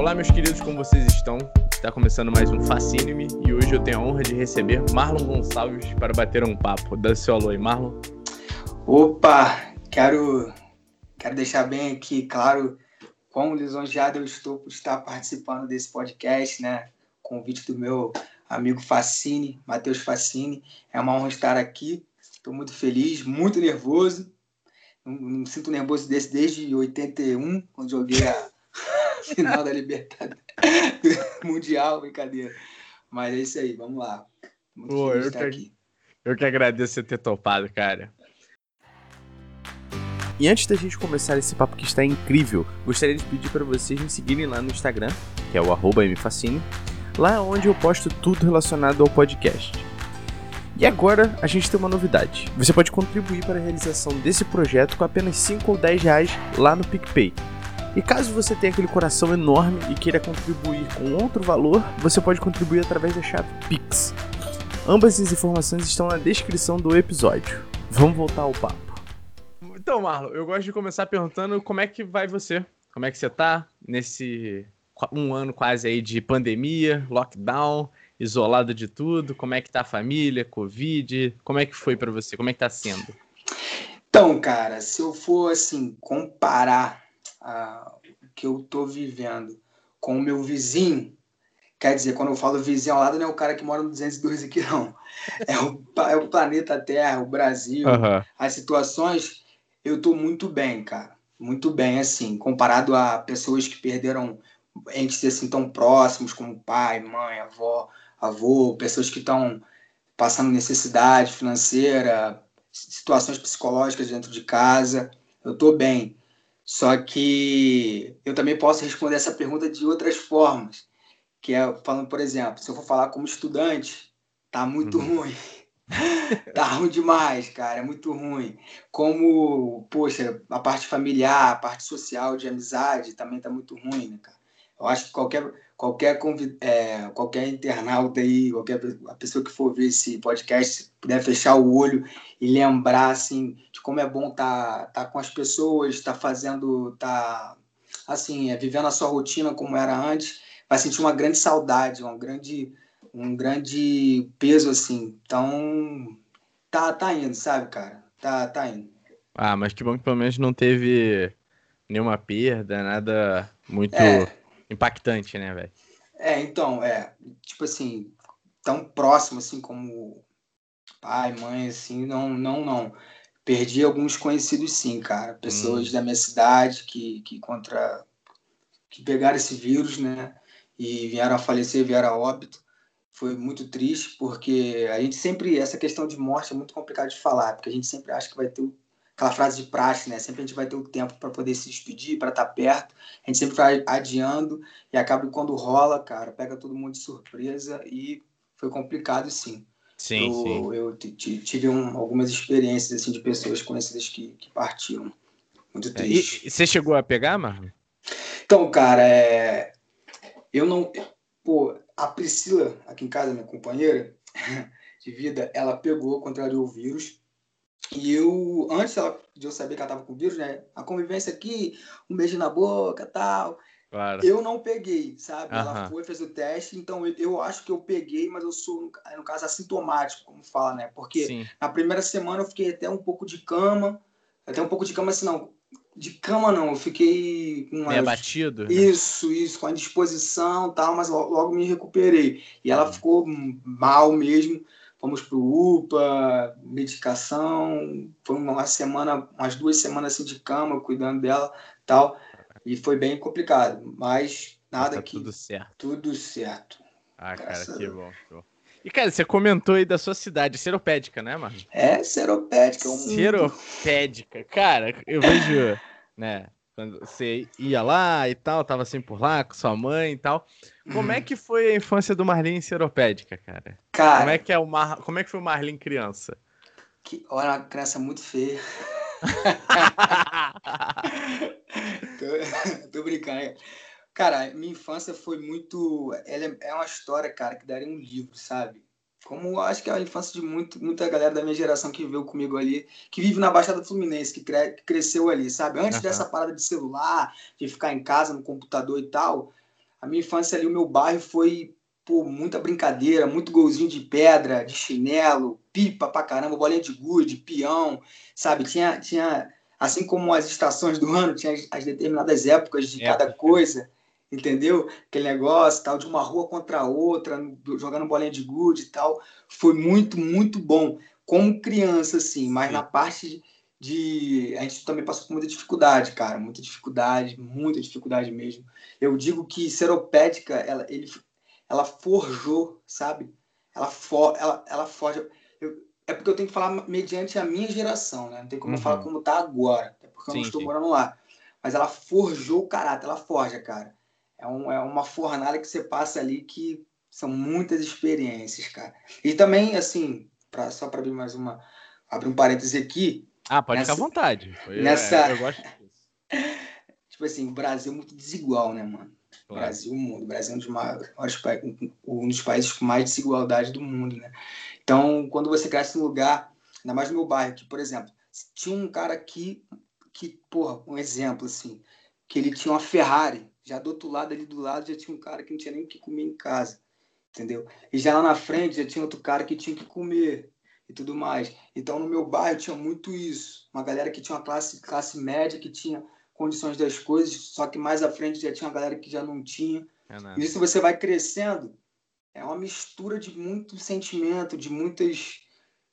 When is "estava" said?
219.90-220.06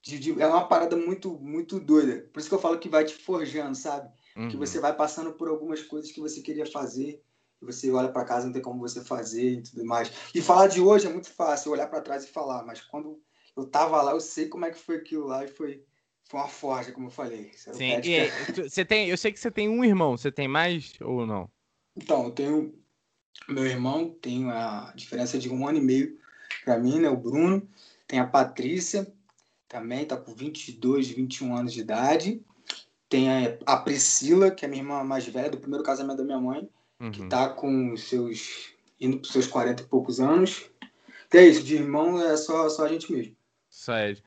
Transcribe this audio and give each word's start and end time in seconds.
De, 0.01 0.17
de, 0.17 0.41
é 0.41 0.47
uma 0.47 0.67
parada 0.67 0.95
muito, 0.95 1.37
muito 1.39 1.79
doida. 1.79 2.27
Por 2.33 2.39
isso 2.39 2.49
que 2.49 2.55
eu 2.55 2.61
falo 2.61 2.79
que 2.79 2.89
vai 2.89 3.05
te 3.05 3.13
forjando, 3.13 3.75
sabe? 3.75 4.09
Uhum. 4.35 4.47
Que 4.47 4.57
você 4.57 4.79
vai 4.79 4.95
passando 4.95 5.33
por 5.33 5.47
algumas 5.47 5.83
coisas 5.83 6.11
que 6.11 6.21
você 6.21 6.41
queria 6.41 6.65
fazer 6.65 7.21
e 7.61 7.65
você 7.65 7.91
olha 7.91 8.09
para 8.09 8.25
casa 8.25 8.45
não 8.45 8.53
tem 8.53 8.61
como 8.61 8.79
você 8.79 9.03
fazer 9.03 9.51
e 9.51 9.63
tudo 9.63 9.85
mais. 9.85 10.11
E 10.33 10.41
falar 10.41 10.67
de 10.67 10.81
hoje 10.81 11.05
é 11.05 11.09
muito 11.09 11.31
fácil, 11.31 11.71
olhar 11.71 11.87
para 11.87 12.01
trás 12.01 12.23
e 12.23 12.27
falar, 12.27 12.63
mas 12.65 12.81
quando 12.81 13.19
eu 13.57 13.65
tava 13.65 14.01
lá, 14.01 14.11
eu 14.11 14.19
sei 14.19 14.47
como 14.47 14.65
é 14.65 14.71
que 14.71 14.79
foi 14.79 14.97
aquilo 14.97 15.25
lá 15.25 15.43
e 15.43 15.47
foi, 15.47 15.83
foi 16.23 16.39
uma 16.39 16.47
forja, 16.47 16.91
como 16.91 17.07
eu 17.07 17.11
falei. 17.11 17.51
Sim, 17.55 17.99
e, 18.03 18.29
você 18.69 18.85
tem, 18.85 19.09
eu 19.09 19.17
sei 19.17 19.31
que 19.31 19.39
você 19.39 19.49
tem 19.49 19.67
um 19.67 19.83
irmão, 19.83 20.15
você 20.15 20.31
tem 20.31 20.47
mais 20.47 20.93
ou 21.01 21.25
não? 21.25 21.49
Então, 21.95 22.25
eu 22.25 22.31
tenho 22.31 22.73
meu 23.47 23.65
irmão, 23.65 24.09
tenho 24.21 24.49
a 24.49 24.91
diferença 24.95 25.37
de 25.37 25.49
um 25.49 25.67
ano 25.67 25.77
e 25.77 25.81
meio 25.81 26.17
para 26.63 26.77
mim, 26.77 26.99
né, 26.99 27.09
o 27.09 27.17
Bruno. 27.17 27.67
Tem 28.07 28.19
a 28.19 28.27
Patrícia, 28.27 29.11
também 29.67 30.05
tá 30.05 30.17
com 30.17 30.33
22, 30.33 31.09
21 31.09 31.55
anos 31.55 31.73
de 31.73 31.81
idade. 31.81 32.41
Tem 33.09 33.29
a, 33.29 33.57
a 33.65 33.77
Priscila, 33.77 34.51
que 34.51 34.65
é 34.65 34.67
a 34.67 34.69
minha 34.69 34.81
irmã 34.81 35.03
mais 35.03 35.25
velha 35.25 35.49
do 35.49 35.59
primeiro 35.59 35.83
casamento 35.83 36.17
da 36.17 36.23
minha 36.23 36.39
mãe, 36.39 36.69
uhum. 36.99 37.11
que 37.11 37.25
tá 37.27 37.49
com 37.49 37.95
seus 37.95 38.75
indo 38.99 39.19
para 39.19 39.31
seus 39.31 39.47
40 39.47 39.83
e 39.83 39.85
poucos 39.85 40.19
anos. 40.19 40.69
Então 41.27 41.39
é 41.39 41.47
isso, 41.47 41.63
de 41.63 41.75
irmão 41.75 42.21
é 42.21 42.35
só, 42.35 42.67
só 42.69 42.85
a 42.85 42.89
gente 42.89 43.11
mesmo. 43.11 43.36
Sério. 43.87 44.17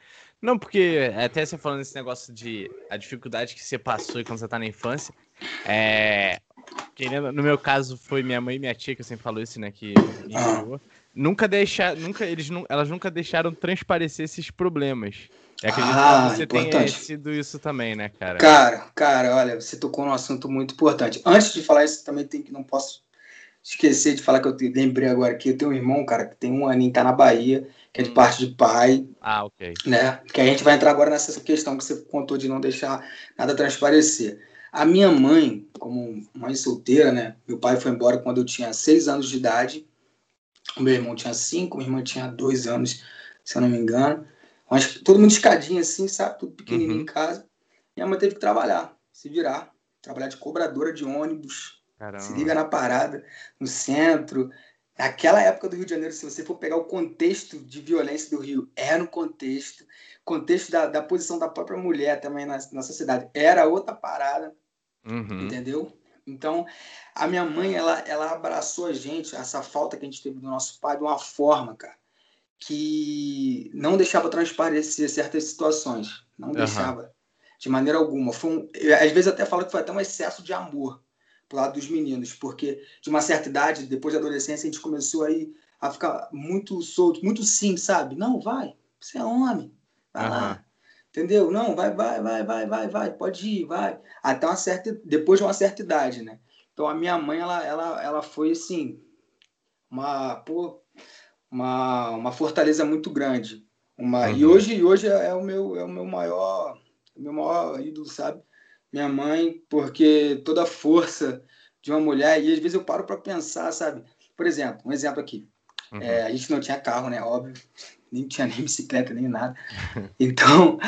Não, 0.40 0.58
porque 0.58 1.12
até 1.22 1.44
você 1.44 1.58
falando 1.58 1.82
esse 1.82 1.94
negócio 1.94 2.32
de 2.32 2.70
a 2.88 2.96
dificuldade 2.96 3.54
que 3.54 3.62
você 3.62 3.78
passou 3.78 4.24
quando 4.24 4.38
você 4.38 4.48
tá 4.48 4.58
na 4.58 4.64
infância, 4.64 5.12
é, 5.66 6.40
querendo, 6.94 7.30
no 7.30 7.42
meu 7.42 7.58
caso 7.58 7.98
foi 7.98 8.22
minha 8.22 8.40
mãe 8.40 8.56
e 8.56 8.58
minha 8.58 8.74
tia 8.74 8.96
que 8.96 9.02
sempre 9.02 9.22
falou 9.22 9.42
isso, 9.42 9.60
né, 9.60 9.70
que 9.70 9.92
nunca 11.14 11.46
deixar, 11.46 11.94
nunca 11.94 12.24
eles 12.24 12.48
elas 12.70 12.88
nunca 12.88 13.10
deixaram 13.10 13.52
transparecer 13.52 14.24
esses 14.24 14.50
problemas. 14.50 15.28
Eu 15.62 15.68
acredito 15.68 15.94
ah, 15.94 16.28
que 16.30 16.36
você 16.36 16.42
importante. 16.44 16.70
tenha 16.70 16.88
sido 16.88 17.30
isso 17.30 17.58
também, 17.58 17.94
né, 17.94 18.08
cara? 18.08 18.38
Cara, 18.38 18.78
cara, 18.94 19.36
olha, 19.36 19.60
você 19.60 19.76
tocou 19.76 20.06
num 20.06 20.12
assunto 20.12 20.48
muito 20.48 20.72
importante. 20.72 21.20
Antes 21.22 21.52
de 21.52 21.62
falar 21.62 21.84
isso, 21.84 22.02
também 22.02 22.26
tem 22.26 22.40
que 22.40 22.50
não 22.50 22.62
posso 22.62 23.02
esquecer 23.62 24.14
de 24.14 24.22
falar 24.22 24.40
que 24.40 24.48
eu 24.48 24.56
lembrei 24.74 25.10
agora 25.10 25.34
que 25.34 25.50
eu 25.50 25.58
tenho 25.58 25.70
um 25.70 25.74
irmão, 25.74 26.06
cara, 26.06 26.24
que 26.24 26.36
tem 26.36 26.50
um 26.50 26.66
aninho, 26.66 26.90
tá 26.90 27.04
na 27.04 27.12
Bahia 27.12 27.68
que 27.92 28.00
é 28.00 28.04
de 28.04 28.10
parte 28.10 28.46
de 28.46 28.54
pai. 28.54 29.06
Ah, 29.20 29.44
ok. 29.44 29.74
Né? 29.86 30.20
Que 30.32 30.40
a 30.40 30.46
gente 30.46 30.62
vai 30.62 30.74
entrar 30.74 30.90
agora 30.90 31.10
nessa 31.10 31.40
questão 31.40 31.76
que 31.76 31.84
você 31.84 31.96
contou 32.02 32.36
de 32.36 32.48
não 32.48 32.60
deixar 32.60 33.04
nada 33.36 33.54
transparecer. 33.54 34.40
A 34.72 34.84
minha 34.84 35.10
mãe, 35.10 35.68
como 35.78 36.24
mãe 36.32 36.54
solteira, 36.54 37.10
né? 37.10 37.36
Meu 37.46 37.58
pai 37.58 37.76
foi 37.76 37.90
embora 37.90 38.18
quando 38.18 38.38
eu 38.38 38.44
tinha 38.44 38.72
seis 38.72 39.08
anos 39.08 39.28
de 39.28 39.36
idade. 39.36 39.86
O 40.76 40.82
meu 40.82 40.94
irmão 40.94 41.16
tinha 41.16 41.34
cinco, 41.34 41.76
minha 41.76 41.88
irmã 41.88 42.02
tinha 42.04 42.28
dois 42.28 42.68
anos, 42.68 43.04
se 43.44 43.56
eu 43.56 43.62
não 43.62 43.68
me 43.68 43.78
engano. 43.78 44.24
Mas 44.70 45.00
todo 45.00 45.18
mundo 45.18 45.32
escadinho 45.32 45.80
assim, 45.80 46.06
sabe? 46.06 46.38
Tudo 46.38 46.52
pequenininho 46.52 46.94
uhum. 46.94 47.02
em 47.02 47.06
casa. 47.06 47.44
Minha 47.96 48.06
mãe 48.06 48.18
teve 48.18 48.34
que 48.34 48.40
trabalhar, 48.40 48.96
se 49.12 49.28
virar. 49.28 49.72
Trabalhar 50.00 50.28
de 50.28 50.36
cobradora 50.36 50.92
de 50.92 51.04
ônibus. 51.04 51.82
Caramba. 51.98 52.22
Se 52.22 52.32
liga 52.32 52.54
na 52.54 52.64
parada, 52.64 53.22
no 53.58 53.66
centro 53.66 54.50
Naquela 55.00 55.40
época 55.40 55.66
do 55.66 55.76
Rio 55.76 55.86
de 55.86 55.92
Janeiro, 55.92 56.12
se 56.12 56.28
você 56.28 56.44
for 56.44 56.56
pegar 56.56 56.76
o 56.76 56.84
contexto 56.84 57.58
de 57.58 57.80
violência 57.80 58.36
do 58.36 58.42
Rio, 58.42 58.70
era 58.76 58.98
no 58.98 59.08
contexto, 59.08 59.82
contexto 60.22 60.70
da, 60.70 60.86
da 60.86 61.02
posição 61.02 61.38
da 61.38 61.48
própria 61.48 61.78
mulher 61.78 62.20
também 62.20 62.44
na, 62.44 62.58
na 62.70 62.82
sociedade, 62.82 63.26
era 63.32 63.66
outra 63.66 63.94
parada, 63.94 64.54
uhum. 65.08 65.46
entendeu? 65.46 65.90
Então, 66.26 66.66
a 67.14 67.26
minha 67.26 67.46
mãe, 67.46 67.74
ela, 67.74 67.98
ela 68.00 68.30
abraçou 68.30 68.88
a 68.88 68.92
gente, 68.92 69.34
essa 69.34 69.62
falta 69.62 69.96
que 69.96 70.04
a 70.04 70.10
gente 70.10 70.22
teve 70.22 70.38
do 70.38 70.46
nosso 70.46 70.78
pai, 70.78 70.98
de 70.98 71.02
uma 71.02 71.18
forma, 71.18 71.74
cara, 71.74 71.96
que 72.58 73.70
não 73.72 73.96
deixava 73.96 74.28
transparecer 74.28 75.08
certas 75.08 75.44
situações, 75.44 76.26
não 76.38 76.48
uhum. 76.48 76.54
deixava, 76.54 77.10
de 77.58 77.70
maneira 77.70 77.98
alguma. 77.98 78.34
Foi 78.34 78.50
um, 78.50 78.68
às 79.02 79.12
vezes 79.12 79.28
até 79.28 79.46
falo 79.46 79.64
que 79.64 79.72
foi 79.72 79.80
até 79.80 79.92
um 79.92 80.00
excesso 80.00 80.42
de 80.42 80.52
amor, 80.52 81.02
pro 81.50 81.58
lado 81.58 81.74
dos 81.74 81.88
meninos, 81.88 82.32
porque 82.32 82.80
de 83.02 83.10
uma 83.10 83.20
certa 83.20 83.48
idade, 83.48 83.86
depois 83.86 84.14
da 84.14 84.20
adolescência, 84.20 84.68
a 84.68 84.70
gente 84.70 84.80
começou 84.80 85.24
aí 85.24 85.52
a 85.80 85.90
ficar 85.90 86.28
muito 86.32 86.80
solto, 86.80 87.22
muito 87.24 87.42
sim, 87.42 87.76
sabe? 87.76 88.14
Não, 88.14 88.40
vai, 88.40 88.72
você 89.00 89.18
é 89.18 89.24
homem, 89.24 89.74
vai 90.14 90.24
uhum. 90.24 90.30
lá. 90.30 90.64
Entendeu? 91.08 91.50
Não, 91.50 91.74
vai, 91.74 91.92
vai, 91.92 92.22
vai, 92.22 92.44
vai, 92.44 92.66
vai, 92.66 92.88
vai, 92.88 93.12
pode 93.12 93.48
ir, 93.48 93.64
vai. 93.64 94.00
Até 94.22 94.46
uma 94.46 94.54
certa, 94.54 94.96
depois 95.04 95.40
de 95.40 95.44
uma 95.44 95.52
certa 95.52 95.82
idade, 95.82 96.22
né? 96.22 96.38
Então 96.72 96.86
a 96.86 96.94
minha 96.94 97.18
mãe, 97.18 97.40
ela, 97.40 97.66
ela, 97.66 98.02
ela 98.02 98.22
foi 98.22 98.52
assim, 98.52 99.02
uma, 99.90 100.36
pô, 100.36 100.80
uma, 101.50 102.10
uma 102.10 102.30
fortaleza 102.30 102.84
muito 102.84 103.10
grande. 103.10 103.66
Uma, 103.98 104.28
uhum. 104.28 104.36
E 104.36 104.46
hoje, 104.46 104.84
hoje 104.84 105.08
é, 105.08 105.26
é, 105.26 105.34
o 105.34 105.42
meu, 105.42 105.74
é 105.74 105.82
o 105.82 105.88
meu 105.88 106.04
maior, 106.04 106.80
o 107.16 107.20
meu 107.20 107.32
maior 107.32 107.80
ídolo, 107.80 108.06
sabe? 108.06 108.40
Minha 108.92 109.08
mãe, 109.08 109.62
porque 109.68 110.42
toda 110.44 110.64
a 110.64 110.66
força 110.66 111.42
de 111.82 111.90
uma 111.90 112.00
mulher, 112.00 112.42
e 112.42 112.52
às 112.52 112.58
vezes 112.58 112.74
eu 112.74 112.84
paro 112.84 113.04
para 113.04 113.16
pensar, 113.16 113.72
sabe? 113.72 114.04
Por 114.36 114.46
exemplo, 114.46 114.82
um 114.84 114.92
exemplo 114.92 115.20
aqui. 115.20 115.48
Uhum. 115.92 116.02
É, 116.02 116.22
a 116.22 116.30
gente 116.30 116.50
não 116.50 116.60
tinha 116.60 116.80
carro, 116.80 117.08
né? 117.08 117.20
Óbvio, 117.22 117.54
nem 118.10 118.26
tinha 118.26 118.46
nem 118.46 118.62
bicicleta, 118.62 119.14
nem 119.14 119.28
nada. 119.28 119.54
Então, 120.18 120.78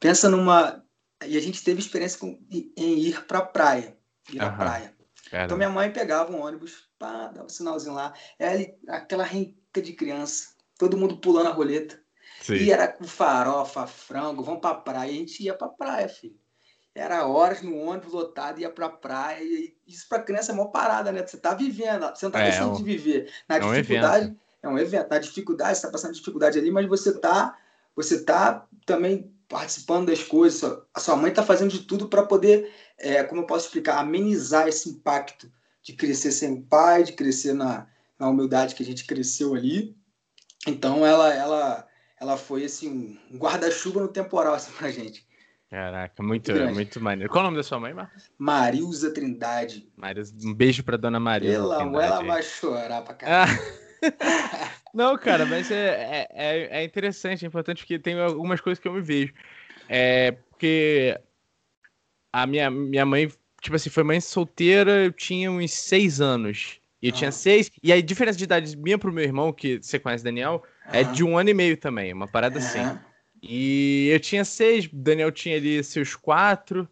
pensa 0.00 0.28
numa. 0.28 0.84
E 1.26 1.36
a 1.36 1.40
gente 1.40 1.64
teve 1.64 1.80
experiência 1.80 2.18
com, 2.18 2.38
em 2.50 2.98
ir 2.98 3.24
para 3.26 3.38
a 3.38 3.46
praia. 3.46 3.96
Ir 4.32 4.40
uhum. 4.40 4.46
à 4.46 4.52
praia. 4.52 4.94
Caramba. 5.30 5.44
Então, 5.44 5.56
minha 5.56 5.70
mãe 5.70 5.92
pegava 5.92 6.32
um 6.32 6.40
ônibus, 6.40 6.88
pá, 6.98 7.28
dava 7.28 7.46
um 7.46 7.50
sinalzinho 7.50 7.94
lá. 7.94 8.14
Ela, 8.38 8.64
aquela 8.88 9.24
renca 9.24 9.82
de 9.82 9.92
criança, 9.92 10.54
todo 10.78 10.96
mundo 10.96 11.18
pulando 11.18 11.48
a 11.48 11.52
roleta. 11.52 12.00
Sim. 12.40 12.54
E 12.54 12.70
era 12.70 12.88
com 12.88 13.04
farofa, 13.04 13.86
frango, 13.86 14.42
vamos 14.42 14.60
pra 14.60 14.74
praia. 14.74 15.10
A 15.10 15.14
gente 15.14 15.42
ia 15.42 15.54
pra 15.54 15.68
praia, 15.68 16.08
filho 16.08 16.38
era 16.98 17.26
horas 17.26 17.62
no 17.62 17.76
ônibus 17.76 18.12
lotado, 18.12 18.60
ia 18.60 18.68
pra 18.68 18.88
praia. 18.88 19.42
E 19.42 19.76
isso 19.86 20.06
pra 20.08 20.20
criança 20.22 20.50
é 20.50 20.54
uma 20.54 20.70
parada, 20.70 21.12
né? 21.12 21.24
Você 21.24 21.36
tá 21.36 21.54
vivendo, 21.54 22.08
você 22.08 22.26
não 22.26 22.32
tá 22.32 22.40
é, 22.40 22.50
deixando 22.50 22.72
um, 22.72 22.76
de 22.76 22.82
viver. 22.82 23.32
Na 23.48 23.56
é 23.56 23.60
dificuldade, 23.60 24.26
um 24.26 24.36
é 24.62 24.68
um 24.68 24.78
evento. 24.78 25.08
Na 25.08 25.18
dificuldade, 25.18 25.78
você 25.78 25.86
tá 25.86 25.92
passando 25.92 26.14
dificuldade 26.14 26.58
ali, 26.58 26.70
mas 26.70 26.88
você 26.88 27.18
tá, 27.18 27.56
você 27.94 28.24
tá 28.24 28.66
também 28.84 29.32
participando 29.48 30.08
das 30.08 30.22
coisas. 30.22 30.78
A 30.92 31.00
sua 31.00 31.16
mãe 31.16 31.32
tá 31.32 31.42
fazendo 31.42 31.70
de 31.70 31.80
tudo 31.80 32.08
para 32.08 32.24
poder, 32.24 32.72
é, 32.98 33.22
como 33.22 33.42
eu 33.42 33.46
posso 33.46 33.66
explicar, 33.66 33.98
amenizar 33.98 34.66
esse 34.66 34.88
impacto 34.88 35.50
de 35.82 35.92
crescer 35.92 36.32
sem 36.32 36.60
pai, 36.62 37.04
de 37.04 37.12
crescer 37.12 37.54
na, 37.54 37.86
na 38.18 38.28
humildade 38.28 38.74
que 38.74 38.82
a 38.82 38.86
gente 38.86 39.06
cresceu 39.06 39.54
ali. 39.54 39.96
Então 40.66 41.06
ela 41.06 41.32
ela 41.32 41.86
ela 42.20 42.36
foi 42.36 42.64
assim 42.64 43.18
um 43.30 43.38
guarda-chuva 43.38 44.00
no 44.00 44.08
temporal 44.08 44.54
assim 44.54 44.72
pra 44.72 44.90
gente. 44.90 45.27
Caraca, 45.70 46.22
muito, 46.22 46.50
muito, 46.50 46.74
muito 46.74 47.00
maneiro. 47.00 47.30
Qual 47.30 47.40
é 47.40 47.42
o 47.42 47.46
nome 47.48 47.58
da 47.58 47.62
sua 47.62 47.78
mãe, 47.78 47.92
Marcos? 47.92 48.30
Marilza 48.38 49.12
Trindade. 49.12 49.86
Marilza, 49.96 50.34
um 50.42 50.54
beijo 50.54 50.82
pra 50.82 50.96
dona 50.96 51.20
Marilza. 51.20 51.60
Pela 51.60 51.82
amor, 51.82 52.02
ela 52.02 52.22
vai 52.22 52.42
chorar 52.42 53.02
pra 53.02 53.14
caralho. 53.14 53.52
Ah. 53.52 53.78
Não, 54.94 55.18
cara, 55.18 55.44
mas 55.44 55.70
é, 55.70 56.26
é, 56.30 56.80
é 56.80 56.84
interessante, 56.84 57.44
é 57.44 57.48
importante 57.48 57.82
porque 57.82 57.98
tem 57.98 58.18
algumas 58.18 58.60
coisas 58.60 58.80
que 58.80 58.88
eu 58.88 58.92
me 58.92 59.02
vejo. 59.02 59.34
É 59.88 60.32
porque 60.32 61.20
a 62.32 62.46
minha, 62.46 62.70
minha 62.70 63.04
mãe, 63.04 63.30
tipo 63.60 63.76
assim, 63.76 63.90
foi 63.90 64.02
mãe 64.02 64.20
solteira, 64.20 65.04
eu 65.04 65.12
tinha 65.12 65.50
uns 65.50 65.72
seis 65.72 66.20
anos. 66.20 66.80
E 67.02 67.08
eu 67.08 67.12
tinha 67.12 67.30
seis. 67.30 67.70
E 67.82 67.92
a 67.92 68.00
diferença 68.00 68.38
de 68.38 68.44
idade 68.44 68.76
minha 68.76 68.98
pro 68.98 69.12
meu 69.12 69.22
irmão, 69.22 69.52
que 69.52 69.78
você 69.82 69.98
conhece, 69.98 70.24
Daniel, 70.24 70.64
é 70.92 71.04
de 71.04 71.22
um 71.22 71.36
ano 71.36 71.50
e 71.50 71.54
meio 71.54 71.76
também, 71.76 72.12
uma 72.12 72.26
parada 72.26 72.58
assim. 72.58 72.80
E 73.42 74.08
eu 74.12 74.20
tinha 74.20 74.44
seis, 74.44 74.88
Daniel 74.92 75.30
tinha 75.30 75.56
ali 75.56 75.82
seus 75.84 76.14
quatro. 76.14 76.88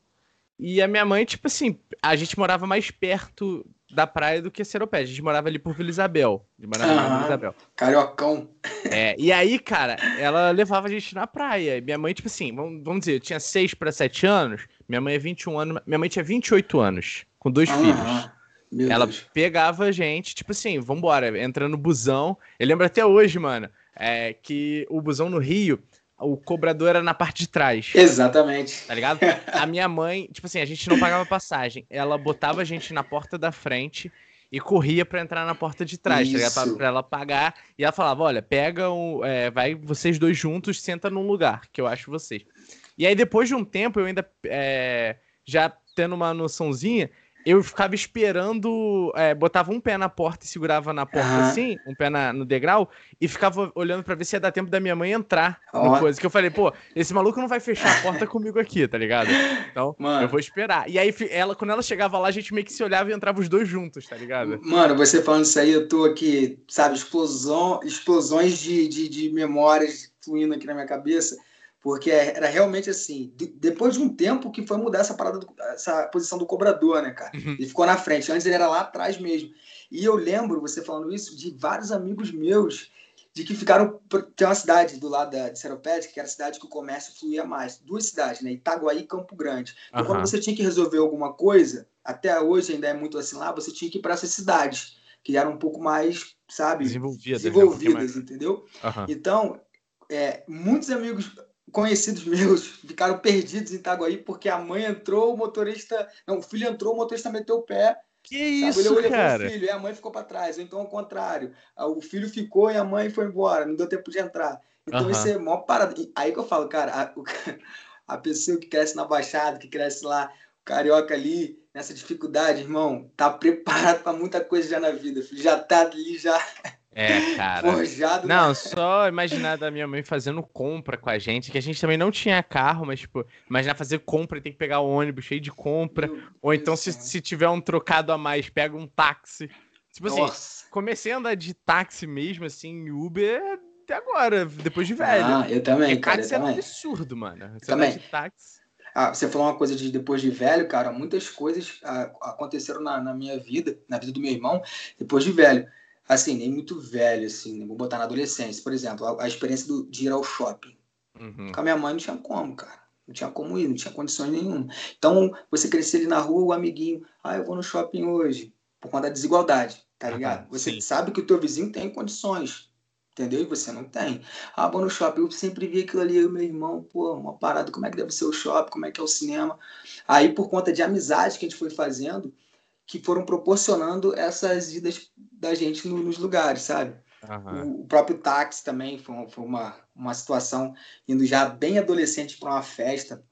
E 0.59 0.81
a 0.81 0.89
minha 0.89 1.05
mãe, 1.05 1.25
tipo 1.25 1.47
assim, 1.47 1.79
a 2.03 2.17
gente 2.17 2.39
morava 2.39 2.67
mais 2.67 2.91
perto 2.91 3.67
da 3.93 4.07
praia 4.07 4.43
do 4.43 4.51
que 4.51 4.65
Seropé. 4.65 4.99
A 4.99 5.05
gente 5.05 5.23
morava 5.23 5.49
ali 5.49 5.59
por 5.59 5.75
Vila 5.75 5.91
Isabel. 5.91 6.47
Morava 6.59 6.93
ah, 6.93 7.09
Vila 7.09 7.25
Isabel. 7.27 7.55
Cariocão. 7.77 8.49
É, 8.85 9.15
e 9.19 9.31
aí, 9.33 9.59
cara, 9.59 9.97
ela 10.19 10.51
levava 10.51 10.87
a 10.87 10.91
gente 10.91 11.15
na 11.15 11.27
praia. 11.27 11.77
E 11.77 11.81
minha 11.81 11.99
mãe, 11.99 12.15
tipo 12.15 12.29
assim, 12.29 12.55
vamos, 12.55 12.83
vamos 12.83 13.01
dizer, 13.01 13.15
eu 13.15 13.21
tinha 13.21 13.41
seis 13.41 13.75
para 13.75 13.93
sete 13.93 14.27
anos. 14.27 14.67
Minha 14.89 15.01
mãe 15.01 15.15
é 15.15 15.19
21 15.19 15.59
anos. 15.59 15.83
Minha 15.87 15.99
mãe 15.99 16.09
tinha 16.09 16.25
28 16.25 16.81
anos, 16.81 17.25
com 17.39 17.51
dois 17.51 17.69
ah, 17.71 17.79
filhos. 17.79 18.91
ela 18.91 19.07
Deus. 19.07 19.27
pegava 19.33 19.85
a 19.85 19.93
gente, 19.93 20.35
tipo 20.35 20.53
assim, 20.53 20.79
vambora, 20.79 21.39
entrando 21.43 21.73
no 21.73 21.79
busão. 21.79 22.37
Eu 22.59 22.67
lembro 22.67 22.87
até 22.87 23.05
hoje, 23.05 23.39
mano, 23.39 23.69
é, 23.95 24.33
que 24.33 24.87
o 24.89 25.01
busão 25.01 25.29
no 25.31 25.39
Rio, 25.39 25.83
o 26.19 26.37
cobrador 26.37 26.91
era 26.91 27.03
na 27.03 27.13
parte 27.13 27.41
de 27.41 27.49
trás. 27.49 27.93
Exatamente. 27.95 28.87
Tá 28.87 28.95
ligado? 28.95 29.21
A 29.53 29.67
minha 29.67 29.89
mãe, 29.89 30.29
tipo 30.33 30.47
assim, 30.47 30.61
a 30.61 30.65
gente 30.65 30.89
não 30.89 30.99
pagava 30.99 31.27
passagem. 31.27 31.87
Ela 31.91 32.17
botava 32.17 32.63
a 32.63 32.65
gente 32.65 32.93
na 32.95 33.05
porta 33.05 33.37
da 33.37 33.53
frente 33.53 34.11
e 34.51 34.61
corria 34.61 35.05
para 35.05 35.21
entrar 35.21 35.45
na 35.45 35.55
porta 35.55 35.85
de 35.85 35.99
trás, 35.99 36.31
tá 36.31 36.37
ligado? 36.37 36.55
Pra, 36.55 36.75
pra, 36.75 36.87
ela 36.87 37.03
pagar. 37.03 37.55
E 37.79 37.85
ela 37.85 37.93
falava: 37.93 38.23
olha, 38.23 38.41
pega 38.41 38.91
um. 38.91 39.25
É, 39.25 39.51
vai 39.51 39.75
vocês 39.75 40.19
dois 40.19 40.37
juntos, 40.37 40.81
senta 40.81 41.11
num 41.11 41.27
lugar, 41.27 41.63
que 41.73 41.81
eu 41.81 41.87
acho 41.87 42.11
vocês. 42.11 42.43
E 42.97 43.07
aí, 43.07 43.15
depois 43.15 43.49
de 43.49 43.55
um 43.55 43.65
tempo, 43.65 44.01
eu 44.01 44.07
ainda. 44.07 44.27
É, 44.45 45.17
já 45.45 45.73
tendo 45.95 46.15
uma 46.15 46.35
noçãozinha, 46.35 47.11
eu 47.47 47.63
ficava 47.63 47.95
esperando, 47.95 49.13
é, 49.15 49.33
botava 49.33 49.71
um 49.71 49.79
pé 49.79 49.97
na 49.97 50.09
porta 50.09 50.45
e 50.45 50.49
segurava 50.49 50.93
na 50.93 51.07
porta 51.07 51.29
uhum. 51.29 51.45
assim, 51.45 51.79
um 51.87 51.95
pé 51.95 52.11
na, 52.11 52.33
no 52.33 52.45
degrau, 52.45 52.91
e 53.21 53.29
ficava 53.29 53.71
olhando 53.73 54.03
para 54.03 54.17
ver 54.17 54.25
se 54.25 54.35
ia 54.35 54.41
dar 54.41 54.51
tempo 54.51 54.69
da 54.69 54.81
minha 54.81 54.97
mãe 54.97 55.13
entrar 55.13 55.61
oh. 55.73 55.93
no 55.93 55.99
coisa. 56.01 56.19
Que 56.19 56.27
eu 56.27 56.31
falei, 56.31 56.51
pô, 56.51 56.73
esse 56.97 57.15
maluco 57.15 57.41
não 57.41 57.47
vai 57.47 57.61
fechar 57.61 58.01
a 58.01 58.03
porta 58.03 58.27
comigo 58.27 58.59
aqui, 58.59 58.89
tá 58.89 58.99
ligado? 58.99 59.31
Então, 59.71 59.95
Mano. 59.97 60.25
eu 60.25 60.29
vou 60.29 60.41
esperar. 60.41 60.91
E 60.91 60.99
aí, 60.99 61.15
ela, 61.31 61.55
quando 61.55 61.71
ela 61.71 61.83
chegava 61.83 62.19
lá, 62.19 62.27
a 62.27 62.33
gente 62.33 62.53
meio 62.53 62.67
que 62.67 62.73
se 62.73 62.83
olhava 62.83 63.11
e 63.11 63.15
entrava 63.15 63.39
os 63.39 63.49
dois 63.49 63.69
juntos, 63.69 64.09
tá 64.09 64.17
ligado? 64.17 64.59
Mano, 64.65 64.97
você 64.97 65.23
falando 65.23 65.45
isso 65.45 65.61
aí, 65.61 65.71
eu 65.71 65.87
tô 65.87 66.05
aqui, 66.05 66.59
sabe, 66.67 66.97
explosão, 66.97 67.79
explosões 67.85 68.59
de, 68.59 68.89
de, 68.89 69.09
de 69.09 69.31
memórias 69.31 70.13
fluindo 70.21 70.53
aqui 70.53 70.67
na 70.67 70.75
minha 70.75 70.87
cabeça. 70.87 71.37
Porque 71.81 72.11
era 72.11 72.49
realmente 72.49 72.91
assim, 72.91 73.33
de, 73.37 73.47
depois 73.47 73.95
de 73.95 74.01
um 74.01 74.09
tempo 74.09 74.51
que 74.51 74.67
foi 74.67 74.77
mudar 74.77 75.01
essa 75.01 75.15
parada, 75.15 75.39
do, 75.39 75.47
essa 75.73 76.05
posição 76.09 76.37
do 76.37 76.47
cobrador, 76.47 77.03
né, 77.03 77.13
cara? 77.13 77.31
Uhum. 77.35 77.53
Ele 77.53 77.67
ficou 77.67 77.87
na 77.87 77.97
frente. 77.97 78.31
Antes 78.33 78.47
ele 78.47 78.55
era 78.55 78.69
lá 78.69 78.81
atrás 78.81 79.19
mesmo. 79.19 79.51
E 79.91 80.05
eu 80.05 80.17
lembro, 80.17 80.61
você 80.61 80.83
falando 80.83 81.13
isso, 81.15 81.37
de 81.37 81.51
vários 81.57 81.93
amigos 81.93 82.33
meus 82.33 82.91
de 83.37 83.45
que 83.45 83.55
ficaram. 83.55 84.01
Tem 84.35 84.47
uma 84.47 84.55
cidade 84.55 84.99
do 84.99 85.09
lado 85.09 85.33
da, 85.33 85.51
de 85.51 85.59
Seropédica, 85.59 86.15
que 86.15 86.19
era 86.19 86.27
a 86.27 86.31
cidade 86.31 86.59
que 86.59 86.65
o 86.65 86.71
comércio 86.71 87.13
fluía 87.21 87.45
mais. 87.45 87.77
Duas 87.77 88.07
cidades, 88.07 88.41
né? 88.41 88.53
Itaguaí 88.53 89.01
e 89.01 89.07
Campo 89.07 89.37
Grande. 89.37 89.77
Então, 89.89 90.01
uhum. 90.01 90.07
quando 90.07 90.21
você 90.27 90.41
tinha 90.41 90.57
que 90.57 90.63
resolver 90.63 90.97
alguma 90.97 91.35
coisa, 91.35 91.87
até 92.03 92.41
hoje 92.41 92.73
ainda 92.73 92.89
é 92.89 92.95
muito 92.95 93.19
assim 93.19 93.37
lá, 93.37 93.53
você 93.53 93.71
tinha 93.71 93.91
que 93.91 93.99
ir 93.99 94.01
para 94.01 94.15
essas 94.15 94.31
cidades, 94.31 94.97
que 95.23 95.37
eram 95.37 95.53
um 95.53 95.59
pouco 95.59 95.79
mais, 95.83 96.35
sabe? 96.49 96.85
Desenvolvidas. 96.85 97.43
Né? 97.43 97.51
Desenvolvidas, 97.51 98.17
entendeu? 98.17 98.65
Uhum. 98.83 99.05
Então, 99.07 99.61
é, 100.11 100.43
muitos 100.49 100.89
amigos 100.91 101.31
conhecidos 101.73 102.25
meus 102.25 102.67
ficaram 102.87 103.19
perdidos 103.19 103.73
em 103.73 103.77
Itaguaí 103.77 104.19
porque 104.19 104.49
a 104.49 104.59
mãe 104.59 104.85
entrou, 104.85 105.35
o 105.35 105.37
motorista. 105.37 106.09
Não, 106.27 106.39
o 106.39 106.43
filho 106.43 106.69
entrou, 106.69 106.95
o 106.95 106.97
motorista 106.97 107.31
meteu 107.31 107.57
o 107.57 107.63
pé. 107.63 108.01
Que 108.23 108.61
sabe? 108.61 108.81
isso, 108.81 108.99
Ele 108.99 109.09
cara? 109.09 109.47
O 109.47 109.51
filho, 109.51 109.65
e 109.67 109.71
a 109.71 109.79
mãe 109.79 109.95
ficou 109.95 110.11
para 110.11 110.25
trás. 110.25 110.57
Ou 110.57 110.65
então 110.65 110.81
ao 110.81 110.89
contrário. 110.89 111.53
O 111.77 112.01
filho 112.01 112.29
ficou 112.29 112.71
e 112.71 112.77
a 112.77 112.85
mãe 112.85 113.09
foi 113.09 113.27
embora. 113.27 113.65
Não 113.65 113.77
deu 113.77 113.89
tempo 113.89 114.11
de 114.11 114.19
entrar. 114.19 114.61
Então 114.87 115.05
uhum. 115.05 115.11
isso 115.11 115.29
é 115.29 115.39
mó 115.39 115.59
parada. 115.59 115.95
Aí 116.15 116.33
que 116.33 116.39
eu 116.39 116.47
falo, 116.47 116.69
cara, 116.69 116.93
a, 116.93 117.15
a 118.15 118.19
pessoa 118.19 118.59
que 118.59 118.67
cresce 118.67 118.97
na 118.97 119.05
Baixada, 119.05 119.59
que 119.59 119.69
cresce 119.69 120.05
lá, 120.05 120.31
o 120.61 120.65
carioca 120.65 121.15
ali, 121.15 121.59
nessa 121.73 121.95
dificuldade, 121.95 122.63
irmão, 122.63 123.11
tá 123.17 123.31
preparado 123.31 124.03
para 124.03 124.13
muita 124.13 124.41
coisa 124.43 124.69
já 124.69 124.81
na 124.81 124.91
vida. 124.91 125.23
Filho. 125.23 125.43
Já 125.43 125.59
tá 125.59 125.83
ali, 125.83 126.19
já. 126.19 126.37
É, 126.99 127.37
cara. 127.37 127.71
Forjado. 127.71 128.27
Não, 128.27 128.55
só 128.55 129.07
imaginar 129.07 129.59
da 129.59 129.71
minha 129.71 129.87
mãe 129.87 130.03
fazendo 130.03 130.43
compra 130.43 130.97
com 130.97 131.11
a 131.11 131.19
gente, 131.19 131.51
que 131.51 131.59
a 131.59 131.61
gente 131.61 131.79
também 131.79 131.99
não 131.99 132.11
tinha 132.11 132.43
carro, 132.43 132.87
mas, 132.87 133.01
tipo, 133.01 133.23
imaginar 133.51 133.75
fazer 133.75 133.99
compra 133.99 134.39
e 134.39 134.41
ter 134.41 134.53
que 134.53 134.57
pegar 134.57 134.81
o 134.81 134.89
ônibus 134.89 135.27
cheio 135.27 135.39
de 135.39 135.53
compra. 135.53 136.07
Meu 136.07 136.23
ou 136.41 136.55
então, 136.55 136.75
se, 136.75 136.91
se 136.95 137.21
tiver 137.21 137.51
um 137.51 137.61
trocado 137.61 138.13
a 138.13 138.17
mais, 138.17 138.49
pega 138.49 138.75
um 138.75 138.87
táxi. 138.87 139.51
Tipo 139.93 140.09
assim, 140.09 140.21
Nossa. 140.21 140.33
assim, 140.63 140.71
comecei 140.71 141.13
a 141.13 141.19
andar 141.19 141.35
de 141.35 141.53
táxi 141.53 142.07
mesmo, 142.07 142.47
assim, 142.47 142.89
Uber 142.89 143.43
até 143.85 143.95
agora, 143.95 144.47
depois 144.47 144.87
de 144.87 144.95
velho. 144.95 145.27
Ah, 145.27 145.47
eu 145.51 145.63
também, 145.63 145.91
Porque 145.91 146.01
cara. 146.01 146.17
Táxi 146.17 146.35
era 146.35 146.45
um 146.45 146.49
absurdo, 146.49 147.15
mano. 147.15 147.51
Você 147.59 147.67
também. 147.67 147.93
De 147.93 147.99
táxi. 147.99 148.61
Ah, 148.95 149.13
você 149.13 149.29
falou 149.29 149.49
uma 149.49 149.59
coisa 149.59 149.77
de 149.77 149.93
depois 149.93 150.23
de 150.23 150.31
velho, 150.31 150.67
cara. 150.67 150.91
Muitas 150.91 151.29
coisas 151.29 151.79
ah, 151.85 152.11
aconteceram 152.23 152.81
na, 152.81 152.99
na 153.03 153.13
minha 153.13 153.39
vida, 153.39 153.79
na 153.87 153.99
vida 153.99 154.13
do 154.13 154.21
meu 154.21 154.33
irmão, 154.33 154.63
depois 154.99 155.23
de 155.23 155.31
velho 155.31 155.69
assim, 156.09 156.37
nem 156.37 156.51
muito 156.51 156.81
velho, 156.81 157.27
assim, 157.27 157.59
né? 157.59 157.67
vou 157.67 157.77
botar 157.77 157.99
na 157.99 158.05
adolescência, 158.05 158.63
por 158.63 158.73
exemplo, 158.73 159.07
a, 159.07 159.25
a 159.25 159.29
experiência 159.29 159.67
do, 159.67 159.87
de 159.87 160.07
ir 160.07 160.11
ao 160.11 160.23
shopping. 160.23 160.77
Uhum. 161.19 161.53
Com 161.53 161.61
a 161.61 161.63
minha 161.63 161.77
mãe 161.77 161.93
não 161.93 162.01
tinha 162.01 162.17
como, 162.17 162.55
cara. 162.55 162.87
Não 163.07 163.15
tinha 163.15 163.31
como 163.31 163.59
ir, 163.59 163.69
não 163.69 163.77
tinha 163.77 163.95
condições 163.95 164.31
nenhuma. 164.31 164.67
Então, 164.99 165.33
você 165.51 165.69
crescer 165.69 165.99
ali 165.99 166.07
na 166.07 166.19
rua, 166.19 166.43
o 166.43 166.53
amiguinho, 166.53 167.07
ah, 167.23 167.37
eu 167.37 167.45
vou 167.45 167.55
no 167.55 167.63
shopping 167.63 168.05
hoje, 168.05 168.53
por 168.81 168.91
conta 168.91 169.05
da 169.05 169.13
desigualdade, 169.13 169.85
tá 169.99 170.11
ligado? 170.11 170.49
Você 170.51 170.73
sim. 170.73 170.81
sabe 170.81 171.13
que 171.13 171.21
o 171.21 171.27
teu 171.27 171.41
vizinho 171.41 171.71
tem 171.71 171.89
condições, 171.89 172.69
entendeu? 173.13 173.41
E 173.41 173.47
você 173.47 173.71
não 173.71 173.85
tem. 173.85 174.23
Ah, 174.57 174.69
vou 174.69 174.81
no 174.81 174.91
shopping, 174.91 175.21
eu 175.21 175.31
sempre 175.31 175.69
vi 175.69 175.83
aquilo 175.83 176.03
ali, 176.03 176.17
eu 176.17 176.31
meu 176.31 176.43
irmão, 176.43 176.83
pô, 176.83 177.15
uma 177.15 177.39
parada, 177.39 177.71
como 177.71 177.87
é 177.87 177.91
que 177.91 177.97
deve 177.97 178.11
ser 178.11 178.25
o 178.25 178.33
shopping, 178.33 178.71
como 178.71 178.87
é 178.87 178.91
que 178.91 179.01
é 179.01 179.05
o 179.05 179.09
cinema. 179.09 179.57
Aí, 180.07 180.35
por 180.35 180.51
conta 180.51 180.73
de 180.73 180.83
amizade 180.83 181.39
que 181.39 181.47
a 181.47 181.49
gente 181.49 181.59
foi 181.59 181.71
fazendo, 181.71 182.35
que 182.87 183.01
foram 183.01 183.25
proporcionando 183.25 184.17
essas 184.17 184.75
idas 184.75 185.13
da 185.37 185.55
gente 185.55 185.87
no, 185.87 185.99
nos 185.99 186.19
lugares, 186.19 186.63
sabe? 186.63 186.95
Uhum. 187.29 187.81
O, 187.81 187.87
próprio 187.87 188.19
táxi 188.19 188.65
também 188.65 188.99
foi, 188.99 189.29
foi, 189.29 189.45
uma, 189.45 189.77
uma 189.95 190.15
situação 190.15 190.75
indo 191.09 191.25
já 191.25 191.49
bem 191.49 191.79
adolescente 191.79 192.37
para 192.37 192.51
uma 192.51 192.63
festa 192.63 193.23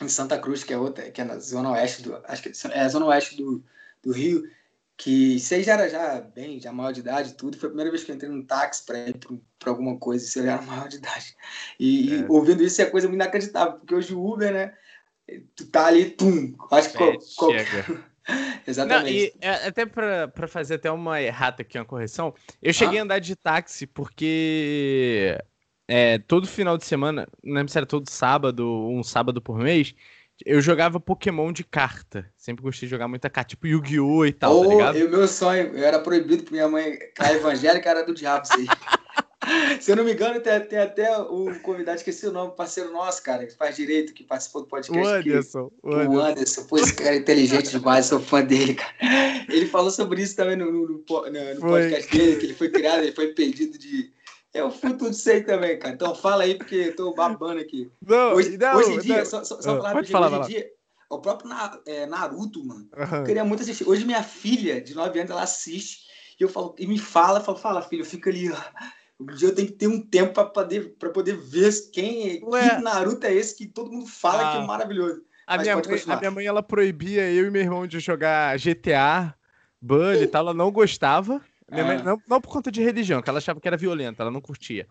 em 0.00 0.08
Santa 0.08 0.38
Cruz, 0.38 0.64
que 0.64 0.72
é 0.72 0.78
outra, 0.78 1.10
que 1.10 1.20
é 1.20 1.24
na 1.24 1.38
zona 1.38 1.70
oeste 1.72 2.02
do, 2.02 2.16
acho 2.24 2.42
que 2.42 2.52
é 2.70 2.80
a 2.80 2.88
zona 2.88 3.06
oeste 3.06 3.36
do, 3.36 3.62
do 4.02 4.12
Rio, 4.12 4.48
que 4.96 5.38
você 5.38 5.62
já 5.62 5.74
era 5.74 5.88
já 5.88 6.20
bem, 6.20 6.60
já 6.60 6.72
maior 6.72 6.92
de 6.92 7.00
idade 7.00 7.34
tudo, 7.34 7.56
foi 7.56 7.68
a 7.68 7.70
primeira 7.70 7.90
vez 7.90 8.04
que 8.04 8.10
eu 8.10 8.14
entrei 8.14 8.30
num 8.30 8.44
táxi 8.44 8.84
para 8.84 9.08
ir 9.08 9.18
para 9.58 9.70
alguma 9.70 9.98
coisa, 9.98 10.26
você 10.26 10.42
já 10.42 10.52
era 10.52 10.62
maior 10.62 10.88
de 10.88 10.96
idade. 10.96 11.36
E, 11.78 12.14
é. 12.14 12.16
e, 12.18 12.26
ouvindo 12.28 12.62
isso 12.62 12.82
é 12.82 12.86
coisa 12.86 13.08
muito 13.08 13.20
inacreditável, 13.20 13.78
porque 13.78 13.94
hoje 13.94 14.14
o 14.14 14.24
Uber, 14.24 14.52
né, 14.52 14.74
tu 15.54 15.66
tá 15.66 15.86
ali, 15.86 16.10
tum, 16.10 16.54
acho 16.70 16.92
que 16.92 17.02
é, 17.02 17.16
qualquer, 17.36 17.66
Exatamente. 18.66 19.04
Não, 19.04 19.10
e 19.12 19.32
é, 19.40 19.68
até 19.68 19.86
para 19.86 20.48
fazer 20.48 20.74
até 20.74 20.90
uma 20.90 21.20
errata 21.20 21.62
aqui, 21.62 21.78
uma 21.78 21.84
correção, 21.84 22.34
eu 22.62 22.72
cheguei 22.72 22.98
ah. 22.98 23.02
a 23.02 23.04
andar 23.04 23.18
de 23.18 23.34
táxi 23.36 23.86
porque 23.86 25.38
é, 25.88 26.18
todo 26.18 26.46
final 26.46 26.78
de 26.78 26.84
semana, 26.84 27.26
não 27.42 27.54
lembro 27.54 27.72
se 27.72 27.78
era 27.78 27.86
todo 27.86 28.08
sábado, 28.08 28.88
um 28.88 29.02
sábado 29.02 29.42
por 29.42 29.58
mês, 29.58 29.94
eu 30.44 30.60
jogava 30.60 31.00
Pokémon 31.00 31.52
de 31.52 31.64
carta. 31.64 32.30
Sempre 32.36 32.62
gostei 32.62 32.86
de 32.86 32.90
jogar 32.90 33.08
muita 33.08 33.28
carta, 33.28 33.50
tipo 33.50 33.66
Yu-Gi-Oh! 33.66 34.24
e 34.24 34.32
tal, 34.32 34.56
oh, 34.56 34.62
tá 34.62 34.68
ligado? 34.68 34.98
E 34.98 35.04
o 35.04 35.10
meu 35.10 35.26
sonho, 35.28 35.76
eu 35.76 35.84
era 35.84 35.98
proibido 35.98 36.42
porque 36.42 36.54
minha 36.54 36.68
mãe, 36.68 36.98
a 37.18 37.32
evangélica, 37.32 37.90
era 37.90 38.04
do 38.04 38.14
diabo, 38.14 38.44
isso 38.44 38.54
aí. 38.54 38.66
Se 39.80 39.90
eu 39.90 39.96
não 39.96 40.04
me 40.04 40.12
engano, 40.12 40.40
tem, 40.40 40.60
tem 40.60 40.78
até 40.78 41.16
o 41.18 41.58
convidado, 41.60 41.98
esqueci 41.98 42.26
o 42.26 42.32
nome, 42.32 42.54
parceiro 42.56 42.92
nosso, 42.92 43.22
cara, 43.22 43.46
que 43.46 43.54
faz 43.54 43.76
direito, 43.76 44.12
que 44.12 44.24
participou 44.24 44.62
do 44.62 44.68
podcast. 44.68 44.98
O 44.98 45.08
Anderson. 45.08 45.72
o 45.82 45.92
Anderson. 45.92 46.14
O 46.14 46.20
Anderson. 46.20 46.64
Pô, 46.64 46.78
esse 46.78 46.94
cara 46.94 47.14
é 47.14 47.18
inteligente 47.18 47.70
demais, 47.70 48.06
sou 48.06 48.20
fã 48.20 48.42
dele, 48.42 48.74
cara. 48.74 48.94
Ele 49.48 49.66
falou 49.66 49.90
sobre 49.90 50.22
isso 50.22 50.36
também 50.36 50.56
no, 50.56 50.70
no, 50.70 50.86
no, 50.86 50.98
no 50.98 51.60
podcast 51.60 52.10
dele, 52.16 52.36
que 52.36 52.46
ele 52.46 52.54
foi 52.54 52.68
criado, 52.70 53.02
ele 53.02 53.12
foi 53.12 53.26
impedido 53.26 53.78
de. 53.78 54.12
Eu 54.52 54.70
fui 54.70 54.92
tudo 54.94 55.14
sei 55.14 55.42
também, 55.42 55.78
cara. 55.78 55.94
Então 55.94 56.14
fala 56.14 56.42
aí, 56.42 56.56
porque 56.56 56.74
eu 56.74 56.96
tô 56.96 57.14
babando 57.14 57.60
aqui. 57.60 57.90
Não, 58.04 58.34
hoje, 58.34 58.56
não, 58.56 58.76
hoje 58.76 58.92
em 58.92 58.98
dia, 58.98 59.18
não, 59.18 59.24
só, 59.24 59.44
só, 59.44 59.60
só 59.60 59.76
falar, 59.76 59.92
pode 59.92 60.10
falar, 60.10 60.40
hoje 60.40 60.50
em 60.50 60.54
dia, 60.54 60.70
o 61.10 61.18
próprio 61.18 61.50
é, 61.86 62.06
Naruto, 62.06 62.64
mano. 62.64 62.88
Uhum. 62.96 63.16
Eu 63.18 63.24
queria 63.24 63.44
muito 63.44 63.62
assistir. 63.62 63.88
Hoje 63.88 64.04
minha 64.04 64.22
filha, 64.22 64.80
de 64.80 64.94
9 64.94 65.18
anos, 65.18 65.30
ela 65.30 65.42
assiste 65.42 66.00
E 66.38 66.42
eu 66.42 66.48
falo, 66.48 66.74
e 66.78 66.86
me 66.86 66.98
fala, 66.98 67.40
fala, 67.40 67.58
fala, 67.58 67.82
filho, 67.82 68.04
fica 68.04 68.30
ali, 68.30 68.48
Um 68.48 68.52
dia 68.52 68.99
eu 69.40 69.54
tenho 69.54 69.68
que 69.68 69.74
ter 69.74 69.88
um 69.88 70.00
tempo 70.00 70.32
para 70.32 70.44
poder, 70.44 70.94
pra 70.98 71.10
poder 71.10 71.36
ver 71.36 71.70
quem 71.92 72.42
Ué. 72.44 72.76
que 72.76 72.82
Naruto 72.82 73.26
é 73.26 73.34
esse 73.34 73.56
que 73.56 73.66
todo 73.66 73.92
mundo 73.92 74.06
fala 74.06 74.48
ah. 74.48 74.52
que 74.52 74.62
é 74.62 74.66
maravilhoso. 74.66 75.22
A 75.46 75.58
minha, 75.58 75.74
mãe, 75.74 75.84
a 76.06 76.16
minha 76.16 76.30
mãe, 76.30 76.46
ela 76.46 76.62
proibia 76.62 77.28
eu 77.28 77.46
e 77.46 77.50
meu 77.50 77.60
irmão 77.60 77.86
de 77.86 77.98
jogar 77.98 78.56
GTA, 78.56 79.34
Bully 79.82 80.22
e 80.22 80.26
tal, 80.28 80.42
ela 80.42 80.54
não 80.54 80.70
gostava. 80.70 81.40
Minha 81.68 81.84
mãe, 81.84 81.96
ah. 81.96 82.02
não, 82.02 82.22
não, 82.28 82.40
por 82.40 82.50
conta 82.50 82.70
de 82.70 82.82
religião, 82.82 83.20
que 83.20 83.28
ela 83.28 83.38
achava 83.38 83.60
que 83.60 83.66
era 83.66 83.76
violenta, 83.76 84.22
ela 84.22 84.30
não 84.30 84.40
curtia. 84.40 84.86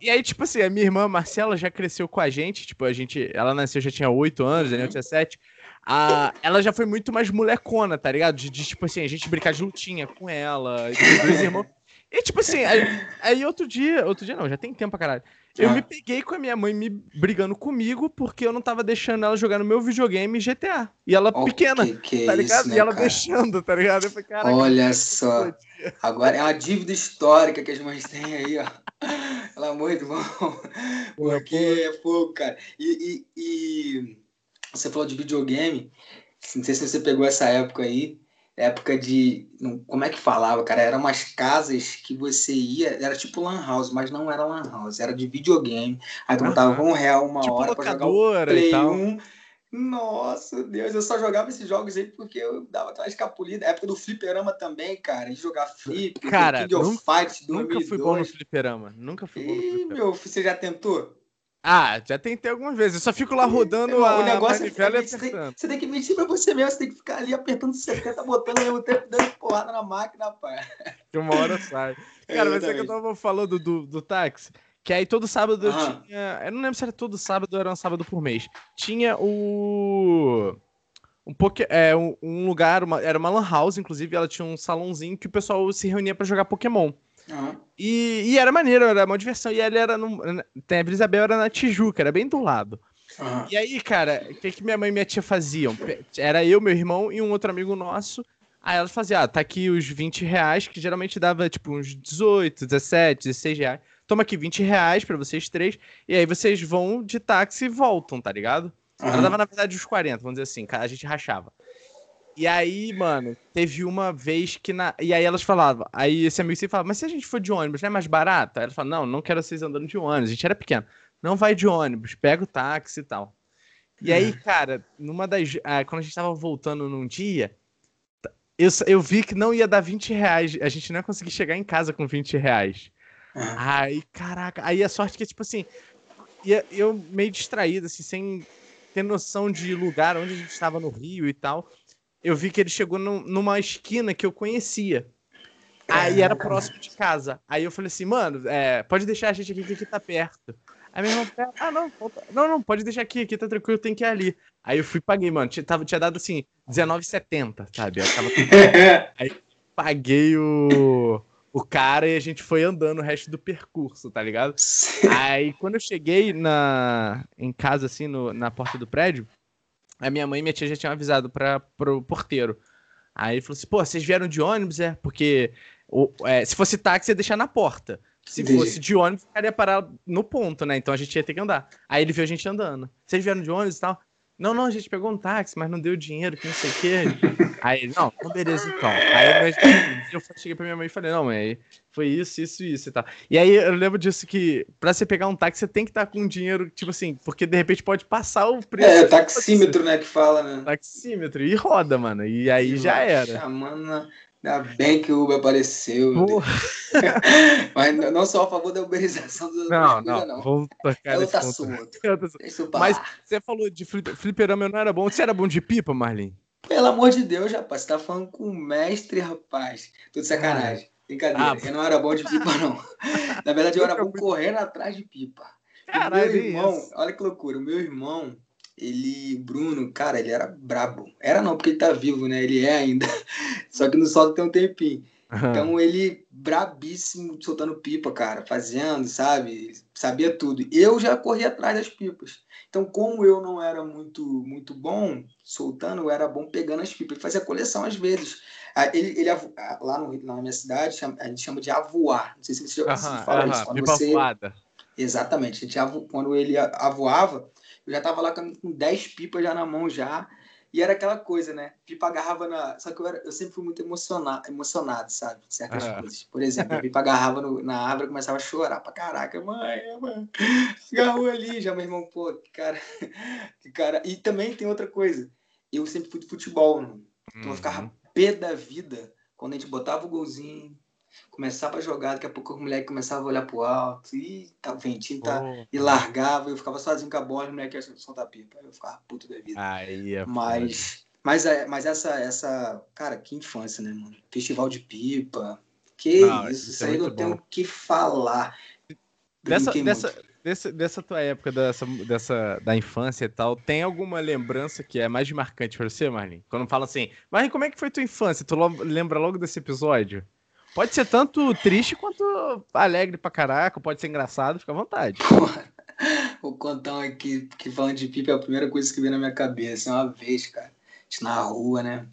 E 0.00 0.10
aí, 0.10 0.22
tipo 0.22 0.42
assim, 0.44 0.62
a 0.62 0.70
minha 0.70 0.84
irmã 0.84 1.06
Marcela 1.08 1.56
já 1.56 1.70
cresceu 1.70 2.08
com 2.08 2.20
a 2.20 2.28
gente, 2.28 2.66
tipo, 2.66 2.84
a 2.84 2.92
gente, 2.92 3.30
ela 3.34 3.54
nasceu, 3.54 3.80
já 3.80 3.90
tinha 3.90 4.10
8 4.10 4.44
anos, 4.44 4.64
uhum. 4.64 4.70
Daniel 4.72 4.88
tinha 4.88 5.02
7. 5.02 5.38
A, 5.84 6.32
ela 6.42 6.62
já 6.62 6.72
foi 6.72 6.86
muito 6.86 7.12
mais 7.12 7.30
molecona, 7.30 7.98
tá 7.98 8.10
ligado? 8.10 8.36
De, 8.36 8.50
de, 8.50 8.64
tipo 8.64 8.84
assim, 8.84 9.02
a 9.02 9.08
gente 9.08 9.28
brincar 9.28 9.52
de 9.52 9.62
lutinha 9.62 10.06
com 10.06 10.28
ela, 10.28 10.90
dois 11.22 11.40
irmãos. 11.40 11.66
E 12.12 12.22
tipo 12.22 12.40
assim, 12.40 12.62
aí, 12.64 13.00
aí, 13.22 13.44
outro 13.46 13.66
dia, 13.66 14.04
outro 14.04 14.26
dia 14.26 14.36
não, 14.36 14.46
já 14.46 14.58
tem 14.58 14.74
tempo 14.74 14.90
pra 14.90 14.98
caralho. 14.98 15.22
Eu 15.56 15.70
ah. 15.70 15.72
me 15.72 15.82
peguei 15.82 16.22
com 16.22 16.34
a 16.34 16.38
minha 16.38 16.54
mãe 16.54 16.74
me 16.74 16.90
brigando 16.90 17.56
comigo 17.56 18.10
porque 18.10 18.46
eu 18.46 18.52
não 18.52 18.60
tava 18.60 18.84
deixando 18.84 19.24
ela 19.24 19.36
jogar 19.36 19.58
no 19.58 19.64
meu 19.64 19.80
videogame 19.80 20.38
GTA. 20.38 20.90
E 21.06 21.14
ela 21.14 21.32
oh, 21.34 21.44
pequena, 21.44 21.86
que 21.86 21.96
que 21.96 22.22
é 22.24 22.26
tá 22.26 22.34
ligado? 22.34 22.60
Isso, 22.60 22.68
né, 22.68 22.76
e 22.76 22.78
ela 22.78 22.92
cara? 22.92 23.02
deixando, 23.02 23.62
tá 23.62 23.74
ligado? 23.74 24.04
Eu 24.04 24.10
falei, 24.10 24.54
Olha 24.54 24.92
só. 24.92 25.52
Agora 26.02 26.36
é 26.36 26.42
uma 26.42 26.52
dívida 26.52 26.92
histórica 26.92 27.62
que 27.62 27.70
as 27.70 27.78
mães 27.78 28.04
têm 28.04 28.34
aí, 28.34 28.58
ó. 28.58 28.66
Pelo 29.54 29.66
amor 29.66 29.90
de 29.90 30.04
Deus. 30.04 30.26
Porque 31.16 31.56
é 31.56 31.92
pouco, 31.98 32.34
cara. 32.34 32.56
E, 32.78 33.26
e, 33.36 33.42
e 33.42 34.18
você 34.72 34.90
falou 34.90 35.06
de 35.06 35.16
videogame. 35.16 35.90
Não 36.54 36.64
sei 36.64 36.74
se 36.74 36.86
você 36.86 37.00
pegou 37.00 37.24
essa 37.24 37.46
época 37.46 37.82
aí 37.82 38.21
época 38.62 38.98
de. 38.98 39.48
Como 39.86 40.04
é 40.04 40.08
que 40.08 40.18
falava, 40.18 40.62
cara? 40.64 40.82
Eram 40.82 40.98
umas 40.98 41.24
casas 41.24 41.96
que 41.96 42.16
você 42.16 42.52
ia, 42.52 42.98
era 43.02 43.16
tipo 43.16 43.40
Lan 43.40 43.64
House, 43.64 43.92
mas 43.92 44.10
não 44.10 44.30
era 44.30 44.44
Lan 44.44 44.62
House, 44.70 45.00
era 45.00 45.12
de 45.12 45.26
videogame. 45.26 45.98
Aí 46.26 46.36
tu 46.36 46.44
botava 46.44 46.82
um 46.82 46.92
real 46.92 47.26
uma 47.26 47.40
tipo 47.40 47.54
hora 47.54 47.74
pra 47.74 47.92
jogar 47.92 48.06
o 48.06 48.44
Play 48.44 48.74
1. 48.74 49.18
Nossa, 49.72 50.62
Deus, 50.64 50.94
eu 50.94 51.00
só 51.00 51.18
jogava 51.18 51.48
esses 51.48 51.66
jogos 51.66 51.96
aí 51.96 52.04
porque 52.04 52.38
eu 52.38 52.66
dava 52.70 52.90
aquela 52.90 53.08
escapulida. 53.08 53.64
Época 53.64 53.86
do 53.86 53.96
fliperama 53.96 54.52
também, 54.52 54.96
cara. 54.98 55.30
De 55.30 55.34
jogar 55.34 55.66
flip, 55.66 56.20
cara, 56.20 56.68
King 56.68 56.74
nunca, 56.74 56.88
of 56.88 56.98
Fight 56.98 57.46
2002. 57.46 57.48
Nunca 57.48 57.88
fui 57.88 57.98
bom 57.98 58.16
no 58.18 58.24
fliperama. 58.24 58.94
Nunca 58.94 59.26
fui 59.26 59.42
bom 59.42 59.54
no 59.54 59.62
fliperama. 59.62 59.94
meu, 59.94 60.12
você 60.12 60.42
já 60.42 60.54
tentou? 60.54 61.21
Ah, 61.62 62.00
já 62.04 62.18
tentei 62.18 62.50
algumas 62.50 62.76
vezes. 62.76 62.94
Eu 62.94 63.00
só 63.00 63.12
fico 63.12 63.36
lá 63.36 63.44
rodando 63.44 64.00
o 64.00 64.04
a 64.04 64.24
negócio 64.24 64.62
manivela 64.62 64.96
é, 64.96 65.02
e 65.02 65.04
apertando. 65.04 65.54
Você 65.56 65.68
tem, 65.68 65.78
que 65.78 65.86
mentir 65.86 66.16
pra 66.16 66.24
você 66.24 66.52
mesmo. 66.52 66.72
Você 66.72 66.78
tem 66.78 66.88
que 66.88 66.96
ficar 66.96 67.18
ali 67.18 67.32
apertando 67.32 67.74
70, 67.74 68.24
botando 68.24 68.58
ao 68.58 68.64
mesmo 68.64 68.82
tempo, 68.82 69.06
dando 69.08 69.30
porrada 69.38 69.70
na 69.70 69.82
máquina, 69.82 70.32
pai. 70.32 70.58
Que 71.12 71.18
uma 71.18 71.36
hora 71.36 71.58
sai. 71.58 71.94
Cara, 72.26 72.50
mas 72.50 72.64
é 72.64 72.74
que 72.74 72.80
eu 72.80 72.86
tava 72.86 73.14
falando 73.14 73.60
do, 73.60 73.86
do 73.86 74.02
táxi. 74.02 74.50
Que 74.82 74.92
aí 74.92 75.06
todo 75.06 75.28
sábado 75.28 75.64
eu 75.64 75.72
tinha. 75.72 76.42
Eu 76.44 76.50
não 76.50 76.62
lembro 76.62 76.74
se 76.74 76.82
era 76.82 76.92
todo 76.92 77.16
sábado 77.16 77.54
ou 77.54 77.60
era 77.60 77.70
um 77.70 77.76
sábado 77.76 78.04
por 78.04 78.20
mês. 78.20 78.48
Tinha 78.76 79.16
o. 79.16 80.56
Um, 81.24 81.32
poke, 81.32 81.64
é, 81.68 81.94
um, 81.94 82.16
um 82.20 82.46
lugar, 82.46 82.82
uma, 82.82 83.00
era 83.00 83.16
uma 83.16 83.30
lan 83.30 83.48
house, 83.48 83.78
inclusive, 83.78 84.16
ela 84.16 84.26
tinha 84.26 84.44
um 84.44 84.56
salãozinho 84.56 85.16
que 85.16 85.28
o 85.28 85.30
pessoal 85.30 85.72
se 85.72 85.86
reunia 85.86 86.16
para 86.16 86.26
jogar 86.26 86.44
Pokémon. 86.44 86.92
Uhum. 87.28 87.56
E, 87.78 88.22
e, 88.26 88.38
era 88.38 88.50
maneiro, 88.50 88.84
era 88.84 89.04
uma 89.04 89.18
diversão. 89.18 89.52
E 89.52 89.60
ele 89.60 89.78
era 89.78 89.96
no. 89.96 90.20
Tem 90.66 90.80
a 90.80 90.90
Isabel 90.90 91.24
era 91.24 91.36
na 91.36 91.50
Tijuca, 91.50 92.02
era 92.02 92.12
bem 92.12 92.28
do 92.28 92.40
lado. 92.40 92.80
Uhum. 93.18 93.46
E 93.50 93.56
aí, 93.56 93.80
cara, 93.80 94.26
o 94.30 94.34
que, 94.34 94.50
que 94.50 94.64
minha 94.64 94.78
mãe 94.78 94.88
e 94.88 94.92
minha 94.92 95.04
tia 95.04 95.22
faziam? 95.22 95.76
Era 96.16 96.44
eu, 96.44 96.60
meu 96.60 96.74
irmão 96.74 97.12
e 97.12 97.20
um 97.20 97.30
outro 97.30 97.50
amigo 97.50 97.76
nosso. 97.76 98.24
Aí 98.62 98.76
elas 98.76 98.92
faziam, 98.92 99.20
ah, 99.20 99.28
tá 99.28 99.40
aqui 99.40 99.68
os 99.68 99.88
20 99.88 100.24
reais, 100.24 100.68
que 100.68 100.80
geralmente 100.80 101.18
dava 101.18 101.48
tipo 101.48 101.76
uns 101.76 101.96
18, 101.96 102.66
17, 102.66 103.28
16 103.28 103.58
reais. 103.58 103.80
Toma 104.06 104.22
aqui 104.22 104.36
20 104.36 104.62
reais 104.62 105.04
pra 105.04 105.16
vocês 105.16 105.48
três. 105.48 105.78
E 106.06 106.14
aí 106.14 106.24
vocês 106.26 106.62
vão 106.62 107.02
de 107.02 107.18
táxi 107.18 107.64
e 107.64 107.68
voltam, 107.68 108.20
tá 108.20 108.30
ligado? 108.30 108.72
Uhum. 109.00 109.08
Ela 109.08 109.22
dava, 109.22 109.38
na 109.38 109.44
verdade, 109.44 109.76
os 109.76 109.84
40, 109.84 110.18
vamos 110.18 110.34
dizer 110.34 110.42
assim, 110.42 110.66
a 110.70 110.86
gente 110.86 111.04
rachava. 111.06 111.52
E 112.36 112.46
aí, 112.46 112.92
mano, 112.92 113.36
teve 113.52 113.84
uma 113.84 114.12
vez 114.12 114.56
que 114.56 114.72
na. 114.72 114.94
E 115.00 115.12
aí 115.12 115.24
elas 115.24 115.42
falavam. 115.42 115.86
Aí 115.92 116.24
esse 116.24 116.40
amigo 116.40 116.56
sempre 116.56 116.70
falava, 116.70 116.88
mas 116.88 116.98
se 116.98 117.04
a 117.04 117.08
gente 117.08 117.26
for 117.26 117.40
de 117.40 117.52
ônibus, 117.52 117.82
não 117.82 117.88
é 117.88 117.90
mais 117.90 118.06
barato? 118.06 118.58
Aí 118.58 118.64
ela 118.64 118.72
falava, 118.72 118.96
não, 118.96 119.06
não 119.06 119.22
quero 119.22 119.42
vocês 119.42 119.62
andando 119.62 119.86
de 119.86 119.98
ônibus. 119.98 120.30
A 120.30 120.32
gente 120.32 120.46
era 120.46 120.54
pequeno. 120.54 120.86
Não 121.22 121.36
vai 121.36 121.54
de 121.54 121.66
ônibus, 121.66 122.14
pega 122.14 122.42
o 122.42 122.46
táxi 122.46 123.00
e 123.00 123.02
tal. 123.04 123.36
E 124.00 124.12
aí, 124.12 124.32
cara, 124.32 124.84
numa 124.98 125.28
das. 125.28 125.56
Ah, 125.62 125.84
quando 125.84 126.00
a 126.00 126.02
gente 126.02 126.14
tava 126.14 126.34
voltando 126.34 126.88
num 126.88 127.06
dia, 127.06 127.54
eu, 128.58 128.68
eu 128.86 129.00
vi 129.00 129.22
que 129.22 129.34
não 129.34 129.54
ia 129.54 129.68
dar 129.68 129.80
20 129.80 130.12
reais. 130.12 130.58
A 130.60 130.68
gente 130.68 130.90
não 130.90 130.98
ia 130.98 131.04
conseguir 131.04 131.30
chegar 131.30 131.56
em 131.56 131.62
casa 131.62 131.92
com 131.92 132.06
20 132.06 132.36
reais. 132.36 132.90
Uhum. 133.36 133.42
Aí, 133.56 134.02
caraca. 134.12 134.64
Aí 134.64 134.82
a 134.82 134.88
sorte 134.88 135.16
que, 135.16 135.24
tipo 135.24 135.42
assim, 135.42 135.64
eu 136.70 136.94
meio 137.10 137.30
distraído, 137.30 137.86
assim, 137.86 138.02
sem 138.02 138.46
ter 138.92 139.02
noção 139.02 139.50
de 139.50 139.74
lugar 139.74 140.16
onde 140.16 140.32
a 140.34 140.36
gente 140.36 140.50
estava 140.50 140.80
no 140.80 140.90
Rio 140.90 141.28
e 141.28 141.32
tal 141.32 141.70
eu 142.22 142.36
vi 142.36 142.50
que 142.50 142.60
ele 142.60 142.70
chegou 142.70 142.98
numa 142.98 143.58
esquina 143.58 144.14
que 144.14 144.24
eu 144.24 144.32
conhecia. 144.32 145.06
Aí 145.88 146.22
era 146.22 146.36
próximo 146.36 146.78
de 146.78 146.90
casa. 146.90 147.40
Aí 147.46 147.64
eu 147.64 147.70
falei 147.70 147.88
assim, 147.88 148.04
mano, 148.04 148.48
é, 148.48 148.82
pode 148.82 149.04
deixar 149.04 149.30
a 149.30 149.32
gente 149.32 149.52
aqui, 149.52 149.64
que 149.64 149.72
aqui 149.72 149.86
tá 149.86 150.00
perto. 150.00 150.54
Aí 150.92 151.02
meu 151.02 151.10
irmão, 151.10 151.26
ah, 151.58 151.70
não, 151.70 151.92
não, 152.30 152.48
não, 152.48 152.62
pode 152.62 152.84
deixar 152.84 153.02
aqui, 153.02 153.22
aqui 153.22 153.36
tá 153.36 153.48
tranquilo, 153.48 153.78
tem 153.78 153.94
que 153.94 154.04
ir 154.04 154.06
ali. 154.06 154.36
Aí 154.62 154.78
eu 154.78 154.84
fui 154.84 154.98
e 154.98 155.02
paguei, 155.02 155.30
mano. 155.30 155.48
Tinha, 155.48 155.64
tava, 155.64 155.84
tinha 155.84 155.98
dado 155.98 156.16
assim, 156.16 156.44
R$19,70, 156.68 157.66
sabe? 157.74 158.00
Eu 158.00 158.14
tava... 158.14 158.28
Aí 159.18 159.32
paguei 159.74 160.36
o, 160.36 161.22
o 161.52 161.64
cara 161.64 162.06
e 162.06 162.16
a 162.16 162.20
gente 162.20 162.42
foi 162.42 162.62
andando 162.62 163.00
o 163.00 163.02
resto 163.02 163.30
do 163.30 163.38
percurso, 163.38 164.10
tá 164.10 164.22
ligado? 164.22 164.54
Aí 165.10 165.52
quando 165.54 165.74
eu 165.74 165.80
cheguei 165.80 166.32
na, 166.32 167.24
em 167.38 167.52
casa, 167.52 167.86
assim, 167.86 168.06
no, 168.06 168.32
na 168.32 168.50
porta 168.50 168.76
do 168.76 168.86
prédio, 168.86 169.26
a 170.02 170.10
minha 170.10 170.26
mãe 170.26 170.40
e 170.40 170.42
minha 170.42 170.52
tia 170.52 170.66
já 170.66 170.76
tinham 170.76 170.92
avisado 170.92 171.30
para 171.30 171.60
pro 171.60 172.02
porteiro. 172.02 172.58
Aí 173.14 173.36
ele 173.36 173.40
falou 173.40 173.56
assim: 173.56 173.66
pô, 173.66 173.78
vocês 173.78 174.04
vieram 174.04 174.26
de 174.26 174.42
ônibus? 174.42 174.80
É, 174.80 174.96
porque 175.02 175.52
o, 175.88 176.12
é, 176.24 176.44
se 176.44 176.56
fosse 176.56 176.76
táxi, 176.76 177.12
ia 177.12 177.14
deixar 177.14 177.36
na 177.36 177.46
porta. 177.46 178.00
Se 178.26 178.44
fosse 178.44 178.78
de 178.78 178.94
ônibus, 178.94 179.24
o 179.24 179.28
cara 179.28 179.46
ia 179.46 179.52
parar 179.52 179.88
no 180.06 180.22
ponto, 180.22 180.64
né? 180.64 180.76
Então 180.76 180.94
a 180.94 180.96
gente 180.96 181.14
ia 181.14 181.24
ter 181.24 181.34
que 181.34 181.40
andar. 181.40 181.68
Aí 181.88 182.02
ele 182.02 182.12
viu 182.12 182.22
a 182.22 182.26
gente 182.26 182.48
andando. 182.48 182.88
Vocês 183.04 183.22
vieram 183.22 183.42
de 183.42 183.50
ônibus 183.50 183.78
e 183.78 183.80
tal? 183.80 184.00
Não, 184.38 184.52
não, 184.52 184.64
a 184.64 184.70
gente 184.70 184.90
pegou 184.90 185.10
um 185.10 185.16
táxi, 185.16 185.58
mas 185.58 185.70
não 185.70 185.80
deu 185.80 185.96
dinheiro, 185.96 186.36
que 186.36 186.46
não 186.46 186.54
sei 186.54 186.70
o 186.70 186.74
quê. 186.74 187.02
Aí 187.62 187.84
ele, 187.84 187.92
não, 187.96 188.12
então 188.18 188.32
beleza 188.32 188.68
então. 188.68 188.90
Aí 188.90 189.54
eu 190.12 190.20
cheguei 190.36 190.56
pra 190.56 190.64
minha 190.64 190.76
mãe 190.76 190.86
e 190.86 190.90
falei, 190.90 191.12
não, 191.12 191.26
mãe, 191.26 191.56
foi 191.92 192.08
isso, 192.08 192.40
isso, 192.40 192.64
isso 192.64 192.88
e 192.88 192.92
tal. 192.92 193.04
E 193.30 193.38
aí 193.38 193.54
eu 193.54 193.72
lembro 193.74 193.96
disso 194.00 194.26
que 194.26 194.66
pra 194.80 194.92
você 194.92 195.06
pegar 195.06 195.28
um 195.28 195.36
táxi, 195.36 195.60
você 195.60 195.68
tem 195.68 195.84
que 195.84 195.92
estar 195.92 196.06
com 196.06 196.26
dinheiro, 196.26 196.68
tipo 196.70 196.90
assim, 196.90 197.14
porque 197.24 197.46
de 197.46 197.56
repente 197.56 197.80
pode 197.80 198.04
passar 198.04 198.48
o 198.48 198.60
preço. 198.66 198.88
É, 198.88 199.06
taxímetro, 199.06 199.84
né, 199.84 199.96
que 199.96 200.04
fala, 200.04 200.42
né? 200.42 200.62
Taxímetro, 200.64 201.40
e 201.44 201.54
roda, 201.54 201.96
mano. 201.96 202.26
E 202.26 202.50
aí 202.50 202.72
e 202.72 202.76
já 202.78 202.98
era. 202.98 203.38
Chamando 203.38 204.08
Ainda 204.44 204.60
bem 204.76 205.00
que 205.00 205.12
o 205.12 205.22
Uber 205.22 205.38
apareceu. 205.38 206.12
Mas 207.74 207.96
não 208.12 208.26
sou 208.26 208.42
a 208.42 208.50
favor 208.50 208.72
da 208.72 208.82
uberização 208.82 209.50
do 209.52 209.68
Não, 209.68 210.02
não, 210.02 210.26
não. 210.26 210.42
Vou 210.42 210.68
tocar 210.82 211.14
Eu 211.14 211.26
tá 211.28 211.40
solto. 211.40 211.98
Mas 212.78 213.00
você 213.24 213.40
falou 213.40 213.70
de 213.70 213.84
fliperama, 213.84 214.68
não 214.68 214.78
era 214.78 214.92
bom. 214.92 215.08
Você 215.08 215.22
era 215.22 215.32
bom 215.32 215.46
de 215.46 215.60
pipa, 215.60 215.94
Marlin? 215.94 216.36
Pelo 216.68 216.88
amor 216.88 217.10
de 217.10 217.22
Deus, 217.22 217.52
rapaz. 217.52 217.82
Você 217.82 217.88
tá 217.88 217.98
falando 217.98 218.30
com 218.30 218.44
o 218.44 218.54
mestre, 218.54 219.20
rapaz. 219.20 219.92
Tudo 220.12 220.24
sacanagem. 220.24 220.90
Brincadeira. 221.06 221.52
Ah, 221.52 221.66
eu 221.66 221.72
não 221.72 221.84
era 221.84 221.98
bom 221.98 222.14
de 222.14 222.24
pipa, 222.24 222.56
não. 222.58 222.82
Na 223.44 223.52
verdade, 223.52 223.78
eu 223.78 223.84
era 223.84 223.96
bom 223.96 224.12
correndo 224.12 224.58
atrás 224.58 224.96
de 224.96 225.04
pipa. 225.04 225.44
Caralho, 225.86 226.32
meu 226.32 226.44
irmão, 226.44 226.90
olha 226.94 227.12
que 227.12 227.22
loucura. 227.22 227.58
O 227.58 227.60
meu 227.60 227.78
irmão, 227.78 228.36
ele, 228.76 229.36
Bruno, 229.38 229.92
cara, 229.92 230.18
ele 230.18 230.30
era 230.30 230.46
brabo. 230.46 231.06
Era 231.20 231.42
não, 231.42 231.56
porque 231.56 231.70
ele 231.70 231.78
tá 231.78 231.92
vivo, 231.92 232.26
né? 232.26 232.42
Ele 232.42 232.64
é 232.64 232.78
ainda. 232.78 233.06
Só 233.70 233.88
que 233.88 233.96
no 233.96 234.06
solo 234.06 234.34
tem 234.34 234.44
um 234.44 234.50
tempinho. 234.50 235.04
Uhum. 235.32 235.50
Então 235.50 235.80
ele 235.80 236.26
brabíssimo 236.30 237.42
soltando 237.42 237.76
pipa, 237.76 238.12
cara, 238.12 238.44
fazendo, 238.44 239.08
sabe? 239.08 239.72
Sabia 239.94 240.36
tudo. 240.36 240.66
Eu 240.70 241.00
já 241.00 241.16
corri 241.16 241.44
atrás 241.44 241.76
das 241.76 241.88
pipas. 241.88 242.40
Então, 242.68 242.84
como 242.84 243.24
eu 243.24 243.40
não 243.40 243.62
era 243.62 243.82
muito 243.84 244.22
muito 244.46 244.74
bom 244.74 245.24
soltando, 245.42 246.02
eu 246.02 246.10
era 246.10 246.28
bom 246.28 246.46
pegando 246.46 246.82
as 246.82 246.92
pipas. 246.92 247.16
Ele 247.16 247.22
fazia 247.22 247.40
coleção 247.40 247.84
às 247.84 247.96
vezes. 247.96 248.42
Ele, 248.92 249.20
ele 249.20 249.30
lá, 249.80 249.98
no, 249.98 250.12
lá 250.26 250.34
na 250.36 250.42
minha 250.42 250.52
cidade, 250.52 250.98
a 251.18 251.28
gente 251.28 251.42
chama 251.42 251.60
de 251.60 251.70
avoar. 251.70 252.34
Não 252.36 252.42
sei 252.42 252.54
se 252.54 252.68
você 252.68 252.84
já 252.84 252.92
uhum, 252.92 253.24
fala 253.24 253.44
uhum, 253.44 253.52
isso. 253.52 253.64
Quando 253.64 253.76
pipa 253.76 253.96
você... 253.96 254.12
voada. 254.12 254.54
Exatamente. 254.96 255.64
A 255.64 255.68
gente, 255.68 256.08
quando 256.10 256.36
ele 256.36 256.58
avoava, 256.58 257.50
eu 257.86 257.92
já 257.92 258.00
tava 258.00 258.20
lá 258.20 258.32
com 258.32 258.72
10 258.72 259.08
pipas 259.08 259.42
já 259.42 259.54
na 259.54 259.66
mão 259.66 259.88
já. 259.88 260.28
E 260.72 260.80
era 260.80 260.94
aquela 260.94 261.18
coisa, 261.18 261.52
né? 261.52 261.74
Pipa 261.84 262.06
agarrava 262.06 262.48
na. 262.48 262.78
Só 262.78 262.92
que 262.92 263.02
eu, 263.02 263.06
era, 263.06 263.18
eu 263.18 263.32
sempre 263.32 263.52
fui 263.52 263.62
muito 263.62 263.82
emocionado, 263.82 264.48
emocionado 264.48 265.12
sabe? 265.12 265.42
Certas 265.46 265.84
ah. 265.84 266.00
coisas. 266.00 266.24
Por 266.24 266.40
exemplo, 266.40 266.74
a 266.74 266.80
pipa 266.80 266.98
agarrava 267.00 267.42
no, 267.42 267.62
na 267.62 267.76
árvore 267.76 268.04
e 268.04 268.08
começava 268.08 268.38
a 268.38 268.40
chorar 268.40 268.80
pra 268.80 268.90
caraca. 268.90 269.38
Mãe, 269.42 269.82
mãe, 270.00 270.30
agarrou 270.90 271.28
ali. 271.28 271.60
Já 271.60 271.74
meu 271.74 271.84
irmão, 271.84 272.08
pô, 272.10 272.32
que 272.34 272.50
cara. 272.50 272.80
Que 273.60 273.70
cara. 273.70 274.02
E 274.04 274.16
também 274.16 274.56
tem 274.56 274.66
outra 274.66 274.86
coisa. 274.86 275.30
Eu 275.70 275.86
sempre 275.86 276.10
fui 276.10 276.20
de 276.20 276.26
futebol, 276.26 276.80
né? 276.80 276.98
Então 277.36 277.50
eu 277.50 277.56
ficava 277.56 277.82
uhum. 277.82 277.90
pé 278.14 278.32
da 278.32 278.54
vida 278.54 279.12
quando 279.36 279.52
a 279.52 279.58
gente 279.58 279.68
botava 279.68 280.06
o 280.06 280.08
golzinho, 280.08 280.78
começava 281.30 281.78
a 281.78 281.80
jogar, 281.80 282.14
daqui 282.14 282.26
a 282.26 282.30
pouco 282.30 282.54
o 282.54 282.60
moleque 282.60 282.86
começava 282.86 283.22
a 283.22 283.26
olhar 283.26 283.46
pro 283.46 283.62
alto, 283.62 284.14
e 284.14 284.50
tá, 284.60 284.72
o 284.72 284.78
ventinho 284.78 285.20
tá, 285.20 285.42
oh. 285.42 285.66
e 285.72 285.78
largava, 285.78 286.50
eu 286.50 286.56
ficava 286.56 286.78
sozinho 286.78 287.10
com 287.10 287.16
a 287.16 287.20
bola, 287.20 287.48
o 287.48 287.52
moleque 287.52 287.76
ia 287.76 287.82
soltar 287.82 288.26
pipa. 288.26 288.58
Eu 288.62 288.72
ficava 288.72 289.02
puto 289.08 289.28
da 289.28 289.36
vida. 289.36 289.54
Aí 289.56 290.14
é 290.14 290.26
mas, 290.26 291.06
mas, 291.22 291.46
é, 291.46 291.66
mas 291.66 291.86
essa, 291.86 292.10
essa, 292.20 292.82
cara, 292.94 293.16
que 293.16 293.36
infância, 293.36 293.82
né, 293.82 293.92
mano? 293.92 294.16
Festival 294.30 294.68
de 294.68 294.80
pipa. 294.80 295.60
Que 295.96 296.20
não, 296.20 296.48
isso, 296.48 296.70
isso, 296.70 296.84
é 296.84 296.88
aí 296.88 296.98
não 296.98 297.10
bom. 297.10 297.14
tenho 297.14 297.34
o 297.34 297.42
que 297.48 297.64
falar. 297.64 298.58
Dessa, 299.44 299.72
dessa, 299.72 300.22
dessa, 300.42 300.72
dessa 300.72 301.02
tua 301.02 301.20
época, 301.20 301.52
dessa, 301.52 301.86
dessa, 301.86 302.58
da 302.64 302.76
infância 302.76 303.24
e 303.24 303.28
tal, 303.28 303.56
tem 303.56 303.82
alguma 303.82 304.20
lembrança 304.20 304.82
que 304.82 304.98
é 304.98 305.08
mais 305.08 305.30
marcante 305.30 305.76
pra 305.76 305.88
você, 305.88 306.10
Marlene? 306.10 306.44
Quando 306.48 306.68
fala 306.68 306.84
assim, 306.84 307.10
Marlene, 307.30 307.50
como 307.50 307.64
é 307.64 307.70
que 307.70 307.78
foi 307.78 307.90
tua 307.90 308.02
infância? 308.02 308.44
Tu 308.44 308.54
lembra 308.82 309.18
logo 309.18 309.38
desse 309.38 309.58
episódio? 309.58 310.26
Pode 310.74 310.94
ser 310.94 311.06
tanto 311.06 311.54
triste 311.54 311.94
quanto 311.94 312.64
alegre 312.72 313.18
pra 313.18 313.30
caraca, 313.30 313.80
pode 313.80 314.00
ser 314.00 314.08
engraçado, 314.08 314.58
fica 314.58 314.72
à 314.72 314.74
vontade. 314.74 315.18
Porra, 315.28 315.64
vou 316.40 316.56
contar 316.56 316.94
um 316.94 317.00
aqui, 317.00 317.48
que 317.58 317.70
falando 317.70 317.96
de 317.96 318.08
pipa 318.08 318.30
é 318.30 318.34
a 318.34 318.38
primeira 318.38 318.70
coisa 318.70 318.92
que 318.92 319.00
veio 319.00 319.12
na 319.12 319.18
minha 319.18 319.34
cabeça. 319.34 319.92
Uma 319.92 320.08
vez, 320.08 320.46
cara, 320.46 320.72
na 321.20 321.40
rua, 321.42 321.82
né? 321.82 322.06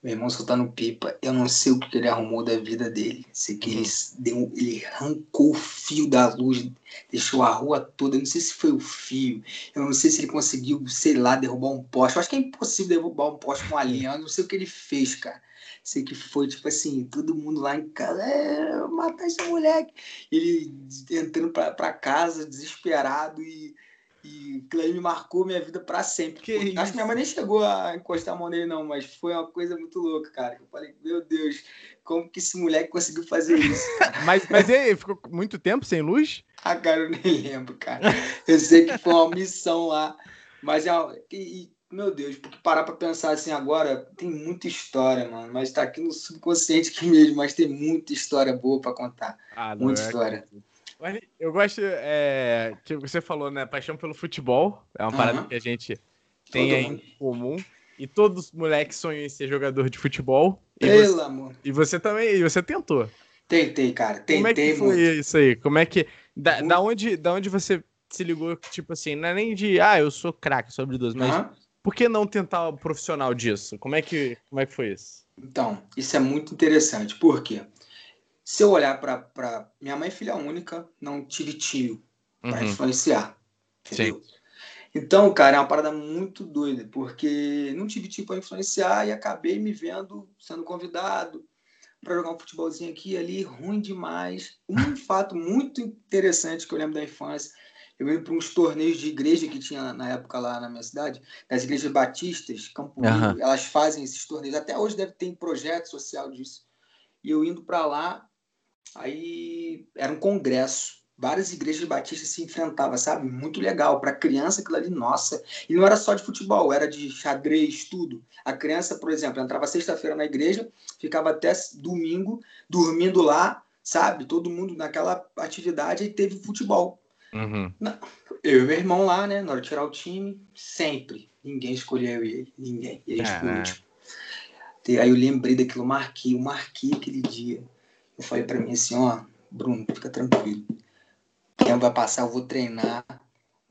Meu 0.00 0.12
irmão 0.12 0.30
soltando 0.30 0.70
pipa, 0.70 1.16
eu 1.20 1.32
não 1.32 1.48
sei 1.48 1.72
o 1.72 1.80
que 1.80 1.98
ele 1.98 2.06
arrumou 2.08 2.44
da 2.44 2.56
vida 2.58 2.88
dele. 2.88 3.26
Sei 3.32 3.56
que 3.56 3.70
ele, 3.70 3.80
uhum. 3.80 4.16
deu, 4.18 4.52
ele 4.54 4.86
arrancou 4.86 5.50
o 5.50 5.54
fio 5.54 6.08
da 6.08 6.32
luz, 6.34 6.70
deixou 7.10 7.42
a 7.42 7.50
rua 7.50 7.80
toda. 7.80 8.14
Eu 8.14 8.20
não 8.20 8.26
sei 8.26 8.40
se 8.40 8.52
foi 8.52 8.70
o 8.70 8.78
fio, 8.78 9.42
eu 9.74 9.82
não 9.82 9.92
sei 9.92 10.10
se 10.10 10.20
ele 10.20 10.30
conseguiu, 10.30 10.86
sei 10.86 11.14
lá, 11.14 11.34
derrubar 11.34 11.70
um 11.70 11.82
poste. 11.82 12.16
Eu 12.16 12.20
acho 12.20 12.30
que 12.30 12.36
é 12.36 12.38
impossível 12.38 12.96
derrubar 12.96 13.30
um 13.30 13.38
poste 13.38 13.66
com 13.66 13.76
a 13.76 13.82
linha. 13.82 14.12
Eu 14.12 14.20
não 14.20 14.28
sei 14.28 14.44
o 14.44 14.46
que 14.46 14.54
ele 14.54 14.66
fez, 14.66 15.16
cara. 15.16 15.42
Sei 15.88 16.02
que 16.02 16.14
foi 16.14 16.46
tipo 16.46 16.68
assim, 16.68 17.06
todo 17.06 17.34
mundo 17.34 17.62
lá 17.62 17.74
em 17.74 17.88
casa, 17.88 18.22
é, 18.22 18.86
matar 18.88 19.26
esse 19.26 19.40
moleque. 19.44 19.94
Ele 20.30 20.70
entrando 21.10 21.50
pra, 21.50 21.70
pra 21.70 21.94
casa, 21.94 22.44
desesperado 22.44 23.42
e 23.42 23.74
e 24.22 24.64
aquilo 24.66 24.92
me 24.92 25.00
marcou 25.00 25.46
minha 25.46 25.64
vida 25.64 25.80
para 25.80 26.02
sempre. 26.02 26.42
Que 26.42 26.56
Acho 26.56 26.66
isso? 26.66 26.84
que 26.86 26.92
minha 26.92 27.06
mãe 27.06 27.16
nem 27.16 27.24
chegou 27.24 27.64
a 27.64 27.94
encostar 27.96 28.34
a 28.34 28.36
mão 28.36 28.50
nele, 28.50 28.66
não, 28.66 28.84
mas 28.84 29.14
foi 29.14 29.32
uma 29.32 29.46
coisa 29.46 29.76
muito 29.76 29.98
louca, 29.98 30.30
cara. 30.30 30.58
Eu 30.60 30.66
falei, 30.66 30.94
meu 31.02 31.24
Deus, 31.24 31.64
como 32.04 32.28
que 32.28 32.38
esse 32.38 32.58
moleque 32.58 32.90
conseguiu 32.90 33.26
fazer 33.26 33.56
isso? 33.56 33.86
mas, 34.26 34.46
mas 34.50 34.68
ele 34.68 34.94
ficou 34.94 35.18
muito 35.30 35.58
tempo 35.58 35.86
sem 35.86 36.02
luz? 36.02 36.44
Ah, 36.62 36.76
cara, 36.76 37.02
eu 37.02 37.10
nem 37.10 37.40
lembro, 37.40 37.76
cara. 37.78 38.12
Eu 38.46 38.58
sei 38.58 38.84
que 38.84 38.98
foi 38.98 39.14
uma 39.14 39.30
missão 39.30 39.86
lá. 39.86 40.14
Mas 40.60 40.86
é. 40.86 40.90
E, 41.32 41.70
meu 41.90 42.14
Deus, 42.14 42.36
porque 42.36 42.58
parar 42.62 42.84
pra 42.84 42.94
pensar 42.94 43.30
assim 43.30 43.50
agora, 43.50 44.08
tem 44.16 44.30
muita 44.30 44.68
história, 44.68 45.28
mano. 45.28 45.52
Mas 45.52 45.72
tá 45.72 45.82
aqui 45.82 46.00
no 46.00 46.12
subconsciente 46.12 46.90
aqui 46.96 47.06
mesmo, 47.06 47.36
mas 47.36 47.54
tem 47.54 47.68
muita 47.68 48.12
história 48.12 48.52
boa 48.52 48.80
para 48.80 48.92
contar. 48.92 49.38
Ah, 49.56 49.74
muita 49.74 50.02
é 50.02 50.04
história. 50.04 50.48
Que... 50.50 50.62
Eu 51.38 51.52
gosto, 51.52 51.80
é, 51.82 52.76
tipo, 52.84 53.00
você 53.00 53.20
falou, 53.20 53.50
né? 53.50 53.64
Paixão 53.64 53.96
pelo 53.96 54.14
futebol. 54.14 54.82
É 54.98 55.02
uma 55.02 55.12
uhum. 55.12 55.16
parada 55.16 55.44
que 55.44 55.54
a 55.54 55.60
gente 55.60 55.98
tem 56.50 56.72
em 56.72 56.98
comum. 57.18 57.56
E 57.98 58.06
todos 58.06 58.46
os 58.46 58.52
moleques 58.52 58.96
sonham 58.96 59.24
em 59.24 59.28
ser 59.28 59.48
jogador 59.48 59.88
de 59.88 59.98
futebol. 59.98 60.62
Pelo 60.78 61.14
você, 61.14 61.22
amor. 61.22 61.56
E 61.64 61.72
você 61.72 61.98
também, 61.98 62.34
e 62.34 62.42
você 62.42 62.62
tentou. 62.62 63.08
Tentei, 63.46 63.92
cara. 63.92 64.20
Tentei 64.20 64.36
Como 64.36 64.46
é 64.48 64.54
que 64.54 64.74
foi 64.74 64.86
muito. 64.88 65.00
isso 65.00 65.36
aí? 65.36 65.56
Como 65.56 65.78
é 65.78 65.86
que. 65.86 66.06
Da, 66.36 66.60
da, 66.60 66.80
onde, 66.80 67.16
da 67.16 67.32
onde 67.32 67.48
você 67.48 67.82
se 68.10 68.24
ligou, 68.24 68.56
tipo 68.56 68.92
assim, 68.92 69.14
não 69.14 69.28
é 69.28 69.34
nem 69.34 69.54
de, 69.54 69.80
ah, 69.80 69.98
eu 69.98 70.10
sou 70.10 70.32
craque, 70.32 70.72
sou 70.72 70.82
habilidoso, 70.84 71.16
mas 71.16 71.34
uhum. 71.34 71.50
Por 71.88 71.94
que 71.94 72.06
não 72.06 72.26
tentar 72.26 72.68
o 72.68 72.76
profissional 72.76 73.32
disso? 73.32 73.78
Como 73.78 73.96
é 73.96 74.02
que, 74.02 74.36
como 74.50 74.60
é 74.60 74.66
que 74.66 74.74
foi 74.74 74.92
isso? 74.92 75.24
Então, 75.38 75.82
isso 75.96 76.14
é 76.14 76.20
muito 76.20 76.52
interessante. 76.52 77.14
Por 77.14 77.42
quê? 77.42 77.62
Se 78.44 78.62
eu 78.62 78.72
olhar 78.72 79.00
para. 79.00 79.72
Minha 79.80 79.96
mãe 79.96 80.08
é 80.08 80.10
filha 80.10 80.36
única, 80.36 80.86
não 81.00 81.24
tive 81.24 81.54
tio 81.54 82.02
para 82.42 82.60
uhum. 82.60 82.66
influenciar. 82.66 83.38
Entendeu? 83.86 84.22
Sim. 84.22 84.32
Então, 84.94 85.32
cara, 85.32 85.56
é 85.56 85.60
uma 85.60 85.66
parada 85.66 85.90
muito 85.90 86.44
doida, 86.44 86.86
porque 86.92 87.72
não 87.74 87.86
tive 87.86 88.06
tio 88.06 88.26
para 88.26 88.36
influenciar 88.36 89.06
e 89.06 89.12
acabei 89.12 89.58
me 89.58 89.72
vendo 89.72 90.28
sendo 90.38 90.64
convidado 90.64 91.42
para 92.04 92.16
jogar 92.16 92.32
um 92.32 92.38
futebolzinho 92.38 92.92
aqui 92.92 93.12
e 93.12 93.16
ali, 93.16 93.42
ruim 93.42 93.80
demais. 93.80 94.58
Um 94.68 94.94
fato 94.94 95.34
muito 95.34 95.80
interessante 95.80 96.68
que 96.68 96.74
eu 96.74 96.78
lembro 96.78 96.96
da 96.96 97.02
infância, 97.02 97.50
eu 97.98 98.08
ia 98.08 98.20
para 98.20 98.34
uns 98.34 98.54
torneios 98.54 98.98
de 98.98 99.08
igreja 99.08 99.48
que 99.48 99.58
tinha 99.58 99.92
na 99.92 100.10
época 100.10 100.38
lá 100.38 100.60
na 100.60 100.68
minha 100.68 100.82
cidade, 100.82 101.20
das 101.48 101.64
igrejas 101.64 101.90
batistas, 101.90 102.68
Campo 102.68 103.00
uhum. 103.00 103.40
elas 103.40 103.64
fazem 103.64 104.04
esses 104.04 104.26
torneios. 104.26 104.56
Até 104.56 104.78
hoje 104.78 104.96
deve 104.96 105.12
ter 105.12 105.34
projeto 105.36 105.86
social 105.86 106.30
disso. 106.30 106.66
E 107.24 107.30
eu 107.30 107.44
indo 107.44 107.62
para 107.62 107.84
lá, 107.84 108.28
Aí 108.94 109.86
era 109.96 110.12
um 110.12 110.18
congresso. 110.18 110.98
Várias 111.16 111.52
igrejas 111.52 111.84
batistas 111.84 112.28
se 112.28 112.44
enfrentavam, 112.44 112.96
sabe? 112.96 113.28
Muito 113.28 113.60
legal. 113.60 114.00
Para 114.00 114.12
criança, 114.12 114.60
aquilo 114.60 114.76
ali, 114.76 114.88
nossa. 114.88 115.42
E 115.68 115.74
não 115.74 115.84
era 115.84 115.96
só 115.96 116.14
de 116.14 116.22
futebol, 116.22 116.72
era 116.72 116.86
de 116.86 117.10
xadrez, 117.10 117.84
tudo. 117.84 118.24
A 118.44 118.52
criança, 118.52 118.96
por 118.96 119.10
exemplo, 119.10 119.42
entrava 119.42 119.66
sexta-feira 119.66 120.14
na 120.14 120.24
igreja, 120.24 120.70
ficava 121.00 121.30
até 121.30 121.52
domingo 121.74 122.40
dormindo 122.70 123.20
lá, 123.20 123.64
sabe? 123.82 124.26
Todo 124.26 124.50
mundo 124.50 124.76
naquela 124.76 125.26
atividade 125.36 126.04
e 126.04 126.08
teve 126.08 126.38
futebol. 126.38 127.00
Uhum. 127.32 127.72
Eu 128.42 128.62
e 128.62 128.66
meu 128.66 128.76
irmão 128.76 129.04
lá, 129.04 129.26
né? 129.26 129.42
Na 129.42 129.52
hora 129.52 129.60
de 129.60 129.68
tirar 129.68 129.84
o 129.84 129.90
time, 129.90 130.40
sempre. 130.54 131.30
Ninguém 131.42 131.72
escolheu 131.72 132.24
ele, 132.24 132.52
ninguém. 132.56 133.02
E 133.06 133.20
aí, 133.20 133.24
aí 134.98 135.08
eu 135.08 135.14
lembrei 135.14 135.54
daquilo, 135.54 135.84
marquei, 135.84 136.34
eu 136.34 136.38
marquei 136.38 136.92
aquele 136.92 137.20
dia. 137.22 137.62
Eu 138.16 138.24
falei 138.24 138.44
para 138.44 138.58
mim 138.58 138.72
assim, 138.72 138.96
ó, 138.96 139.22
Bruno, 139.50 139.86
fica 139.94 140.08
tranquilo. 140.10 140.64
Quem 141.56 141.78
vai 141.78 141.92
passar, 141.92 142.22
eu 142.22 142.30
vou 142.30 142.46
treinar. 142.46 143.04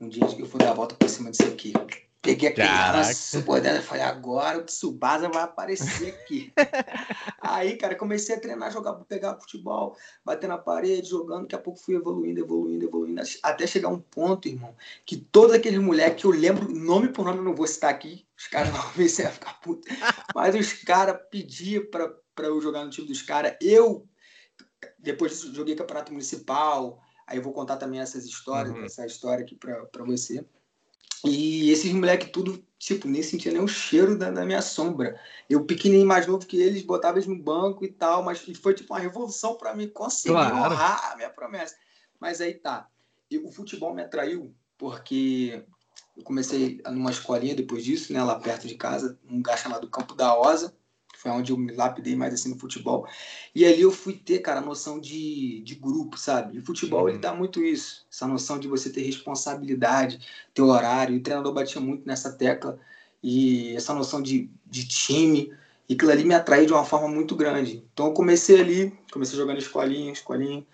Um 0.00 0.08
dia 0.08 0.24
que 0.26 0.40
eu 0.40 0.46
vou 0.46 0.58
dar 0.60 0.70
a 0.70 0.74
volta 0.74 0.94
por 0.94 1.08
cima 1.08 1.30
disso 1.30 1.44
aqui. 1.44 1.72
Peguei 2.20 2.48
a 2.48 2.52
criança, 2.52 3.38
e 3.38 3.82
falei, 3.82 4.02
agora 4.02 4.58
o 4.58 4.64
Tsubasa 4.64 5.28
vai 5.28 5.44
aparecer 5.44 6.08
aqui. 6.08 6.52
Aí, 7.40 7.76
cara, 7.76 7.94
comecei 7.94 8.34
a 8.34 8.40
treinar, 8.40 8.72
jogar, 8.72 8.94
pegar 9.04 9.38
futebol, 9.38 9.96
bater 10.24 10.48
na 10.48 10.58
parede, 10.58 11.08
jogando, 11.08 11.42
daqui 11.42 11.54
a 11.54 11.58
pouco 11.58 11.78
fui 11.78 11.94
evoluindo, 11.94 12.40
evoluindo, 12.40 12.84
evoluindo, 12.84 13.22
até 13.42 13.66
chegar 13.66 13.88
um 13.88 14.00
ponto, 14.00 14.48
irmão, 14.48 14.74
que 15.06 15.16
todos 15.16 15.54
aqueles 15.54 15.78
moleques 15.78 16.22
que 16.22 16.26
eu 16.26 16.32
lembro, 16.32 16.68
nome 16.68 17.08
por 17.08 17.24
nome, 17.24 17.38
eu 17.38 17.44
não 17.44 17.54
vou 17.54 17.66
citar 17.66 17.90
aqui, 17.90 18.26
os 18.36 18.48
caras 18.48 18.70
vão 18.70 18.82
ver 18.90 19.08
se 19.08 19.22
ia 19.22 19.30
ficar 19.30 19.60
puto, 19.60 19.86
mas 20.34 20.54
os 20.56 20.72
caras 20.72 21.18
pediam 21.30 21.86
pra, 21.86 22.12
pra 22.34 22.46
eu 22.46 22.60
jogar 22.60 22.84
no 22.84 22.90
time 22.90 23.06
dos 23.06 23.22
caras, 23.22 23.56
eu 23.60 24.08
depois 24.98 25.32
disso, 25.32 25.54
joguei 25.54 25.74
campeonato 25.74 26.12
municipal. 26.12 27.00
Aí 27.26 27.38
eu 27.38 27.42
vou 27.42 27.52
contar 27.52 27.76
também 27.76 28.00
essas 28.00 28.24
histórias, 28.24 28.74
uhum. 28.74 28.84
essa 28.84 29.04
história 29.06 29.44
aqui 29.44 29.54
para 29.54 30.04
você. 30.04 30.44
E 31.24 31.70
esses 31.70 31.92
moleques 31.92 32.30
tudo, 32.30 32.64
tipo, 32.78 33.08
nem 33.08 33.22
sentia 33.22 33.52
nem 33.52 33.62
o 33.62 33.68
cheiro 33.68 34.16
da, 34.16 34.30
da, 34.30 34.44
minha 34.44 34.62
sombra. 34.62 35.20
Eu, 35.48 35.64
pequenininho 35.64 36.06
mais 36.06 36.26
novo 36.26 36.46
que 36.46 36.60
eles, 36.60 36.82
botava 36.82 37.18
eles 37.18 37.26
no 37.26 37.36
banco 37.36 37.84
e 37.84 37.88
tal, 37.88 38.22
mas 38.22 38.40
foi 38.60 38.74
tipo 38.74 38.92
uma 38.92 39.00
revolução 39.00 39.56
para 39.56 39.74
mim 39.74 39.88
conseguir 39.88 40.34
claro. 40.34 40.56
honrar 40.56 41.12
a 41.12 41.16
minha 41.16 41.30
promessa. 41.30 41.76
Mas 42.20 42.40
aí 42.40 42.54
tá. 42.54 42.88
E 43.30 43.38
o 43.38 43.50
futebol 43.50 43.94
me 43.94 44.02
atraiu 44.02 44.54
porque 44.76 45.64
eu 46.16 46.22
comecei 46.22 46.80
numa 46.86 47.10
escolinha 47.10 47.54
depois 47.54 47.84
disso, 47.84 48.12
né, 48.12 48.22
lá 48.22 48.38
perto 48.38 48.66
de 48.66 48.74
casa, 48.76 49.18
um 49.28 49.36
lugar 49.36 49.58
chamado 49.58 49.88
Campo 49.88 50.14
da 50.14 50.38
Osa 50.38 50.74
foi 51.18 51.32
onde 51.32 51.50
eu 51.50 51.56
me 51.56 51.72
lapidei 51.72 52.14
mais 52.14 52.32
assim 52.32 52.50
no 52.50 52.58
futebol. 52.58 53.04
E 53.52 53.64
ali 53.64 53.80
eu 53.80 53.90
fui 53.90 54.14
ter, 54.14 54.38
cara, 54.38 54.60
a 54.60 54.64
noção 54.64 55.00
de, 55.00 55.60
de 55.62 55.74
grupo, 55.74 56.16
sabe? 56.16 56.56
E 56.56 56.60
o 56.60 56.64
futebol, 56.64 57.02
uhum. 57.02 57.08
ele 57.08 57.18
dá 57.18 57.34
muito 57.34 57.62
isso, 57.62 58.06
essa 58.10 58.24
noção 58.24 58.56
de 58.56 58.68
você 58.68 58.88
ter 58.88 59.02
responsabilidade, 59.02 60.20
ter 60.54 60.62
horário. 60.62 61.16
E 61.16 61.18
o 61.18 61.22
treinador 61.22 61.52
batia 61.52 61.80
muito 61.80 62.06
nessa 62.06 62.32
tecla 62.32 62.78
e 63.20 63.74
essa 63.74 63.92
noção 63.94 64.22
de, 64.22 64.48
de 64.64 64.86
time. 64.86 65.52
E 65.88 65.94
aquilo 65.94 66.12
ali 66.12 66.24
me 66.24 66.34
atraiu 66.34 66.66
de 66.66 66.72
uma 66.72 66.84
forma 66.84 67.08
muito 67.08 67.34
grande. 67.34 67.84
Então 67.92 68.06
eu 68.06 68.12
comecei 68.12 68.60
ali, 68.60 68.96
comecei 69.12 69.36
jogando 69.36 69.58
escolinha, 69.58 70.12
escolinha, 70.12 70.64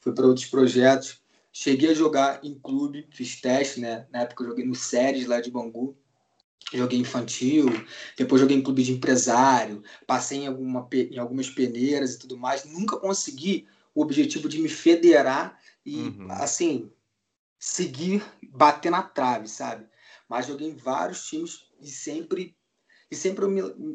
fui 0.00 0.12
para 0.12 0.26
outros 0.26 0.46
projetos. 0.46 1.22
Cheguei 1.52 1.90
a 1.90 1.94
jogar 1.94 2.40
em 2.42 2.54
clube, 2.54 3.06
fiz 3.12 3.40
teste, 3.40 3.78
né? 3.78 4.06
Na 4.10 4.22
época 4.22 4.42
eu 4.42 4.48
joguei 4.48 4.66
no 4.66 4.74
Séries 4.74 5.28
lá 5.28 5.40
de 5.40 5.50
Bangu 5.50 5.96
joguei 6.72 6.98
infantil, 6.98 7.66
depois 8.16 8.40
joguei 8.40 8.56
em 8.56 8.62
clube 8.62 8.82
de 8.82 8.92
empresário, 8.92 9.82
passei 10.06 10.38
em, 10.38 10.46
alguma, 10.46 10.88
em 10.92 11.18
algumas 11.18 11.50
peneiras 11.50 12.14
e 12.14 12.18
tudo 12.18 12.36
mais. 12.36 12.64
Nunca 12.64 12.96
consegui 12.96 13.66
o 13.94 14.02
objetivo 14.02 14.48
de 14.48 14.58
me 14.58 14.68
federar 14.68 15.58
e, 15.84 15.96
uhum. 15.96 16.26
assim, 16.30 16.90
seguir, 17.58 18.24
bater 18.48 18.90
na 18.90 19.02
trave, 19.02 19.48
sabe? 19.48 19.86
Mas 20.28 20.46
joguei 20.46 20.68
em 20.68 20.76
vários 20.76 21.26
times 21.28 21.66
e 21.80 21.88
sempre, 21.88 22.56
e 23.10 23.16
sempre, 23.16 23.44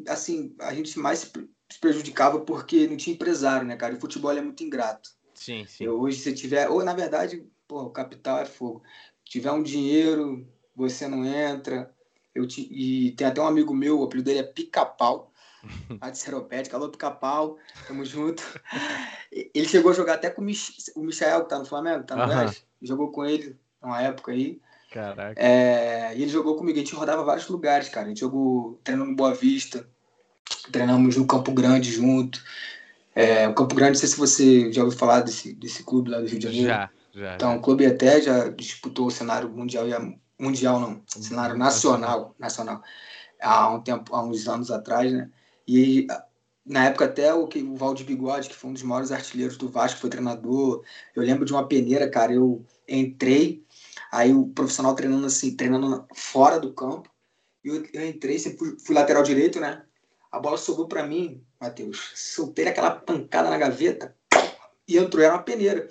assim, 0.08 0.54
a 0.60 0.72
gente 0.74 0.98
mais 0.98 1.20
se 1.20 1.78
prejudicava 1.80 2.40
porque 2.40 2.86
não 2.86 2.96
tinha 2.96 3.14
empresário, 3.14 3.66
né, 3.66 3.76
cara? 3.76 3.94
O 3.94 4.00
futebol 4.00 4.32
é 4.32 4.40
muito 4.40 4.62
ingrato. 4.62 5.10
Sim, 5.34 5.64
sim. 5.66 5.84
Eu, 5.84 6.00
hoje, 6.00 6.18
se 6.18 6.32
tiver, 6.32 6.68
ou 6.68 6.82
na 6.84 6.94
verdade, 6.94 7.46
pô, 7.66 7.82
o 7.82 7.90
capital 7.90 8.40
é 8.40 8.44
fogo. 8.44 8.82
Se 9.24 9.32
tiver 9.32 9.52
um 9.52 9.62
dinheiro, 9.62 10.46
você 10.74 11.06
não 11.06 11.24
entra, 11.24 11.94
Eu 12.34 12.46
te, 12.46 12.68
e 12.70 13.12
tem 13.12 13.26
até 13.26 13.40
um 13.40 13.46
amigo 13.46 13.74
meu, 13.74 14.00
o 14.00 14.04
apelido 14.04 14.26
dele 14.26 14.40
é 14.40 14.42
Pica-Pau, 14.44 15.32
lá 16.00 16.10
de 16.10 16.18
Seropédica. 16.18 16.76
Alô, 16.76 16.88
Pica-Pau, 16.88 17.58
tamo 17.86 18.04
junto. 18.04 18.42
Ele 19.30 19.68
chegou 19.68 19.90
a 19.90 19.94
jogar 19.94 20.14
até 20.14 20.30
com 20.30 20.42
o, 20.42 20.44
Mich 20.44 20.92
o 20.94 21.02
Michael, 21.02 21.42
que 21.42 21.48
tá 21.48 21.58
no 21.58 21.64
Flamengo, 21.66 22.04
tá 22.04 22.14
no 22.14 22.32
uhum. 22.32 22.52
Jogou 22.80 23.10
com 23.10 23.24
ele 23.24 23.58
numa 23.82 24.00
época 24.02 24.32
aí. 24.32 24.60
Caraca. 24.90 25.34
É, 25.40 26.12
e 26.16 26.22
ele 26.22 26.30
jogou 26.30 26.56
comigo, 26.56 26.78
a 26.78 26.80
gente 26.80 26.94
rodava 26.94 27.22
vários 27.22 27.48
lugares, 27.48 27.88
cara. 27.88 28.06
A 28.06 28.08
gente 28.08 28.20
jogou 28.20 28.80
treinando 28.82 29.10
no 29.10 29.16
Boa 29.16 29.34
Vista, 29.34 29.86
treinamos 30.72 31.16
no 31.16 31.26
Campo 31.26 31.52
Grande 31.52 31.90
junto. 31.90 32.42
É, 33.14 33.48
o 33.48 33.54
Campo 33.54 33.74
Grande, 33.74 33.92
não 33.92 33.98
sei 33.98 34.08
se 34.08 34.16
você 34.16 34.72
já 34.72 34.82
ouviu 34.82 34.98
falar 34.98 35.20
desse, 35.20 35.52
desse 35.52 35.82
clube 35.82 36.10
lá 36.10 36.20
do 36.20 36.26
Rio 36.26 36.38
de 36.38 36.44
Janeiro. 36.44 36.68
Já, 36.68 36.90
já. 37.12 37.34
Então, 37.34 37.52
já. 37.52 37.58
o 37.58 37.60
clube 37.60 37.84
até 37.84 38.20
já 38.20 38.48
disputou 38.48 39.08
o 39.08 39.10
cenário 39.10 39.48
mundial, 39.48 39.86
mundial 40.38 40.78
não, 40.80 41.02
cenário 41.06 41.56
nacional, 41.56 42.34
nacional, 42.38 42.82
há 43.40 43.70
um 43.70 43.80
tempo, 43.80 44.14
há 44.14 44.22
uns 44.22 44.46
anos 44.48 44.70
atrás, 44.70 45.12
né? 45.12 45.30
E 45.66 46.06
na 46.64 46.86
época 46.86 47.06
até 47.06 47.32
o, 47.32 47.46
que, 47.46 47.62
o 47.62 47.74
Valdir 47.74 48.06
Bigode, 48.06 48.48
que 48.48 48.54
foi 48.54 48.70
um 48.70 48.74
dos 48.74 48.82
maiores 48.82 49.10
artilheiros 49.10 49.56
do 49.56 49.68
Vasco, 49.68 50.00
foi 50.00 50.10
treinador. 50.10 50.84
Eu 51.14 51.22
lembro 51.22 51.44
de 51.44 51.52
uma 51.52 51.66
peneira, 51.66 52.08
cara, 52.10 52.32
eu 52.32 52.64
entrei, 52.86 53.64
aí 54.12 54.32
o 54.32 54.46
profissional 54.48 54.94
treinando 54.94 55.26
assim, 55.26 55.56
treinando 55.56 56.06
fora 56.14 56.60
do 56.60 56.72
campo, 56.72 57.10
e 57.64 57.68
eu, 57.68 57.86
eu 57.92 58.06
entrei, 58.06 58.38
fui, 58.38 58.76
fui 58.78 58.94
lateral 58.94 59.22
direito, 59.22 59.58
né? 59.58 59.82
A 60.30 60.38
bola 60.38 60.58
sobrou 60.58 60.86
para 60.86 61.06
mim, 61.06 61.42
Matheus. 61.58 62.12
Soltei 62.14 62.68
aquela 62.68 62.90
pancada 62.90 63.48
na 63.48 63.58
gaveta 63.58 64.14
e 64.86 64.98
entrou. 64.98 65.24
Era 65.24 65.34
uma 65.34 65.42
peneira. 65.42 65.88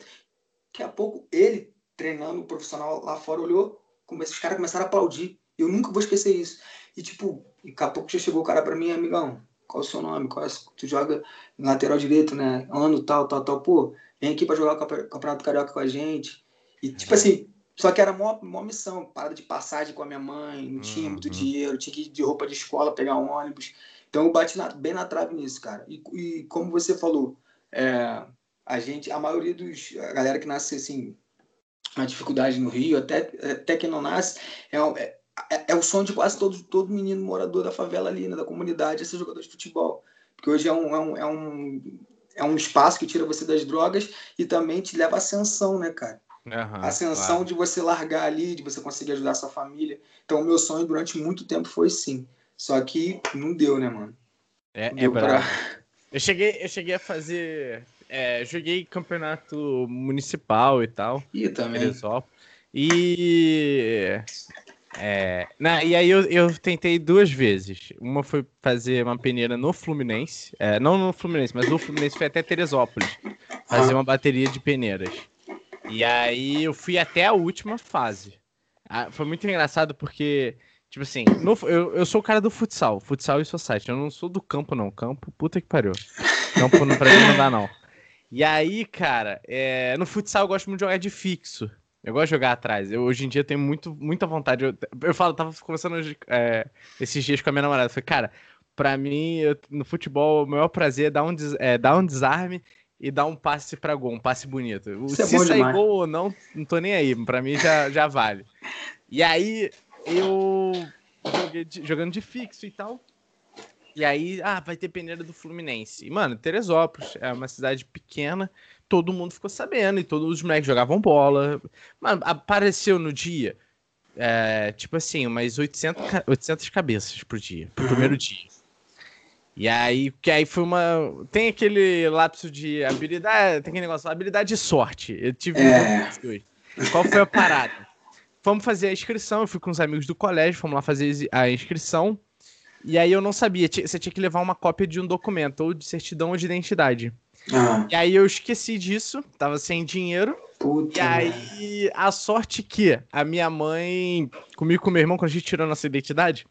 Daqui 0.68 0.84
a 0.84 0.88
pouco, 0.88 1.28
ele, 1.32 1.74
treinando 1.96 2.42
o 2.42 2.46
profissional 2.46 3.04
lá 3.04 3.18
fora, 3.18 3.42
olhou, 3.42 3.82
os 4.10 4.40
caras 4.40 4.58
começaram 4.58 4.86
a 4.86 4.88
aplaudir. 4.88 5.40
Eu 5.58 5.68
nunca 5.68 5.92
vou 5.92 6.02
esquecer 6.02 6.36
isso. 6.36 6.60
E, 6.96 7.02
tipo, 7.02 7.46
daqui 7.64 7.84
a 7.84 7.90
pouco 7.90 8.12
já 8.12 8.20
chegou 8.20 8.42
o 8.42 8.46
cara 8.46 8.62
para 8.62 8.76
mim, 8.76 8.92
amigão, 8.92 9.42
qual 9.68 9.84
é 9.84 9.86
o 9.86 9.90
seu 9.90 10.02
nome? 10.02 10.28
Qual 10.28 10.46
é, 10.46 10.50
tu 10.76 10.88
joga 10.88 11.24
lateral 11.60 11.98
direito, 11.98 12.36
né? 12.36 12.68
Ano 12.72 13.04
tal, 13.04 13.28
tal, 13.28 13.44
tal. 13.44 13.62
Pô, 13.62 13.94
vem 14.20 14.34
aqui 14.34 14.46
para 14.46 14.56
jogar 14.56 14.74
o 14.74 15.08
Campeonato 15.10 15.44
Carioca 15.44 15.74
com 15.74 15.80
a 15.80 15.88
gente. 15.88 16.44
E, 16.82 16.90
tipo 16.90 17.14
assim, 17.14 17.50
só 17.76 17.92
que 17.92 18.02
era 18.02 18.12
uma, 18.12 18.34
uma 18.40 18.64
missão, 18.64 19.06
parada 19.06 19.36
de 19.36 19.44
passagem 19.44 19.94
com 19.94 20.04
a 20.04 20.06
minha 20.06 20.20
mãe, 20.20 20.68
não 20.68 20.82
tinha 20.82 21.10
muito 21.10 21.26
uhum. 21.26 21.32
dinheiro, 21.32 21.78
tinha 21.78 21.94
que 21.94 22.04
ir 22.04 22.10
de 22.10 22.24
roupa 22.24 22.48
de 22.48 22.54
escola, 22.54 22.96
pegar 22.96 23.16
um 23.16 23.30
ônibus. 23.30 23.76
Então 24.10 24.26
eu 24.26 24.32
bati 24.32 24.58
na, 24.58 24.70
bem 24.70 24.94
na 24.94 25.06
trave 25.06 25.36
nisso, 25.36 25.62
cara. 25.62 25.86
E, 25.88 26.02
e 26.14 26.44
como 26.46 26.72
você 26.72 26.98
falou, 26.98 27.38
é, 27.72 28.26
a 28.66 28.80
gente, 28.80 29.12
a 29.12 29.20
maioria 29.20 29.54
dos. 29.54 29.96
A 30.00 30.14
galera 30.14 30.40
que 30.40 30.48
nasce 30.48 30.76
assim, 30.76 31.16
na 31.96 32.06
dificuldade 32.06 32.60
no 32.60 32.70
Rio, 32.70 32.98
até, 32.98 33.32
até 33.52 33.78
que 33.78 33.88
não 33.88 34.02
nasce, 34.02 34.40
é, 34.72 34.78
é, 35.52 35.66
é, 35.70 35.76
o 35.76 35.82
sonho 35.82 36.06
de 36.06 36.14
quase 36.14 36.38
todo, 36.38 36.62
todo 36.64 36.94
menino 36.94 37.24
morador 37.24 37.64
da 37.64 37.72
favela 37.72 38.10
ali, 38.10 38.28
né, 38.28 38.36
da 38.36 38.46
comunidade, 38.46 39.04
é 39.04 39.06
ser 39.06 39.18
jogador 39.18 39.42
de 39.42 39.50
futebol. 39.50 40.04
Porque 40.36 40.50
hoje 40.50 40.68
é 40.68 40.74
um, 40.74 40.96
é 40.96 41.00
um, 41.00 41.18
é 41.18 41.26
um, 41.26 42.00
é 42.36 42.44
um 42.44 42.56
espaço 42.56 43.00
que 43.00 43.08
tira 43.08 43.26
você 43.26 43.46
das 43.46 43.66
drogas 43.66 44.10
e 44.38 44.46
também 44.46 44.82
te 44.82 44.98
leva 44.98 45.16
à 45.16 45.18
ascensão, 45.18 45.80
né, 45.80 45.92
cara? 45.92 46.22
Uhum, 46.46 46.82
ascensão 46.82 47.38
claro. 47.38 47.46
de 47.46 47.54
você 47.54 47.82
largar 47.82 48.24
ali, 48.24 48.56
de 48.56 48.64
você 48.64 48.80
conseguir 48.80 49.12
ajudar 49.14 49.32
a 49.32 49.36
sua 49.36 49.50
família. 49.50 50.00
Então, 50.24 50.42
o 50.42 50.46
meu 50.46 50.58
sonho 50.58 50.86
durante 50.86 51.18
muito 51.18 51.46
tempo 51.46 51.68
foi 51.68 51.90
sim. 51.90 52.26
Só 52.56 52.80
que 52.82 53.20
não 53.36 53.54
deu, 53.54 53.78
né, 53.78 53.90
mano? 53.90 54.16
É, 54.74 54.86
é 54.86 55.10
pra... 55.10 55.42
Eu 56.10 56.22
cheguei, 56.22 56.58
eu 56.62 56.70
cheguei 56.70 56.96
a 56.96 57.00
fazer. 57.00 57.84
É, 58.10 58.44
joguei 58.46 58.86
campeonato 58.86 59.86
municipal 59.90 60.82
e 60.82 60.88
tal. 60.88 61.24
E 61.34 61.50
também. 61.50 61.92
E. 62.74 64.20
É, 65.00 65.48
na, 65.60 65.84
e 65.84 65.96
aí 65.96 66.10
eu, 66.10 66.22
eu 66.24 66.58
tentei 66.58 66.98
duas 66.98 67.32
vezes. 67.32 67.94
Uma 68.00 68.24
foi 68.24 68.46
fazer 68.62 69.04
uma 69.04 69.18
peneira 69.18 69.58
no 69.58 69.74
Fluminense. 69.74 70.56
É, 70.58 70.80
não 70.80 70.98
no 70.98 71.14
Fluminense, 71.14 71.56
mas 71.56 71.70
no 71.70 71.78
Fluminense 71.78 72.18
foi 72.18 72.28
até 72.28 72.42
Teresópolis. 72.42 73.10
Fazer 73.68 73.94
uma 73.94 74.04
bateria 74.04 74.48
de 74.48 74.60
peneiras. 74.60 75.14
E 75.90 76.04
aí 76.04 76.64
eu 76.64 76.74
fui 76.74 76.98
até 76.98 77.26
a 77.26 77.34
última 77.34 77.78
fase. 77.78 78.40
Ah, 78.90 79.12
foi 79.12 79.26
muito 79.26 79.46
engraçado 79.46 79.94
porque 79.94 80.56
Tipo 80.90 81.04
assim, 81.04 81.26
no, 81.44 81.58
eu, 81.64 81.96
eu 81.96 82.06
sou 82.06 82.22
o 82.22 82.24
cara 82.24 82.40
do 82.40 82.50
futsal, 82.50 83.00
futsal 83.00 83.42
e 83.42 83.46
society. 83.46 83.90
Eu 83.90 83.98
não 83.98 84.10
sou 84.10 84.30
do 84.30 84.42
campo, 84.42 84.74
não. 84.74 84.90
Campo, 84.90 85.32
puta 85.38 85.60
que 85.60 85.68
pariu. 85.68 85.92
Campo 86.54 86.86
não, 86.86 86.96
pra 86.96 87.10
mim 87.10 87.28
não 87.28 87.38
dá, 87.38 87.50
não. 87.50 87.70
E 88.32 88.44
aí, 88.44 88.86
cara, 88.86 89.40
é, 89.48 89.96
no 89.98 90.06
futsal 90.06 90.44
eu 90.44 90.48
gosto 90.48 90.68
muito 90.68 90.80
de 90.80 90.86
jogar 90.86 90.98
de 90.98 91.10
fixo. 91.10 91.70
Eu 92.04 92.14
gosto 92.14 92.26
de 92.28 92.32
jogar 92.32 92.52
atrás. 92.54 92.92
Eu, 92.92 93.04
hoje 93.04 93.26
em 93.26 93.30
dia 93.30 93.44
tenho 93.44 93.60
muito, 93.60 93.96
muita 93.96 94.26
vontade. 94.28 94.66
Eu, 94.66 94.78
eu 95.02 95.14
falo, 95.14 95.34
tava 95.34 95.54
conversando 95.62 95.96
é, 96.28 96.68
esses 97.00 97.24
dias 97.24 97.42
com 97.42 97.50
a 97.50 97.54
minha 97.54 97.64
namorada. 97.64 97.86
Eu 97.86 97.90
falei, 97.90 98.06
cara, 98.06 98.32
pra 98.76 98.98
mim, 98.98 99.38
eu, 99.40 99.58
no 99.70 99.84
futebol, 99.84 100.44
o 100.44 100.48
maior 100.48 100.68
prazer 100.68 101.08
é 101.08 101.10
dar 101.10 101.24
um, 101.24 101.36
é, 101.60 101.78
dar 101.78 101.98
um 101.98 102.06
desarme 102.06 102.64
e 103.00 103.12
dar 103.12 103.26
um 103.26 103.36
passe 103.36 103.76
pra 103.78 103.96
gol, 103.96 104.14
um 104.14 104.20
passe 104.20 104.48
bonito. 104.48 104.90
Isso 105.06 105.22
é 105.22 105.26
Se 105.26 105.36
é 105.36 105.40
sair 105.40 105.58
demais. 105.58 105.76
gol 105.76 105.90
ou 105.90 106.08
não, 106.08 106.34
não 106.56 106.66
tô 106.66 106.80
nem 106.80 106.94
aí. 106.94 107.16
Pra 107.26 107.42
mim 107.42 107.58
já, 107.58 107.90
já 107.90 108.08
vale. 108.08 108.46
E 109.10 109.24
aí, 109.24 109.70
eu 110.06 110.72
joguei 111.42 111.66
de, 111.66 111.86
jogando 111.86 112.12
de 112.12 112.22
fixo 112.22 112.66
e 112.66 112.72
tal. 112.72 113.02
E 113.98 114.06
aí, 114.06 114.40
ah, 114.44 114.60
vai 114.60 114.78
ter 114.78 114.90
peneira 114.90 115.24
do 115.24 115.34
Fluminense. 115.34 116.06
E, 116.06 116.12
mano, 116.12 116.38
Teresópolis 116.38 117.18
é 117.20 117.34
uma 117.34 117.48
cidade 117.48 117.84
pequena, 117.84 118.48
todo 118.88 119.12
mundo 119.12 119.34
ficou 119.34 119.50
sabendo, 119.50 120.00
e 120.00 120.04
todos 120.04 120.30
os 120.30 120.44
moleques 120.44 120.68
jogavam 120.68 121.02
bola. 121.02 121.60
Mano, 122.00 122.22
apareceu 122.24 123.00
no 123.00 123.12
dia, 123.12 123.58
é, 124.16 124.72
tipo 124.74 124.98
assim, 124.98 125.26
umas 125.26 125.58
800, 125.58 126.04
800 126.28 126.70
cabeças 126.70 127.24
por 127.24 127.40
dia, 127.40 127.72
pro 127.74 127.88
primeiro 127.88 128.16
dia. 128.16 128.46
E 129.56 129.68
aí, 129.68 130.12
que 130.22 130.30
aí 130.30 130.46
foi 130.46 130.62
uma. 130.62 131.26
Tem 131.32 131.48
aquele 131.48 132.08
lapso 132.08 132.52
de 132.52 132.84
habilidade, 132.84 133.64
tem 133.64 133.72
aquele 133.72 133.88
negócio, 133.88 134.08
habilidade 134.08 134.54
e 134.54 134.58
sorte. 134.58 135.18
Eu 135.20 135.34
tive 135.34 135.60
é. 135.60 136.08
Qual 136.92 137.04
foi 137.04 137.22
a 137.22 137.26
parada? 137.26 137.88
Fomos 138.44 138.64
fazer 138.64 138.90
a 138.90 138.94
inscrição, 138.94 139.42
eu 139.42 139.48
fui 139.48 139.60
com 139.60 139.72
os 139.72 139.80
amigos 139.80 140.06
do 140.06 140.14
colégio, 140.14 140.62
fomos 140.62 140.76
lá 140.76 140.84
fazer 140.84 141.28
a 141.32 141.50
inscrição. 141.50 142.20
E 142.88 142.98
aí 142.98 143.12
eu 143.12 143.20
não 143.20 143.34
sabia, 143.34 143.68
você 143.68 144.00
tinha 144.00 144.14
que 144.14 144.22
levar 144.22 144.40
uma 144.40 144.56
cópia 144.56 144.88
de 144.88 144.98
um 144.98 145.06
documento, 145.06 145.60
ou 145.60 145.74
de 145.74 145.84
certidão 145.84 146.30
ou 146.30 146.38
de 146.38 146.46
identidade. 146.46 147.14
Ah. 147.52 147.86
E 147.92 147.96
aí 147.96 148.16
eu 148.16 148.26
esqueci 148.26 148.78
disso, 148.78 149.22
tava 149.38 149.58
sem 149.58 149.84
dinheiro. 149.84 150.38
Puta 150.58 150.98
e 150.98 151.02
aí 151.02 151.92
a 151.94 152.10
sorte 152.14 152.64
que 152.64 152.98
a 153.12 153.26
minha 153.26 153.50
mãe, 153.50 154.32
comigo 154.56 154.82
e 154.82 154.84
com 154.84 154.90
meu 154.90 155.02
irmão, 155.02 155.18
quando 155.18 155.30
a 155.30 155.34
gente 155.34 155.44
tirou 155.44 155.68
nossa 155.68 155.86
identidade, 155.86 156.48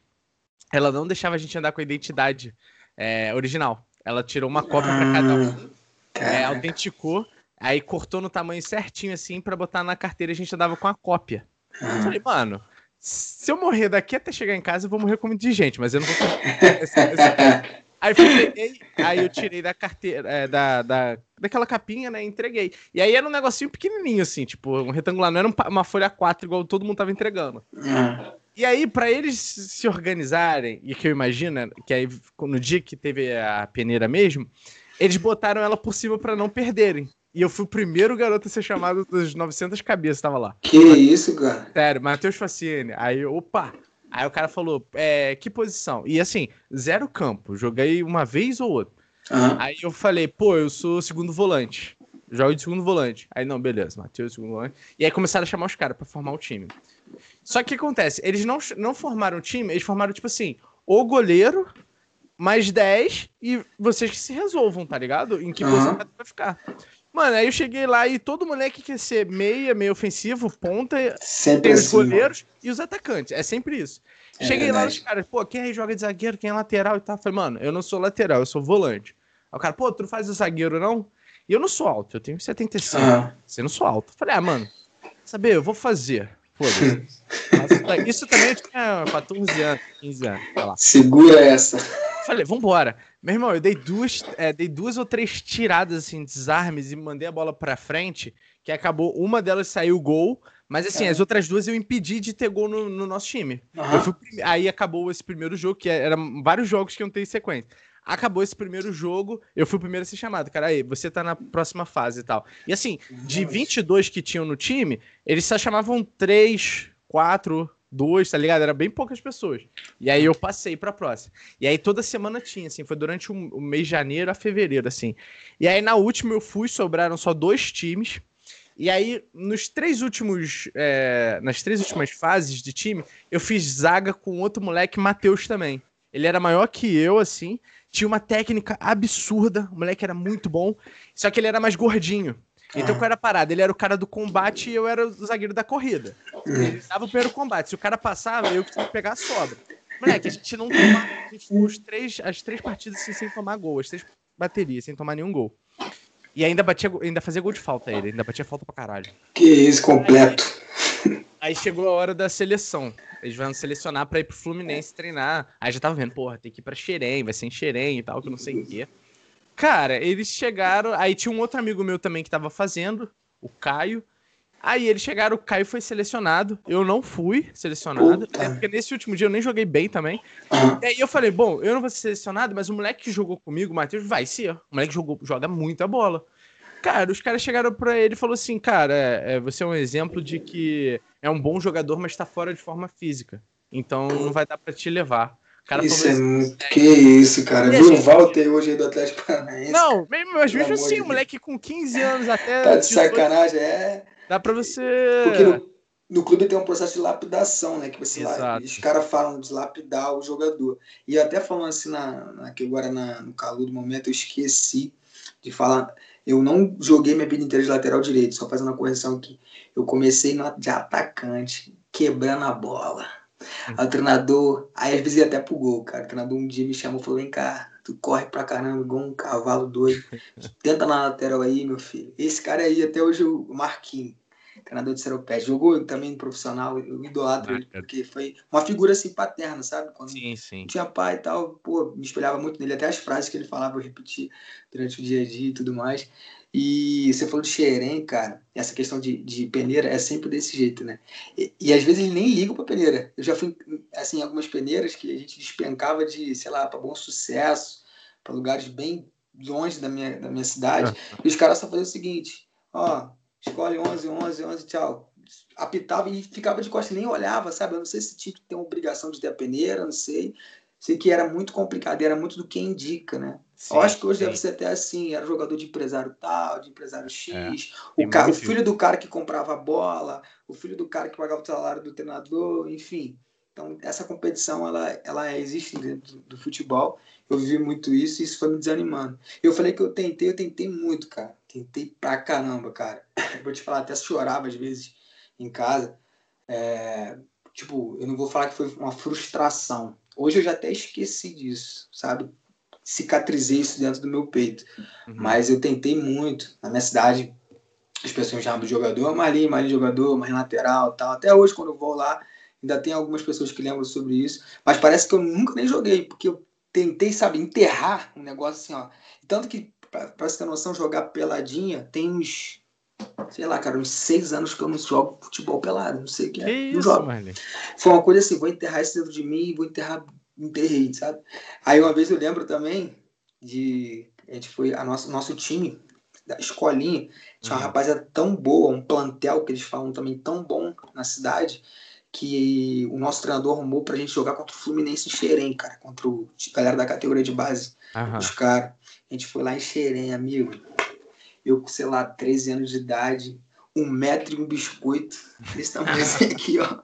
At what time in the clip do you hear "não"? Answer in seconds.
0.92-1.06, 16.00-16.06, 25.30-25.40, 36.36-36.48, 53.44-53.60, 58.46-58.56, 58.78-58.94, 77.72-77.80, 80.02-80.10, 80.78-81.06, 81.58-81.68, 83.62-83.70, 107.06-107.12, 150.56-150.68, 168.28-168.36, 176.84-177.00, 181.72-181.80, 194.08-194.32, 199.72-200.06, 216.42-216.76, 267.80-267.84, 269.84-269.92, 298.06-298.14, 324.68-324.78, 325.98-326.06, 326.76-326.82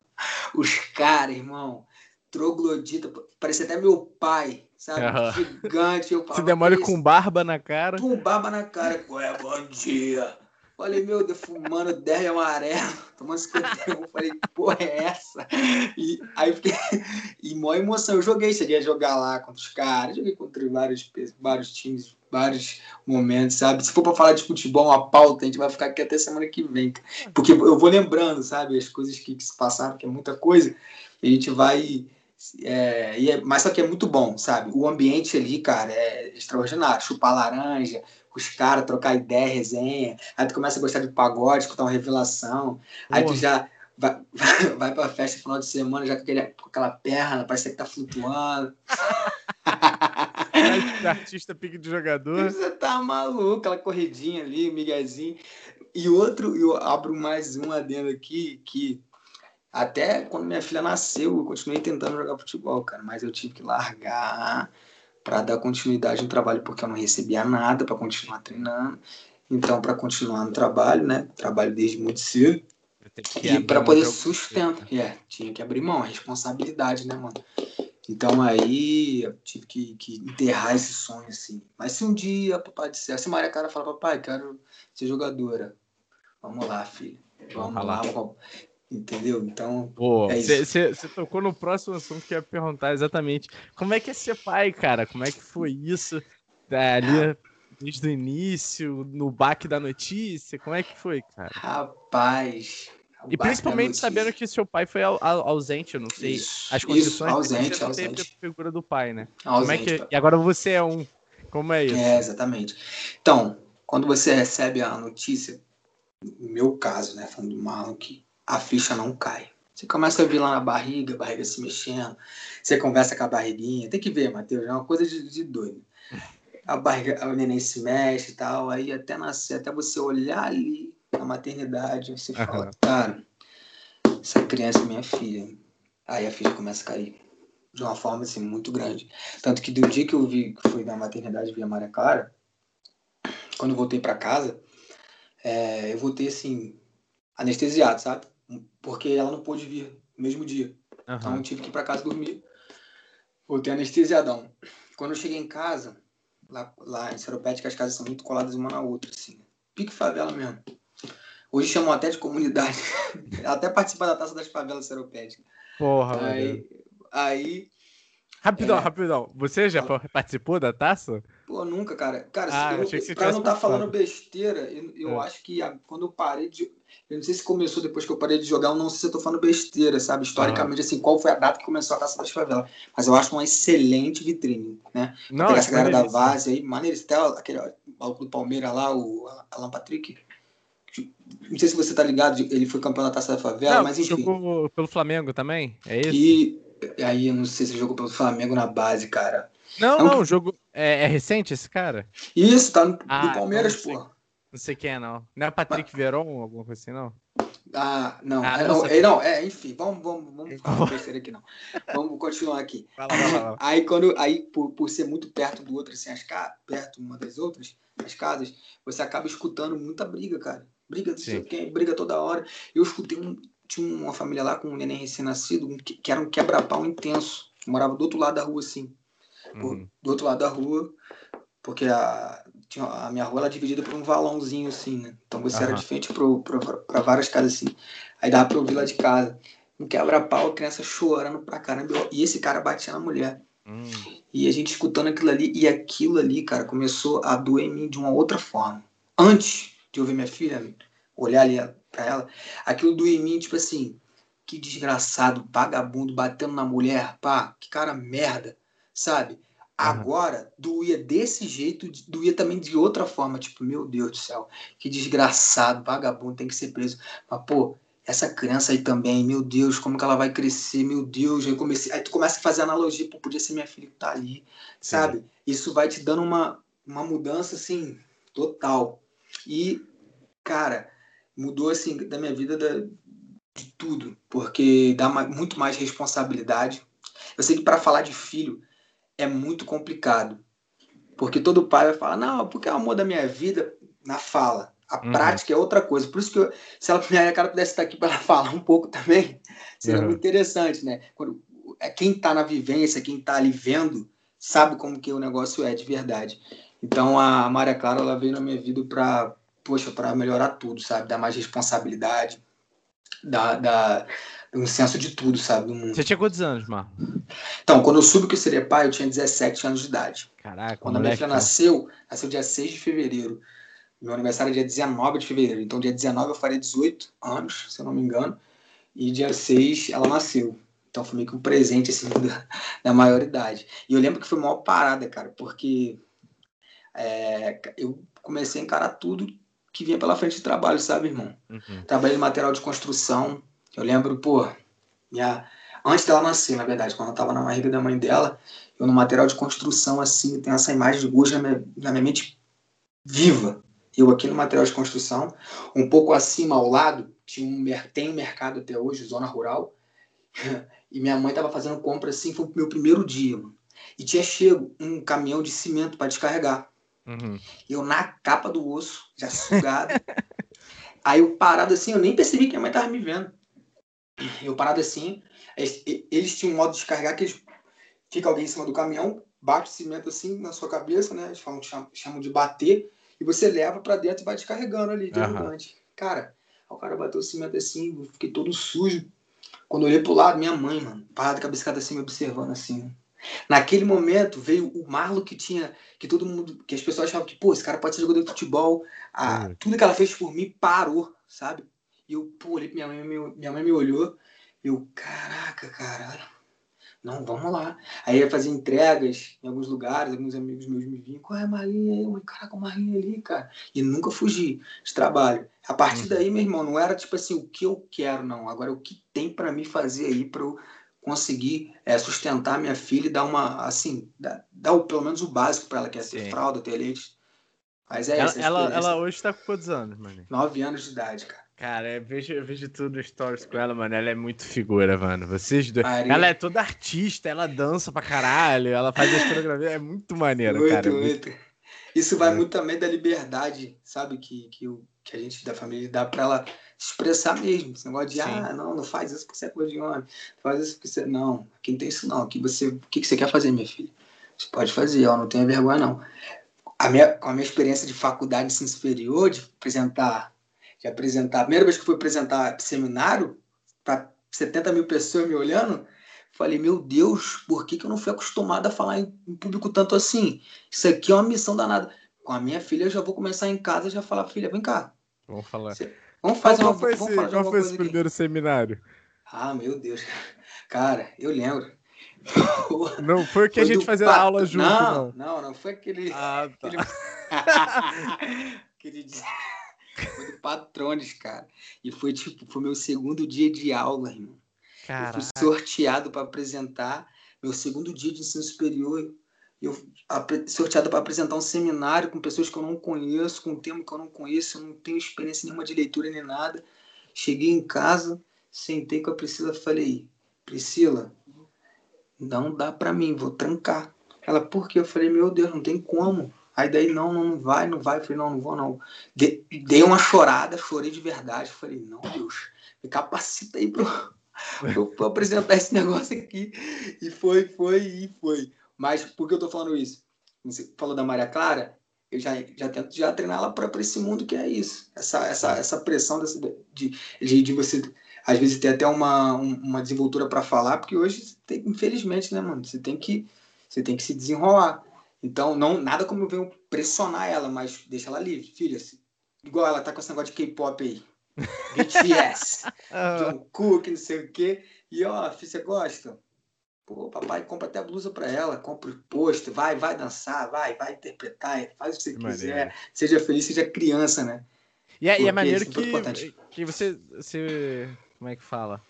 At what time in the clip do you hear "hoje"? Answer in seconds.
161.51-161.69, 358.79-359.05, 429.01-429.23, 540.97-541.37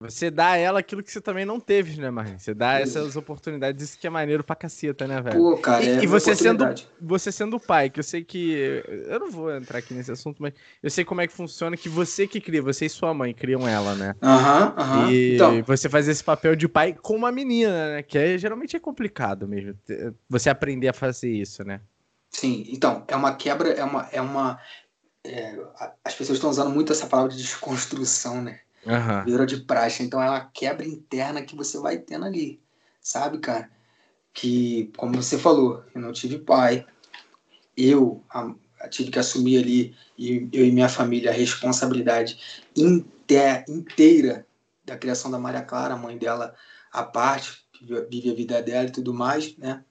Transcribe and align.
Você 0.00 0.30
dá 0.30 0.52
a 0.52 0.56
ela 0.56 0.80
aquilo 0.80 1.02
que 1.02 1.12
você 1.12 1.20
também 1.20 1.44
não 1.44 1.60
teve, 1.60 2.00
né, 2.00 2.10
Marlene? 2.10 2.40
Você 2.40 2.54
dá 2.54 2.80
Isso. 2.80 2.98
essas 2.98 3.16
oportunidades, 3.16 3.82
isso 3.84 3.98
que 3.98 4.06
é 4.06 4.10
maneiro 4.10 4.42
pra 4.42 4.56
caceta, 4.56 5.06
né, 5.06 5.20
velho? 5.20 5.36
Pô, 5.38 5.56
cara, 5.58 5.84
E- 5.84 5.88
é 5.88 6.02
e 6.02 6.06
você 6.06 6.34
sendo-. 6.34 6.64
Você 7.02 7.30
sendo 7.30 7.60
pai, 7.60 7.90
que 7.90 8.00
eu 8.00 8.04
sei 8.04 8.24
que. 8.24 8.82
Eu 9.08 9.20
não 9.20 9.30
vou 9.30 9.54
entrar 9.54 9.78
aqui 9.78 9.92
nesse 9.92 10.10
assunto, 10.10 10.40
mas 10.40 10.54
eu 10.82 10.90
sei 10.90 11.04
como 11.04 11.20
é 11.20 11.26
que 11.26 11.32
funciona, 11.34 11.76
que 11.76 11.88
você 11.88 12.26
que 12.26 12.40
cria, 12.40 12.62
você 12.62 12.86
e 12.86 12.90
sua 12.90 13.12
mãe 13.12 13.34
criam 13.34 13.68
ela, 13.68 13.94
né? 13.94 14.14
Aham, 14.22 14.74
aham. 14.78 15.10
E 15.10 15.34
Então, 15.34 15.62
você 15.64 15.88
faz 15.88 16.08
esse 16.08 16.24
papel 16.24 16.56
de 16.56 16.66
pai 16.66 16.94
com 16.94 17.14
uma 17.14 17.30
menina, 17.30 17.96
né? 17.96 18.02
Que 18.02 18.16
é, 18.16 18.38
geralmente 18.38 18.76
é 18.76 18.80
complicado 18.80 19.46
mesmo. 19.46 19.74
Você 20.30 20.48
aprender 20.48 20.88
a 20.88 20.92
fazer 20.94 21.30
isso, 21.30 21.62
né? 21.62 21.80
sim, 22.30 22.64
então, 22.68 23.04
é 23.08 23.16
uma 23.16 23.34
quebra, 23.34 23.70
é 23.70 23.84
uma. 23.84 24.08
É 24.12 24.20
uma 24.20 24.58
é, 25.24 25.58
as 26.04 26.14
pessoas 26.14 26.38
estão 26.38 26.50
usando 26.50 26.70
muito 26.70 26.92
essa 26.92 27.06
palavra 27.06 27.32
de 27.32 27.38
desconstrução, 27.42 28.42
né? 28.42 28.60
Aham. 28.86 29.24
virou 29.24 29.46
de 29.46 29.58
praxe. 29.58 30.02
Então 30.02 30.22
é 30.22 30.28
uma 30.28 30.46
quebra 30.46 30.86
interna 30.86 31.42
que 31.42 31.54
você 31.54 31.78
vai 31.78 31.98
tendo 31.98 32.24
ali, 32.24 32.60
sabe, 33.00 33.38
cara? 33.38 33.70
Que, 34.32 34.90
como 34.96 35.20
você 35.20 35.38
falou, 35.38 35.84
eu 35.94 36.00
não 36.00 36.12
tive 36.12 36.38
pai. 36.38 36.86
Eu 37.76 38.24
a- 38.30 38.54
tive 38.88 39.10
que 39.10 39.18
assumir 39.18 39.58
ali, 39.62 39.96
e 40.16 40.48
eu 40.52 40.64
e 40.64 40.72
minha 40.72 40.88
família, 40.88 41.30
a 41.30 41.34
responsabilidade 41.34 42.66
inte- 42.74 43.64
inteira 43.68 44.46
da 44.84 44.96
criação 44.96 45.30
da 45.30 45.38
Maria 45.38 45.62
Clara, 45.62 45.94
a 45.94 45.98
mãe 45.98 46.16
dela 46.16 46.54
à 46.90 47.02
parte, 47.02 47.62
vive 48.08 48.30
a 48.30 48.34
vida 48.34 48.62
dela 48.62 48.88
e 48.88 48.92
tudo 48.92 49.12
mais, 49.12 49.56
né? 49.58 49.84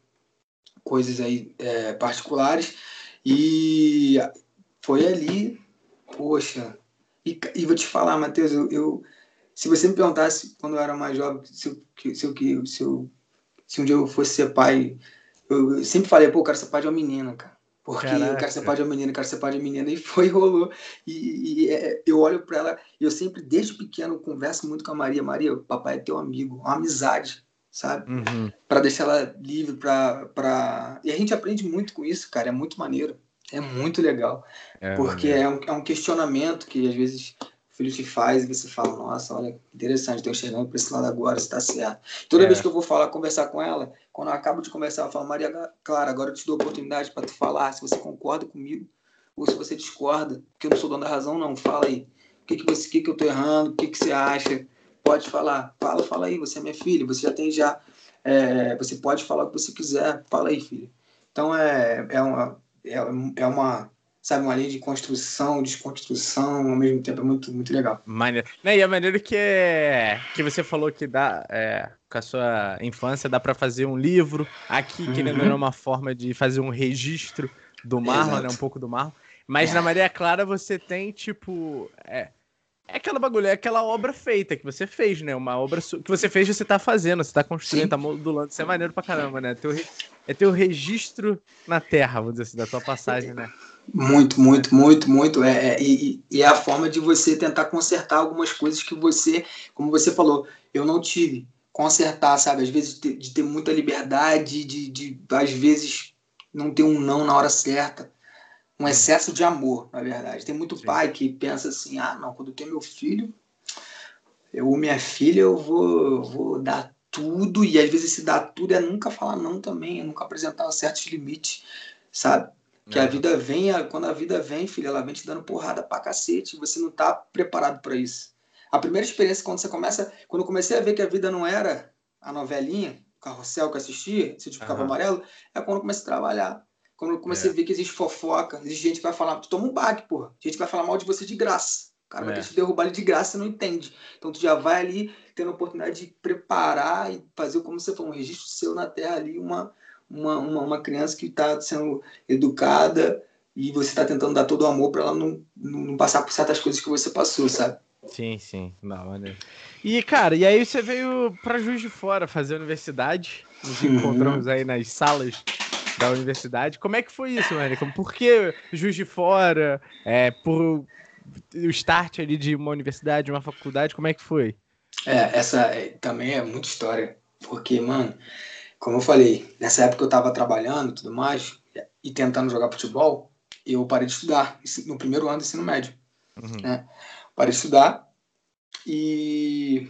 Coisas 0.83 1.19
aí 1.19 1.53
é, 1.59 1.93
particulares. 1.93 2.75
E 3.23 4.17
foi 4.81 5.05
ali, 5.05 5.61
poxa. 6.17 6.78
E, 7.29 7.39
e 7.55 7.65
vou 7.65 7.75
te 7.75 7.85
falar, 7.85 8.17
Matheus, 8.17 8.51
eu, 8.51 8.69
eu, 8.71 9.03
se 9.53 9.67
você 9.67 9.87
me 9.87 9.93
perguntasse 9.93 10.55
quando 10.59 10.75
eu 10.75 10.81
era 10.81 10.95
mais 10.95 11.15
jovem 11.15 11.43
se 11.45 11.67
eu, 11.69 11.83
se 12.15 12.25
eu, 12.25 12.65
se 12.65 12.81
eu, 12.81 13.11
se 13.67 13.81
um 13.81 13.85
dia 13.85 13.95
eu 13.95 14.07
fosse 14.07 14.33
ser 14.33 14.53
pai, 14.53 14.97
eu, 15.49 15.77
eu 15.77 15.83
sempre 15.83 16.09
falei, 16.09 16.31
pô, 16.31 16.39
eu 16.39 16.43
quero 16.43 16.57
ser 16.57 16.67
pai 16.67 16.81
de 16.81 16.87
uma 16.87 16.93
menina, 16.93 17.35
cara. 17.35 17.59
Porque 17.83 18.05
Caraca. 18.05 18.33
eu 18.33 18.37
quero 18.37 18.51
ser 18.51 18.61
pai 18.61 18.75
de 18.75 18.81
uma 18.83 18.89
menina, 18.89 19.09
eu 19.09 19.15
quero 19.15 19.27
ser 19.27 19.37
pai 19.37 19.51
de 19.51 19.57
uma 19.57 19.63
menina. 19.63 19.89
E 19.89 19.97
foi, 19.97 20.27
rolou. 20.27 20.71
E, 21.07 21.65
e 21.65 21.69
é, 21.71 22.03
eu 22.05 22.19
olho 22.19 22.45
para 22.45 22.57
ela, 22.57 22.79
eu 22.99 23.09
sempre, 23.09 23.41
desde 23.41 23.73
pequeno, 23.73 24.19
converso 24.19 24.67
muito 24.67 24.83
com 24.83 24.91
a 24.91 24.95
Maria. 24.95 25.23
Maria, 25.23 25.55
papai 25.57 25.95
é 25.95 25.99
teu 25.99 26.17
amigo, 26.17 26.57
uma 26.57 26.75
amizade, 26.75 27.43
sabe? 27.71 28.11
Uhum. 28.11 28.51
Para 28.67 28.81
deixar 28.81 29.05
ela 29.05 29.35
livre, 29.41 29.75
para. 29.75 30.25
Pra... 30.27 31.01
E 31.03 31.11
a 31.11 31.17
gente 31.17 31.33
aprende 31.33 31.67
muito 31.67 31.93
com 31.93 32.05
isso, 32.05 32.29
cara, 32.29 32.49
é 32.49 32.51
muito 32.51 32.77
maneiro. 32.77 33.17
É 33.51 33.59
muito 33.59 34.01
legal. 34.01 34.45
É, 34.79 34.95
porque 34.95 35.29
é 35.29 35.47
um, 35.47 35.59
é 35.65 35.71
um 35.71 35.83
questionamento 35.83 36.67
que 36.67 36.87
às 36.87 36.95
vezes 36.95 37.35
filho 37.79 37.91
te 37.91 38.03
faz 38.03 38.43
e 38.43 38.53
você 38.53 38.67
fala, 38.67 38.93
nossa, 38.97 39.33
olha, 39.33 39.57
interessante, 39.73 40.17
estou 40.17 40.33
chegando 40.33 40.67
para 40.67 40.75
esse 40.75 40.91
lado 40.91 41.05
agora, 41.05 41.37
está 41.37 41.61
certo. 41.61 42.01
Toda 42.27 42.43
é. 42.43 42.47
vez 42.47 42.59
que 42.59 42.67
eu 42.67 42.73
vou 42.73 42.81
falar, 42.81 43.07
conversar 43.07 43.47
com 43.47 43.61
ela, 43.61 43.93
quando 44.11 44.27
eu 44.27 44.33
acabo 44.33 44.61
de 44.61 44.69
conversar, 44.69 45.05
eu 45.05 45.11
falo, 45.11 45.25
Maria 45.25 45.71
Clara, 45.81 46.11
agora 46.11 46.31
eu 46.31 46.33
te 46.33 46.45
dou 46.45 46.55
a 46.55 46.61
oportunidade 46.61 47.11
para 47.11 47.25
tu 47.25 47.33
falar 47.33 47.71
se 47.71 47.81
você 47.81 47.97
concorda 47.97 48.45
comigo 48.45 48.85
ou 49.33 49.49
se 49.49 49.55
você 49.55 49.77
discorda, 49.77 50.43
porque 50.51 50.67
eu 50.67 50.71
não 50.71 50.77
sou 50.77 50.89
dono 50.89 51.05
da 51.05 51.09
razão, 51.09 51.37
não. 51.37 51.55
Fala 51.55 51.85
aí. 51.85 52.05
O 52.41 52.45
que, 52.45 52.57
que, 52.57 52.65
você, 52.65 52.89
que, 52.89 53.01
que 53.01 53.09
eu 53.09 53.13
estou 53.13 53.27
errando? 53.27 53.71
O 53.71 53.75
que, 53.75 53.87
que 53.87 53.97
você 53.97 54.11
acha? 54.11 54.67
Pode 55.01 55.29
falar. 55.29 55.73
Fala, 55.79 56.03
fala 56.03 56.25
aí. 56.25 56.37
Você 56.37 56.59
é 56.59 56.61
minha 56.61 56.73
filha. 56.73 57.05
Você 57.05 57.21
já 57.21 57.31
tem 57.31 57.49
já. 57.49 57.79
É, 58.21 58.75
você 58.75 58.97
pode 58.97 59.23
falar 59.23 59.45
o 59.45 59.47
que 59.47 59.57
você 59.57 59.71
quiser. 59.71 60.25
Fala 60.29 60.49
aí, 60.49 60.59
filha. 60.59 60.89
Então 61.31 61.55
é, 61.55 62.05
é, 62.09 62.21
uma, 62.21 62.59
é, 62.85 62.97
é 63.35 63.45
uma 63.45 63.89
sabe, 64.21 64.43
uma 64.43 64.55
linha 64.55 64.69
de 64.69 64.79
construção, 64.79 65.63
desconstrução, 65.63 66.69
ao 66.69 66.75
mesmo 66.75 67.01
tempo 67.01 67.21
é 67.21 67.23
muito, 67.23 67.51
muito 67.51 67.73
legal. 67.73 68.01
Maneiro. 68.05 68.47
Né, 68.63 68.77
e 68.77 68.83
a 68.83 68.87
maneira 68.87 69.17
que 69.19 69.35
é, 69.35 70.19
que 70.35 70.43
você 70.43 70.63
falou 70.63 70.91
que 70.91 71.07
dá, 71.07 71.45
é, 71.49 71.89
com 72.09 72.17
a 72.17 72.21
sua 72.21 72.77
infância, 72.81 73.29
dá 73.29 73.39
para 73.39 73.53
fazer 73.53 73.85
um 73.85 73.97
livro, 73.97 74.47
aqui, 74.67 75.03
uhum. 75.03 75.13
querendo 75.13 75.43
é 75.43 75.53
uma 75.53 75.71
forma 75.71 76.13
de 76.13 76.33
fazer 76.33 76.59
um 76.59 76.69
registro 76.69 77.49
do 77.83 77.99
Marlon, 77.99 78.41
né, 78.41 78.49
um 78.51 78.57
pouco 78.57 78.77
do 78.77 78.89
Marlon, 78.89 79.11
mas 79.47 79.71
é. 79.71 79.73
na 79.73 79.81
Maria 79.81 80.09
Clara 80.09 80.45
você 80.45 80.77
tem, 80.77 81.11
tipo, 81.11 81.89
é, 82.05 82.29
é 82.87 82.97
aquela 82.97 83.19
bagulho, 83.19 83.47
é 83.47 83.51
aquela 83.51 83.83
obra 83.83 84.11
feita 84.11 84.55
que 84.55 84.63
você 84.63 84.87
fez, 84.87 85.21
né? 85.21 85.35
Uma 85.35 85.57
obra 85.57 85.79
que 85.79 86.07
você 86.09 86.27
fez, 86.27 86.47
você 86.47 86.65
tá 86.65 86.79
fazendo, 86.79 87.23
você 87.23 87.31
tá 87.31 87.43
construindo, 87.43 87.83
Sim. 87.83 87.89
tá 87.89 87.97
modulando. 87.97 88.49
Isso 88.49 88.61
é 88.61 88.65
maneiro 88.65 88.91
pra 88.91 89.03
caramba, 89.03 89.39
né? 89.39 89.53
Teu, 89.53 89.75
é 90.29 90.33
teu 90.35 90.51
registro 90.51 91.41
na 91.67 91.81
terra, 91.81 92.19
vamos 92.19 92.33
dizer 92.33 92.43
assim, 92.43 92.57
da 92.57 92.67
tua 92.67 92.79
passagem, 92.79 93.33
né? 93.33 93.51
Muito, 93.91 94.39
muito, 94.39 94.75
muito, 94.75 95.09
muito. 95.09 95.43
É, 95.43 95.69
é, 95.69 95.81
e, 95.81 96.23
e, 96.29 96.43
é 96.43 96.45
a 96.45 96.55
forma 96.55 96.87
de 96.87 96.99
você 96.99 97.35
tentar 97.35 97.65
consertar 97.65 98.17
algumas 98.17 98.53
coisas 98.53 98.83
que 98.83 98.93
você, 98.93 99.43
como 99.73 99.89
você 99.89 100.11
falou, 100.11 100.47
eu 100.71 100.85
não 100.85 101.01
tive. 101.01 101.47
Consertar, 101.71 102.37
sabe? 102.37 102.61
Às 102.61 102.69
vezes 102.69 102.99
de, 102.99 103.15
de 103.15 103.33
ter 103.33 103.41
muita 103.41 103.73
liberdade, 103.73 104.63
de, 104.65 104.89
de 104.89 105.19
às 105.31 105.49
vezes 105.49 106.13
não 106.53 106.69
ter 106.71 106.83
um 106.83 106.99
não 106.99 107.25
na 107.25 107.35
hora 107.35 107.49
certa. 107.49 108.11
Um 108.79 108.87
excesso 108.87 109.33
de 109.33 109.43
amor, 109.43 109.89
na 109.91 110.03
verdade. 110.03 110.45
Tem 110.45 110.53
muito 110.53 110.77
Sim. 110.77 110.85
pai 110.85 111.11
que 111.11 111.27
pensa 111.27 111.69
assim: 111.69 111.97
ah, 111.97 112.15
não, 112.21 112.35
quando 112.35 112.49
eu 112.49 112.53
tenho 112.53 112.69
meu 112.69 112.81
filho, 112.81 113.33
eu 114.53 114.67
ou 114.67 114.77
minha 114.77 114.99
filha, 114.99 115.41
eu 115.41 115.57
vou, 115.57 116.23
vou 116.23 116.59
dar 116.61 116.93
tudo. 117.11 117.63
E 117.63 117.79
às 117.79 117.89
vezes 117.89 118.11
se 118.13 118.23
dar 118.23 118.39
tudo 118.39 118.73
é 118.73 118.79
nunca 118.79 119.11
falar 119.11 119.35
não 119.35 119.59
também, 119.59 119.99
é 119.99 120.03
nunca 120.03 120.23
apresentar 120.23 120.71
certos 120.71 121.05
limites, 121.07 121.63
sabe? 122.11 122.51
Que 122.89 122.97
a 122.97 123.05
vida 123.05 123.37
vem, 123.37 123.71
quando 123.89 124.05
a 124.05 124.13
vida 124.13 124.41
vem, 124.41 124.65
filho, 124.65 124.87
ela 124.87 125.01
vem 125.01 125.13
te 125.13 125.25
dando 125.25 125.43
porrada 125.43 125.83
pra 125.83 125.99
cacete. 125.99 126.57
Você 126.57 126.79
não 126.79 126.89
tá 126.89 127.13
preparado 127.13 127.81
para 127.81 127.95
isso. 127.95 128.33
A 128.71 128.79
primeira 128.79 129.05
experiência, 129.05 129.43
quando 129.43 129.59
você 129.59 129.69
começa. 129.69 130.11
Quando 130.27 130.41
eu 130.41 130.45
comecei 130.47 130.75
a 130.75 130.81
ver 130.81 130.93
que 130.93 131.01
a 131.01 131.07
vida 131.07 131.29
não 131.29 131.45
era 131.45 131.93
a 132.19 132.33
novelinha, 132.33 132.99
o 133.17 133.21
carrossel 133.21 133.69
que 133.69 133.77
eu 133.77 133.81
assistia, 133.81 134.35
se 134.39 134.49
tipo 134.49 134.65
uhum. 134.65 134.81
amarelo, 134.81 135.23
é 135.53 135.61
quando 135.61 135.77
eu 135.77 135.81
comecei 135.81 136.01
a 136.01 136.05
trabalhar. 136.05 136.65
Quando 136.95 137.11
eu 137.11 137.19
comecei 137.19 137.49
é. 137.49 137.53
a 137.53 137.55
ver 137.55 137.63
que 137.63 137.71
existe 137.71 137.93
fofoca, 137.93 138.59
existe 138.63 138.83
gente 138.83 138.97
que 138.97 139.03
vai 139.03 139.13
falar, 139.13 139.37
tu 139.37 139.49
toma 139.49 139.67
um 139.67 139.71
baque, 139.71 140.07
porra. 140.07 140.33
Gente 140.39 140.53
que 140.53 140.59
vai 140.59 140.67
falar 140.67 140.83
mal 140.83 140.97
de 140.97 141.05
você 141.05 141.25
de 141.25 141.35
graça. 141.35 141.89
O 142.07 142.09
cara 142.09 142.25
é. 142.25 142.33
vai 142.33 142.41
te 142.41 142.53
derrubar 142.55 142.83
ali 142.83 142.91
de 142.91 143.03
graça, 143.03 143.31
você 143.31 143.37
não 143.37 143.45
entende. 143.45 143.95
Então 144.17 144.31
tu 144.31 144.39
já 144.39 144.55
vai 144.55 144.81
ali 144.81 145.15
tendo 145.39 145.51
a 145.51 145.53
oportunidade 145.53 146.01
de 146.01 146.13
preparar 146.21 147.13
e 147.13 147.23
fazer, 147.33 147.61
como 147.61 147.79
você 147.79 147.95
falou, 147.95 148.11
um 148.11 148.15
registro 148.15 148.45
seu 148.49 148.75
na 148.75 148.85
terra 148.85 149.15
ali, 149.15 149.39
uma, 149.39 149.71
uma, 150.11 150.37
uma, 150.37 150.61
uma 150.63 150.81
criança 150.81 151.15
que 151.15 151.27
está 151.27 151.61
sendo 151.61 152.03
educada 152.27 153.23
e 153.55 153.71
você 153.71 153.87
está 153.87 154.03
tentando 154.03 154.33
dar 154.33 154.43
todo 154.43 154.63
o 154.63 154.67
amor 154.67 154.91
para 154.91 155.03
ela 155.03 155.15
não, 155.15 155.41
não 155.55 155.95
passar 155.95 156.23
por 156.23 156.33
certas 156.33 156.59
coisas 156.59 156.81
que 156.81 156.89
você 156.89 157.09
passou, 157.09 157.47
sabe? 157.47 157.77
Sim, 158.07 158.37
sim. 158.37 158.75
Não, 158.81 159.05
maneiro. 159.05 159.37
E, 159.81 160.03
cara, 160.03 160.35
e 160.35 160.45
aí 160.45 160.65
você 160.65 160.81
veio 160.81 161.33
para 161.41 161.57
Juiz 161.57 161.79
de 161.79 161.89
Fora 161.89 162.27
fazer 162.27 162.55
universidade. 162.55 163.45
Nos 163.63 163.81
uhum. 163.81 163.95
encontramos 163.95 164.45
aí 164.45 164.65
nas 164.65 164.89
salas 164.89 165.41
da 165.97 166.09
universidade. 166.09 166.79
Como 166.79 166.97
é 166.97 167.01
que 167.01 167.11
foi 167.11 167.31
isso, 167.31 167.53
mano? 167.53 167.77
Por 167.95 168.11
que 168.13 168.53
Juiz 168.73 168.93
de 168.93 169.05
Fora? 169.05 169.81
É, 170.03 170.31
por 170.31 170.85
o 171.55 171.69
start 171.69 172.19
ali 172.19 172.35
de 172.35 172.55
uma 172.55 172.71
universidade, 172.71 173.31
uma 173.31 173.41
faculdade, 173.41 173.95
como 173.95 174.07
é 174.07 174.13
que 174.13 174.21
foi? 174.21 174.55
É, 175.05 175.37
essa 175.37 175.61
é, 175.61 175.89
também 175.99 176.33
é 176.33 176.43
muita 176.43 176.67
história. 176.67 177.17
Porque, 177.39 177.79
mano, 177.79 178.17
como 178.77 178.97
eu 178.97 179.01
falei, 179.01 179.55
nessa 179.59 179.83
época 179.85 180.03
eu 180.03 180.07
estava 180.07 180.33
trabalhando 180.33 180.91
e 180.91 180.95
tudo 180.95 181.13
mais, 181.13 181.59
e 182.03 182.11
tentando 182.11 182.51
jogar 182.51 182.71
futebol, 182.71 183.31
eu 183.65 183.85
parei 183.85 184.07
de 184.07 184.13
estudar 184.13 184.59
no 184.85 184.97
primeiro 184.97 185.27
ano 185.27 185.37
do 185.37 185.43
ensino 185.43 185.63
médio. 185.63 185.93
Uhum. 186.41 186.61
Né? 186.61 186.87
Parei 187.35 187.51
de 187.51 187.57
estudar 187.57 188.09
e 188.85 189.89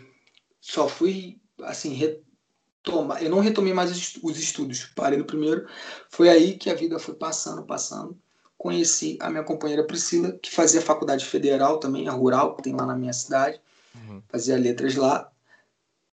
só 0.59 0.87
fui, 0.87 1.39
assim, 1.63 1.93
retomar. 1.93 3.23
Eu 3.23 3.29
não 3.29 3.39
retomei 3.39 3.73
mais 3.73 3.91
os 4.21 4.39
estudos, 4.39 4.85
parei 4.95 5.17
no 5.17 5.25
primeiro. 5.25 5.67
Foi 6.09 6.29
aí 6.29 6.57
que 6.57 6.69
a 6.69 6.75
vida 6.75 6.99
foi 6.99 7.15
passando, 7.15 7.63
passando. 7.63 8.17
Conheci 8.57 9.17
a 9.21 9.29
minha 9.29 9.43
companheira 9.43 9.85
Priscila, 9.85 10.33
que 10.33 10.51
fazia 10.51 10.81
faculdade 10.81 11.25
federal 11.25 11.77
também, 11.77 12.07
a 12.07 12.11
rural, 12.11 12.55
que 12.55 12.63
tem 12.63 12.75
lá 12.75 12.85
na 12.85 12.95
minha 12.95 13.13
cidade. 13.13 13.61
Uhum. 13.95 14.21
Fazia 14.27 14.57
letras 14.57 14.95
lá. 14.95 15.31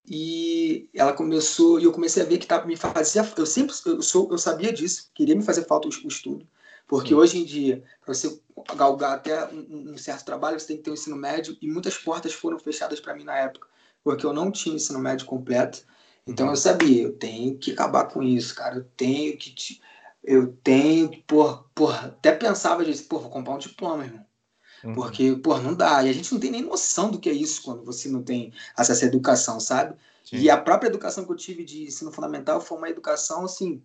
E 0.08 0.88
ela 0.94 1.12
começou 1.12 1.80
e 1.80 1.84
eu 1.84 1.92
comecei 1.92 2.22
a 2.22 2.26
ver 2.26 2.38
que 2.38 2.46
tá, 2.46 2.64
me 2.64 2.76
fazia 2.76 3.28
eu 3.36 3.46
sempre 3.46 3.74
eu 3.86 4.00
sou 4.00 4.30
eu 4.30 4.38
sabia 4.38 4.72
disso 4.72 5.10
queria 5.12 5.34
me 5.34 5.42
fazer 5.42 5.64
falta 5.64 5.88
o, 5.88 5.90
o 6.04 6.08
estudo. 6.08 6.46
Porque 6.86 7.12
hoje 7.12 7.38
em 7.38 7.44
dia 7.44 7.82
para 8.04 8.14
você 8.14 8.40
galgar 8.76 9.14
até 9.14 9.46
um, 9.52 9.92
um, 9.92 9.98
certo 9.98 10.24
trabalho 10.24 10.60
você 10.60 10.68
tem 10.68 10.76
que 10.76 10.84
ter 10.84 10.90
o 10.90 10.92
um 10.92 10.94
ensino 10.94 11.16
médio 11.16 11.56
e 11.60 11.68
muitas 11.68 11.98
portas 11.98 12.32
foram 12.32 12.58
fechadas 12.58 13.00
para 13.00 13.14
mim 13.14 13.24
na 13.24 13.36
época 13.36 13.66
porque 14.04 14.24
eu 14.24 14.32
não 14.32 14.52
tinha 14.52 14.76
ensino 14.76 15.00
médio 15.00 15.26
completo. 15.26 15.82
Então 16.24 16.46
eu 16.46 16.50
uhum. 16.50 16.56
sabia 16.56 17.02
eu 17.02 17.12
tenho 17.12 17.58
que 17.58 17.72
acabar 17.72 18.04
com 18.04 18.22
isso 18.22 18.54
cara. 18.54 18.76
Eu 18.76 18.84
tenho 18.96 19.36
que 19.36 19.50
te, 19.50 19.82
eu 20.22 20.52
tenho 20.62 21.08
que 21.08 21.24
por, 21.26 21.68
por 21.74 21.92
até 21.92 22.30
pensava 22.30 22.84
disso 22.84 23.08
pô 23.08 23.18
vou 23.18 23.30
comprar 23.30 23.54
um 23.54 23.58
diploma 23.58 24.04
irmão 24.04 24.24
Uhum. 24.84 24.94
Porque, 24.94 25.36
pô, 25.36 25.58
não 25.58 25.74
dá. 25.74 26.02
E 26.02 26.08
a 26.08 26.12
gente 26.12 26.32
não 26.32 26.40
tem 26.40 26.50
nem 26.50 26.62
noção 26.62 27.10
do 27.10 27.18
que 27.18 27.28
é 27.28 27.32
isso 27.32 27.62
quando 27.62 27.84
você 27.84 28.08
não 28.08 28.22
tem 28.22 28.52
acesso 28.76 29.04
à 29.04 29.08
educação, 29.08 29.58
sabe? 29.60 29.96
Sim. 30.24 30.36
E 30.38 30.50
a 30.50 30.56
própria 30.56 30.88
educação 30.88 31.24
que 31.24 31.32
eu 31.32 31.36
tive 31.36 31.64
de 31.64 31.84
ensino 31.84 32.12
fundamental 32.12 32.60
foi 32.60 32.78
uma 32.78 32.88
educação 32.88 33.44
assim, 33.44 33.82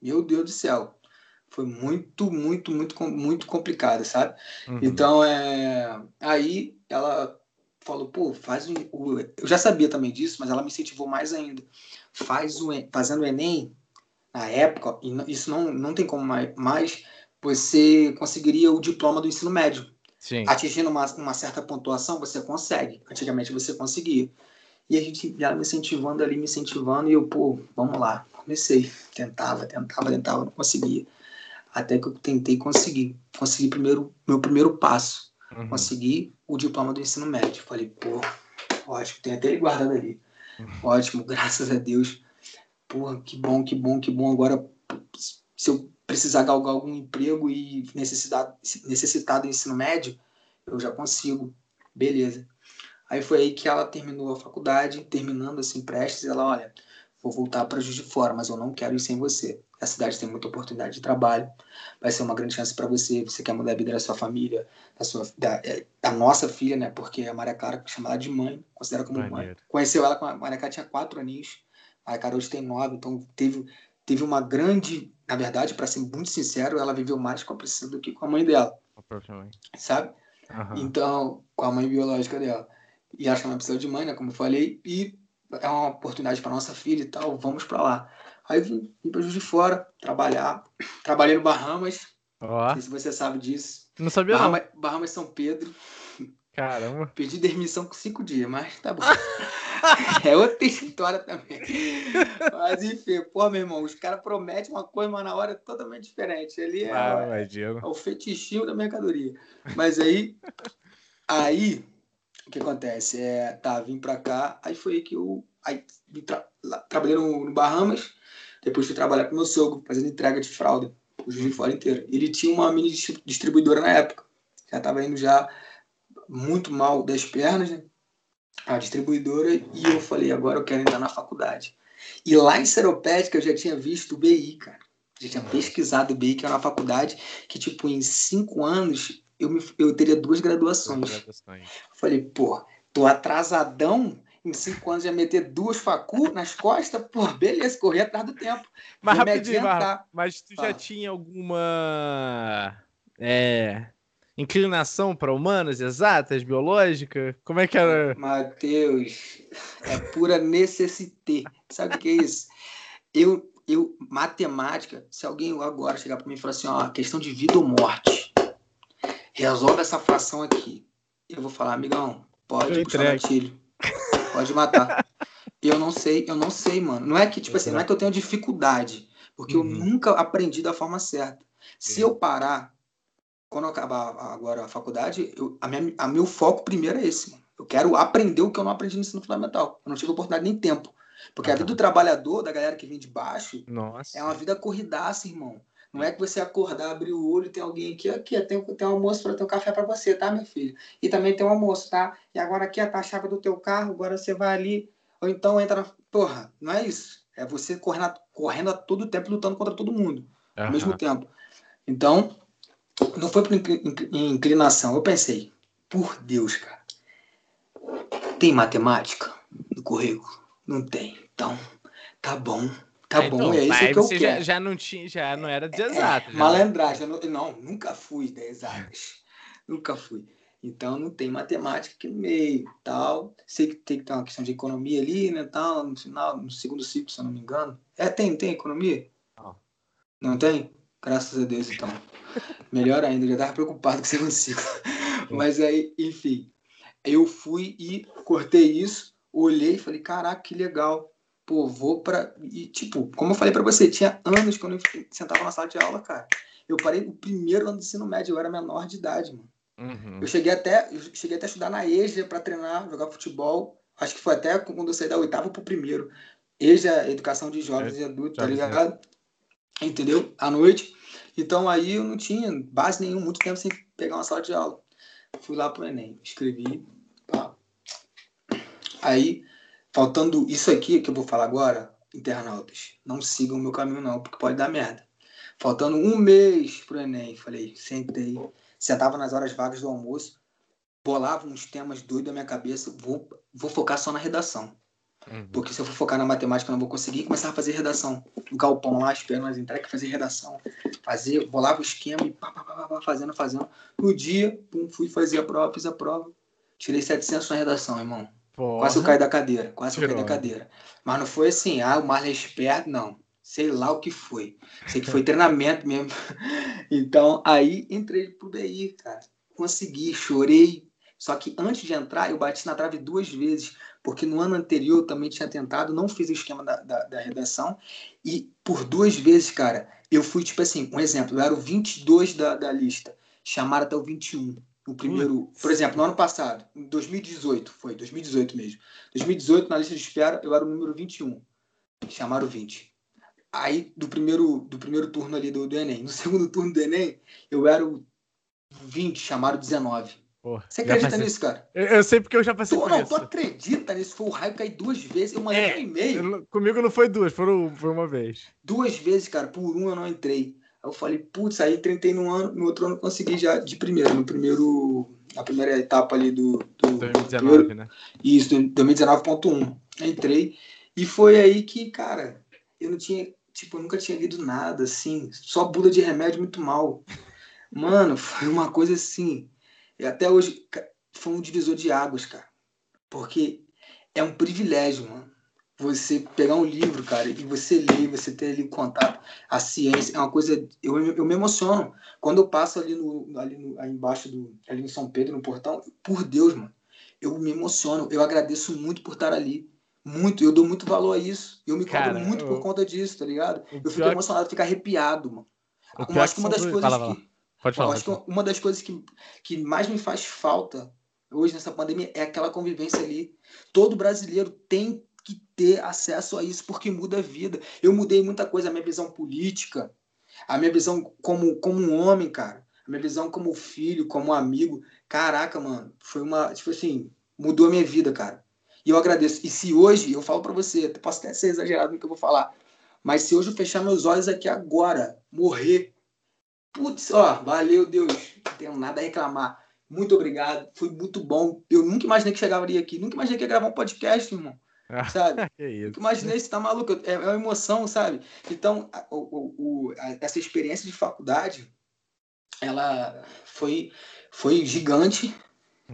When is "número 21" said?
340.68-341.40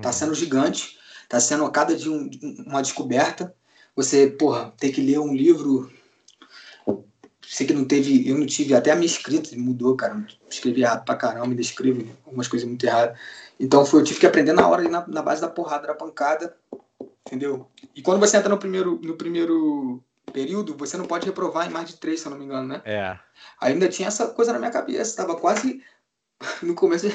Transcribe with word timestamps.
tá 0.00 0.08
uhum. 0.08 0.12
sendo 0.12 0.34
gigante, 0.34 0.98
tá 1.28 1.40
sendo 1.40 1.64
a 1.64 1.70
cada 1.70 1.96
dia 1.96 2.10
um, 2.12 2.28
uma 2.66 2.82
descoberta. 2.82 3.54
Você, 3.94 4.28
porra, 4.28 4.74
ter 4.76 4.92
que 4.92 5.00
ler 5.00 5.18
um 5.20 5.34
livro 5.34 5.90
sei 7.56 7.66
que 7.66 7.72
não 7.72 7.86
teve, 7.86 8.28
eu 8.28 8.36
não 8.36 8.44
tive, 8.44 8.74
até 8.74 8.90
a 8.90 8.94
minha 8.94 9.06
escrita 9.06 9.56
mudou, 9.56 9.96
cara. 9.96 10.26
Escrevi 10.50 10.82
errado 10.82 11.06
pra 11.06 11.16
caramba, 11.16 11.46
ainda 11.46 11.62
escrevo 11.62 12.06
algumas 12.26 12.46
coisas 12.46 12.68
muito 12.68 12.84
erradas. 12.84 13.18
Então 13.58 13.86
foi, 13.86 14.00
eu 14.00 14.04
tive 14.04 14.20
que 14.20 14.26
aprender 14.26 14.52
na 14.52 14.68
hora, 14.68 14.86
na, 14.86 15.06
na 15.08 15.22
base 15.22 15.40
da 15.40 15.48
porrada, 15.48 15.86
da 15.86 15.94
pancada, 15.94 16.54
entendeu? 17.26 17.66
E 17.94 18.02
quando 18.02 18.20
você 18.20 18.36
entra 18.36 18.50
no 18.50 18.58
primeiro, 18.58 19.00
no 19.02 19.16
primeiro 19.16 20.04
período, 20.34 20.76
você 20.76 20.98
não 20.98 21.06
pode 21.06 21.24
reprovar 21.24 21.66
em 21.66 21.70
mais 21.70 21.88
de 21.88 21.96
três, 21.96 22.20
se 22.20 22.26
eu 22.26 22.30
não 22.30 22.38
me 22.38 22.44
engano, 22.44 22.68
né? 22.68 22.82
É. 22.84 23.18
Ainda 23.58 23.88
tinha 23.88 24.08
essa 24.08 24.26
coisa 24.26 24.52
na 24.52 24.58
minha 24.58 24.70
cabeça, 24.70 25.16
tava 25.16 25.34
quase 25.36 25.82
no 26.62 26.74
começo 26.74 27.06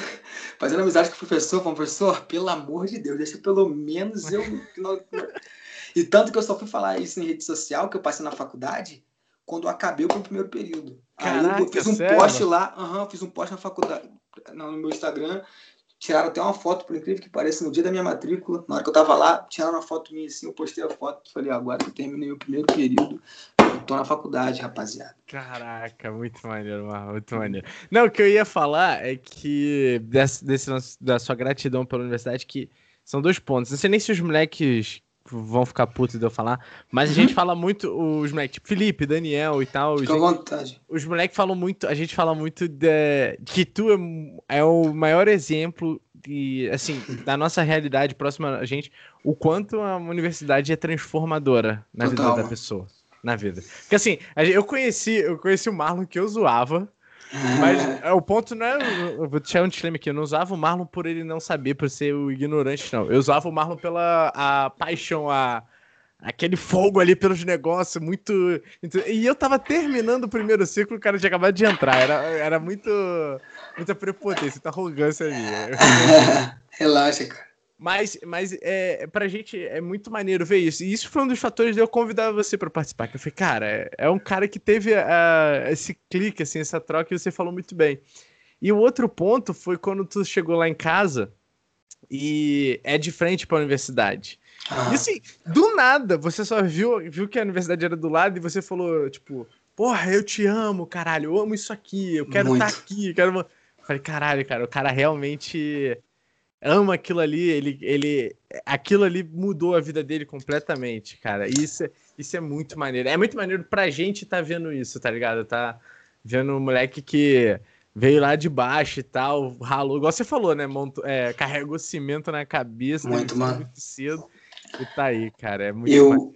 fazendo 0.58 0.82
amizade 0.82 1.08
com 1.08 1.14
o 1.14 1.18
professor, 1.18 1.60
falando, 1.60 1.76
professor, 1.76 2.20
pelo 2.22 2.48
amor 2.48 2.88
de 2.88 2.98
Deus, 2.98 3.16
deixa 3.16 3.38
pelo 3.38 3.68
menos 3.68 4.32
eu. 4.32 4.42
e 5.94 6.02
tanto 6.02 6.32
que 6.32 6.38
eu 6.38 6.42
só 6.42 6.58
fui 6.58 6.66
falar 6.66 6.98
isso 6.98 7.20
em 7.20 7.26
rede 7.26 7.44
social, 7.44 7.88
que 7.88 7.96
eu 7.96 8.02
passei 8.02 8.24
na 8.24 8.32
faculdade, 8.32 9.04
quando 9.44 9.68
acabei 9.68 10.06
o 10.06 10.08
primeiro 10.08 10.48
período. 10.48 11.00
Caraca, 11.16 11.56
Aí 11.56 11.62
eu 11.62 11.68
fiz 11.68 11.86
um 11.86 11.94
sério? 11.94 12.18
post 12.18 12.42
lá, 12.44 12.74
uhum, 12.76 13.10
fiz 13.10 13.22
um 13.22 13.30
post 13.30 13.52
na 13.52 13.58
faculdade, 13.58 14.10
no 14.54 14.72
meu 14.72 14.90
Instagram, 14.90 15.42
tiraram 15.98 16.28
até 16.28 16.42
uma 16.42 16.52
foto, 16.54 16.84
por 16.84 16.96
incrível 16.96 17.22
que 17.22 17.30
pareça, 17.30 17.64
no 17.64 17.70
dia 17.70 17.82
da 17.82 17.90
minha 17.90 18.02
matrícula, 18.02 18.64
na 18.68 18.74
hora 18.74 18.84
que 18.84 18.90
eu 18.90 18.94
tava 18.94 19.14
lá, 19.14 19.46
tiraram 19.48 19.74
uma 19.74 19.82
foto 19.82 20.12
minha 20.12 20.26
assim, 20.26 20.46
eu 20.46 20.52
postei 20.52 20.82
a 20.82 20.90
foto, 20.90 21.30
falei, 21.32 21.50
agora 21.50 21.78
que 21.78 21.90
eu 21.90 21.94
terminei 21.94 22.32
o 22.32 22.38
primeiro 22.38 22.66
período, 22.66 23.22
eu 23.60 23.80
tô 23.82 23.94
na 23.94 24.04
faculdade, 24.04 24.60
rapaziada. 24.60 25.14
Caraca, 25.28 26.10
muito 26.10 26.44
maneiro, 26.46 26.86
Marlon, 26.86 27.12
muito 27.12 27.36
maneiro. 27.36 27.66
Não, 27.90 28.06
o 28.06 28.10
que 28.10 28.20
eu 28.20 28.28
ia 28.28 28.44
falar 28.44 29.04
é 29.04 29.16
que, 29.16 30.00
desse, 30.04 30.44
desse, 30.44 30.70
da 31.00 31.20
sua 31.20 31.36
gratidão 31.36 31.86
pela 31.86 32.02
universidade, 32.02 32.46
que 32.46 32.68
são 33.04 33.22
dois 33.22 33.38
pontos. 33.38 33.70
Não 33.70 33.78
sei 33.78 33.90
nem 33.90 34.00
se 34.00 34.10
os 34.10 34.20
moleques 34.20 35.02
vão 35.32 35.64
ficar 35.64 35.86
putos 35.86 36.18
de 36.18 36.24
eu 36.24 36.30
falar. 36.30 36.60
Mas 36.90 37.10
a 37.10 37.14
gente 37.14 37.30
uhum. 37.30 37.34
fala 37.34 37.54
muito, 37.54 37.88
os 37.88 38.30
moleques, 38.30 38.54
tipo 38.54 38.68
Felipe, 38.68 39.06
Daniel 39.06 39.62
e 39.62 39.66
tal. 39.66 39.98
Fica 39.98 40.14
à 40.14 40.18
vontade. 40.18 40.80
Os 40.88 41.04
moleques 41.04 41.36
falam 41.36 41.56
muito, 41.56 41.86
a 41.86 41.94
gente 41.94 42.14
fala 42.14 42.34
muito 42.34 42.68
de, 42.68 43.36
que 43.44 43.64
tu 43.64 43.90
é, 44.48 44.58
é 44.58 44.64
o 44.64 44.92
maior 44.92 45.28
exemplo 45.28 46.00
de, 46.14 46.68
assim, 46.72 47.00
da 47.24 47.36
nossa 47.36 47.62
realidade 47.62 48.14
próxima 48.14 48.56
a 48.56 48.64
gente, 48.64 48.92
o 49.24 49.34
quanto 49.34 49.80
a 49.80 49.96
universidade 49.96 50.72
é 50.72 50.76
transformadora 50.76 51.84
na 51.92 52.08
Total, 52.08 52.30
vida 52.30 52.42
da 52.42 52.48
pessoa. 52.48 52.86
Na 53.22 53.36
vida. 53.36 53.62
Porque 53.82 53.94
assim, 53.94 54.18
eu 54.36 54.64
conheci, 54.64 55.12
eu 55.12 55.38
conheci 55.38 55.68
o 55.68 55.72
Marlon 55.72 56.04
que 56.04 56.18
eu 56.18 56.26
zoava. 56.26 56.92
Mas 57.58 58.02
é, 58.02 58.12
o 58.12 58.20
ponto 58.20 58.54
não 58.54 58.66
é. 58.66 59.12
Eu 59.16 59.28
vou 59.28 59.40
deixar 59.40 59.62
um 59.62 59.68
disclaimer 59.68 59.98
aqui. 59.98 60.10
Eu 60.10 60.14
não 60.14 60.22
usava 60.22 60.54
o 60.54 60.56
Marlon 60.56 60.84
por 60.84 61.06
ele 61.06 61.24
não 61.24 61.40
saber, 61.40 61.74
por 61.74 61.88
ser 61.88 62.14
o 62.14 62.30
ignorante, 62.30 62.92
não. 62.92 63.10
Eu 63.10 63.18
usava 63.18 63.48
o 63.48 63.52
Marlon 63.52 63.76
pela 63.76 64.30
a 64.34 64.70
paixão, 64.70 65.30
a, 65.30 65.62
aquele 66.20 66.56
fogo 66.56 67.00
ali 67.00 67.16
pelos 67.16 67.42
negócios, 67.44 68.02
muito. 68.02 68.32
E 69.06 69.26
eu 69.26 69.34
tava 69.34 69.58
terminando 69.58 70.24
o 70.24 70.28
primeiro 70.28 70.66
ciclo, 70.66 70.96
o 70.96 71.00
cara 71.00 71.18
tinha 71.18 71.28
acabado 71.28 71.54
de 71.54 71.64
entrar. 71.64 71.96
Era, 71.96 72.14
era 72.24 72.60
muito. 72.60 72.90
Muita 73.76 73.94
prepotência, 73.94 74.52
muita 74.56 74.68
arrogância 74.68 75.26
ali. 75.26 75.36
Relaxa, 76.78 77.26
cara. 77.26 77.51
Mas, 77.82 78.16
mas 78.24 78.56
é, 78.62 79.08
pra 79.08 79.26
gente 79.26 79.60
é 79.60 79.80
muito 79.80 80.08
maneiro 80.08 80.46
ver 80.46 80.58
isso. 80.58 80.84
E 80.84 80.92
isso 80.92 81.10
foi 81.10 81.22
um 81.22 81.26
dos 81.26 81.40
fatores 81.40 81.74
de 81.74 81.82
eu 81.82 81.88
convidar 81.88 82.30
você 82.30 82.56
para 82.56 82.70
participar. 82.70 83.08
Que 83.08 83.16
eu 83.16 83.20
falei, 83.20 83.34
cara, 83.34 83.66
é, 83.66 83.90
é 83.98 84.08
um 84.08 84.20
cara 84.20 84.46
que 84.46 84.60
teve 84.60 84.94
a, 84.94 85.64
esse 85.68 85.98
clique, 86.08 86.44
assim, 86.44 86.60
essa 86.60 86.80
troca, 86.80 87.12
e 87.12 87.18
você 87.18 87.32
falou 87.32 87.52
muito 87.52 87.74
bem. 87.74 88.00
E 88.60 88.70
o 88.70 88.78
outro 88.78 89.08
ponto 89.08 89.52
foi 89.52 89.76
quando 89.76 90.04
tu 90.04 90.24
chegou 90.24 90.54
lá 90.54 90.68
em 90.68 90.74
casa 90.74 91.32
e 92.08 92.80
é 92.84 92.96
de 92.96 93.10
frente 93.10 93.48
para 93.48 93.56
a 93.56 93.62
universidade. 93.62 94.38
Ah. 94.70 94.90
E 94.92 94.94
assim, 94.94 95.20
do 95.44 95.74
nada, 95.74 96.16
você 96.16 96.44
só 96.44 96.62
viu, 96.62 97.00
viu 97.10 97.26
que 97.26 97.36
a 97.36 97.42
universidade 97.42 97.84
era 97.84 97.96
do 97.96 98.08
lado 98.08 98.36
e 98.36 98.40
você 98.40 98.62
falou, 98.62 99.10
tipo, 99.10 99.44
porra, 99.74 100.08
eu 100.12 100.22
te 100.22 100.46
amo, 100.46 100.86
caralho, 100.86 101.30
eu 101.30 101.40
amo 101.40 101.52
isso 101.52 101.72
aqui, 101.72 102.14
eu 102.14 102.28
quero 102.28 102.52
estar 102.52 102.70
tá 102.70 102.78
aqui, 102.78 103.08
eu 103.08 103.14
quero. 103.16 103.40
Eu 103.40 103.46
falei, 103.84 104.00
caralho, 104.00 104.46
cara, 104.46 104.64
o 104.64 104.68
cara 104.68 104.92
realmente 104.92 105.98
ama 106.62 106.94
aquilo 106.94 107.18
ali, 107.18 107.50
ele, 107.50 107.78
ele, 107.82 108.36
aquilo 108.64 109.02
ali 109.02 109.22
mudou 109.24 109.74
a 109.74 109.80
vida 109.80 110.02
dele 110.02 110.24
completamente, 110.24 111.16
cara. 111.16 111.48
Isso, 111.48 111.84
isso 112.16 112.36
é 112.36 112.40
muito 112.40 112.78
maneiro. 112.78 113.08
É 113.08 113.16
muito 113.16 113.36
maneiro 113.36 113.64
pra 113.64 113.90
gente 113.90 114.24
tá 114.24 114.40
vendo 114.40 114.72
isso, 114.72 115.00
tá 115.00 115.10
ligado? 115.10 115.44
Tá 115.44 115.78
vendo 116.24 116.52
um 116.52 116.60
moleque 116.60 117.02
que 117.02 117.58
veio 117.94 118.20
lá 118.20 118.36
de 118.36 118.48
baixo 118.48 119.00
e 119.00 119.02
tal, 119.02 119.56
ralou, 119.58 119.96
igual 119.96 120.12
você 120.12 120.24
falou, 120.24 120.54
né? 120.54 120.66
Montou, 120.66 121.04
é, 121.04 121.32
carregou 121.32 121.78
cimento 121.78 122.30
na 122.30 122.46
cabeça, 122.46 123.08
muito, 123.08 123.36
mano. 123.36 123.56
muito 123.56 123.80
cedo 123.80 124.24
e 124.80 124.86
tá 124.94 125.06
aí, 125.06 125.30
cara. 125.32 125.64
É 125.64 125.72
muito 125.72 125.92
eu, 125.92 126.10
maneiro. 126.10 126.34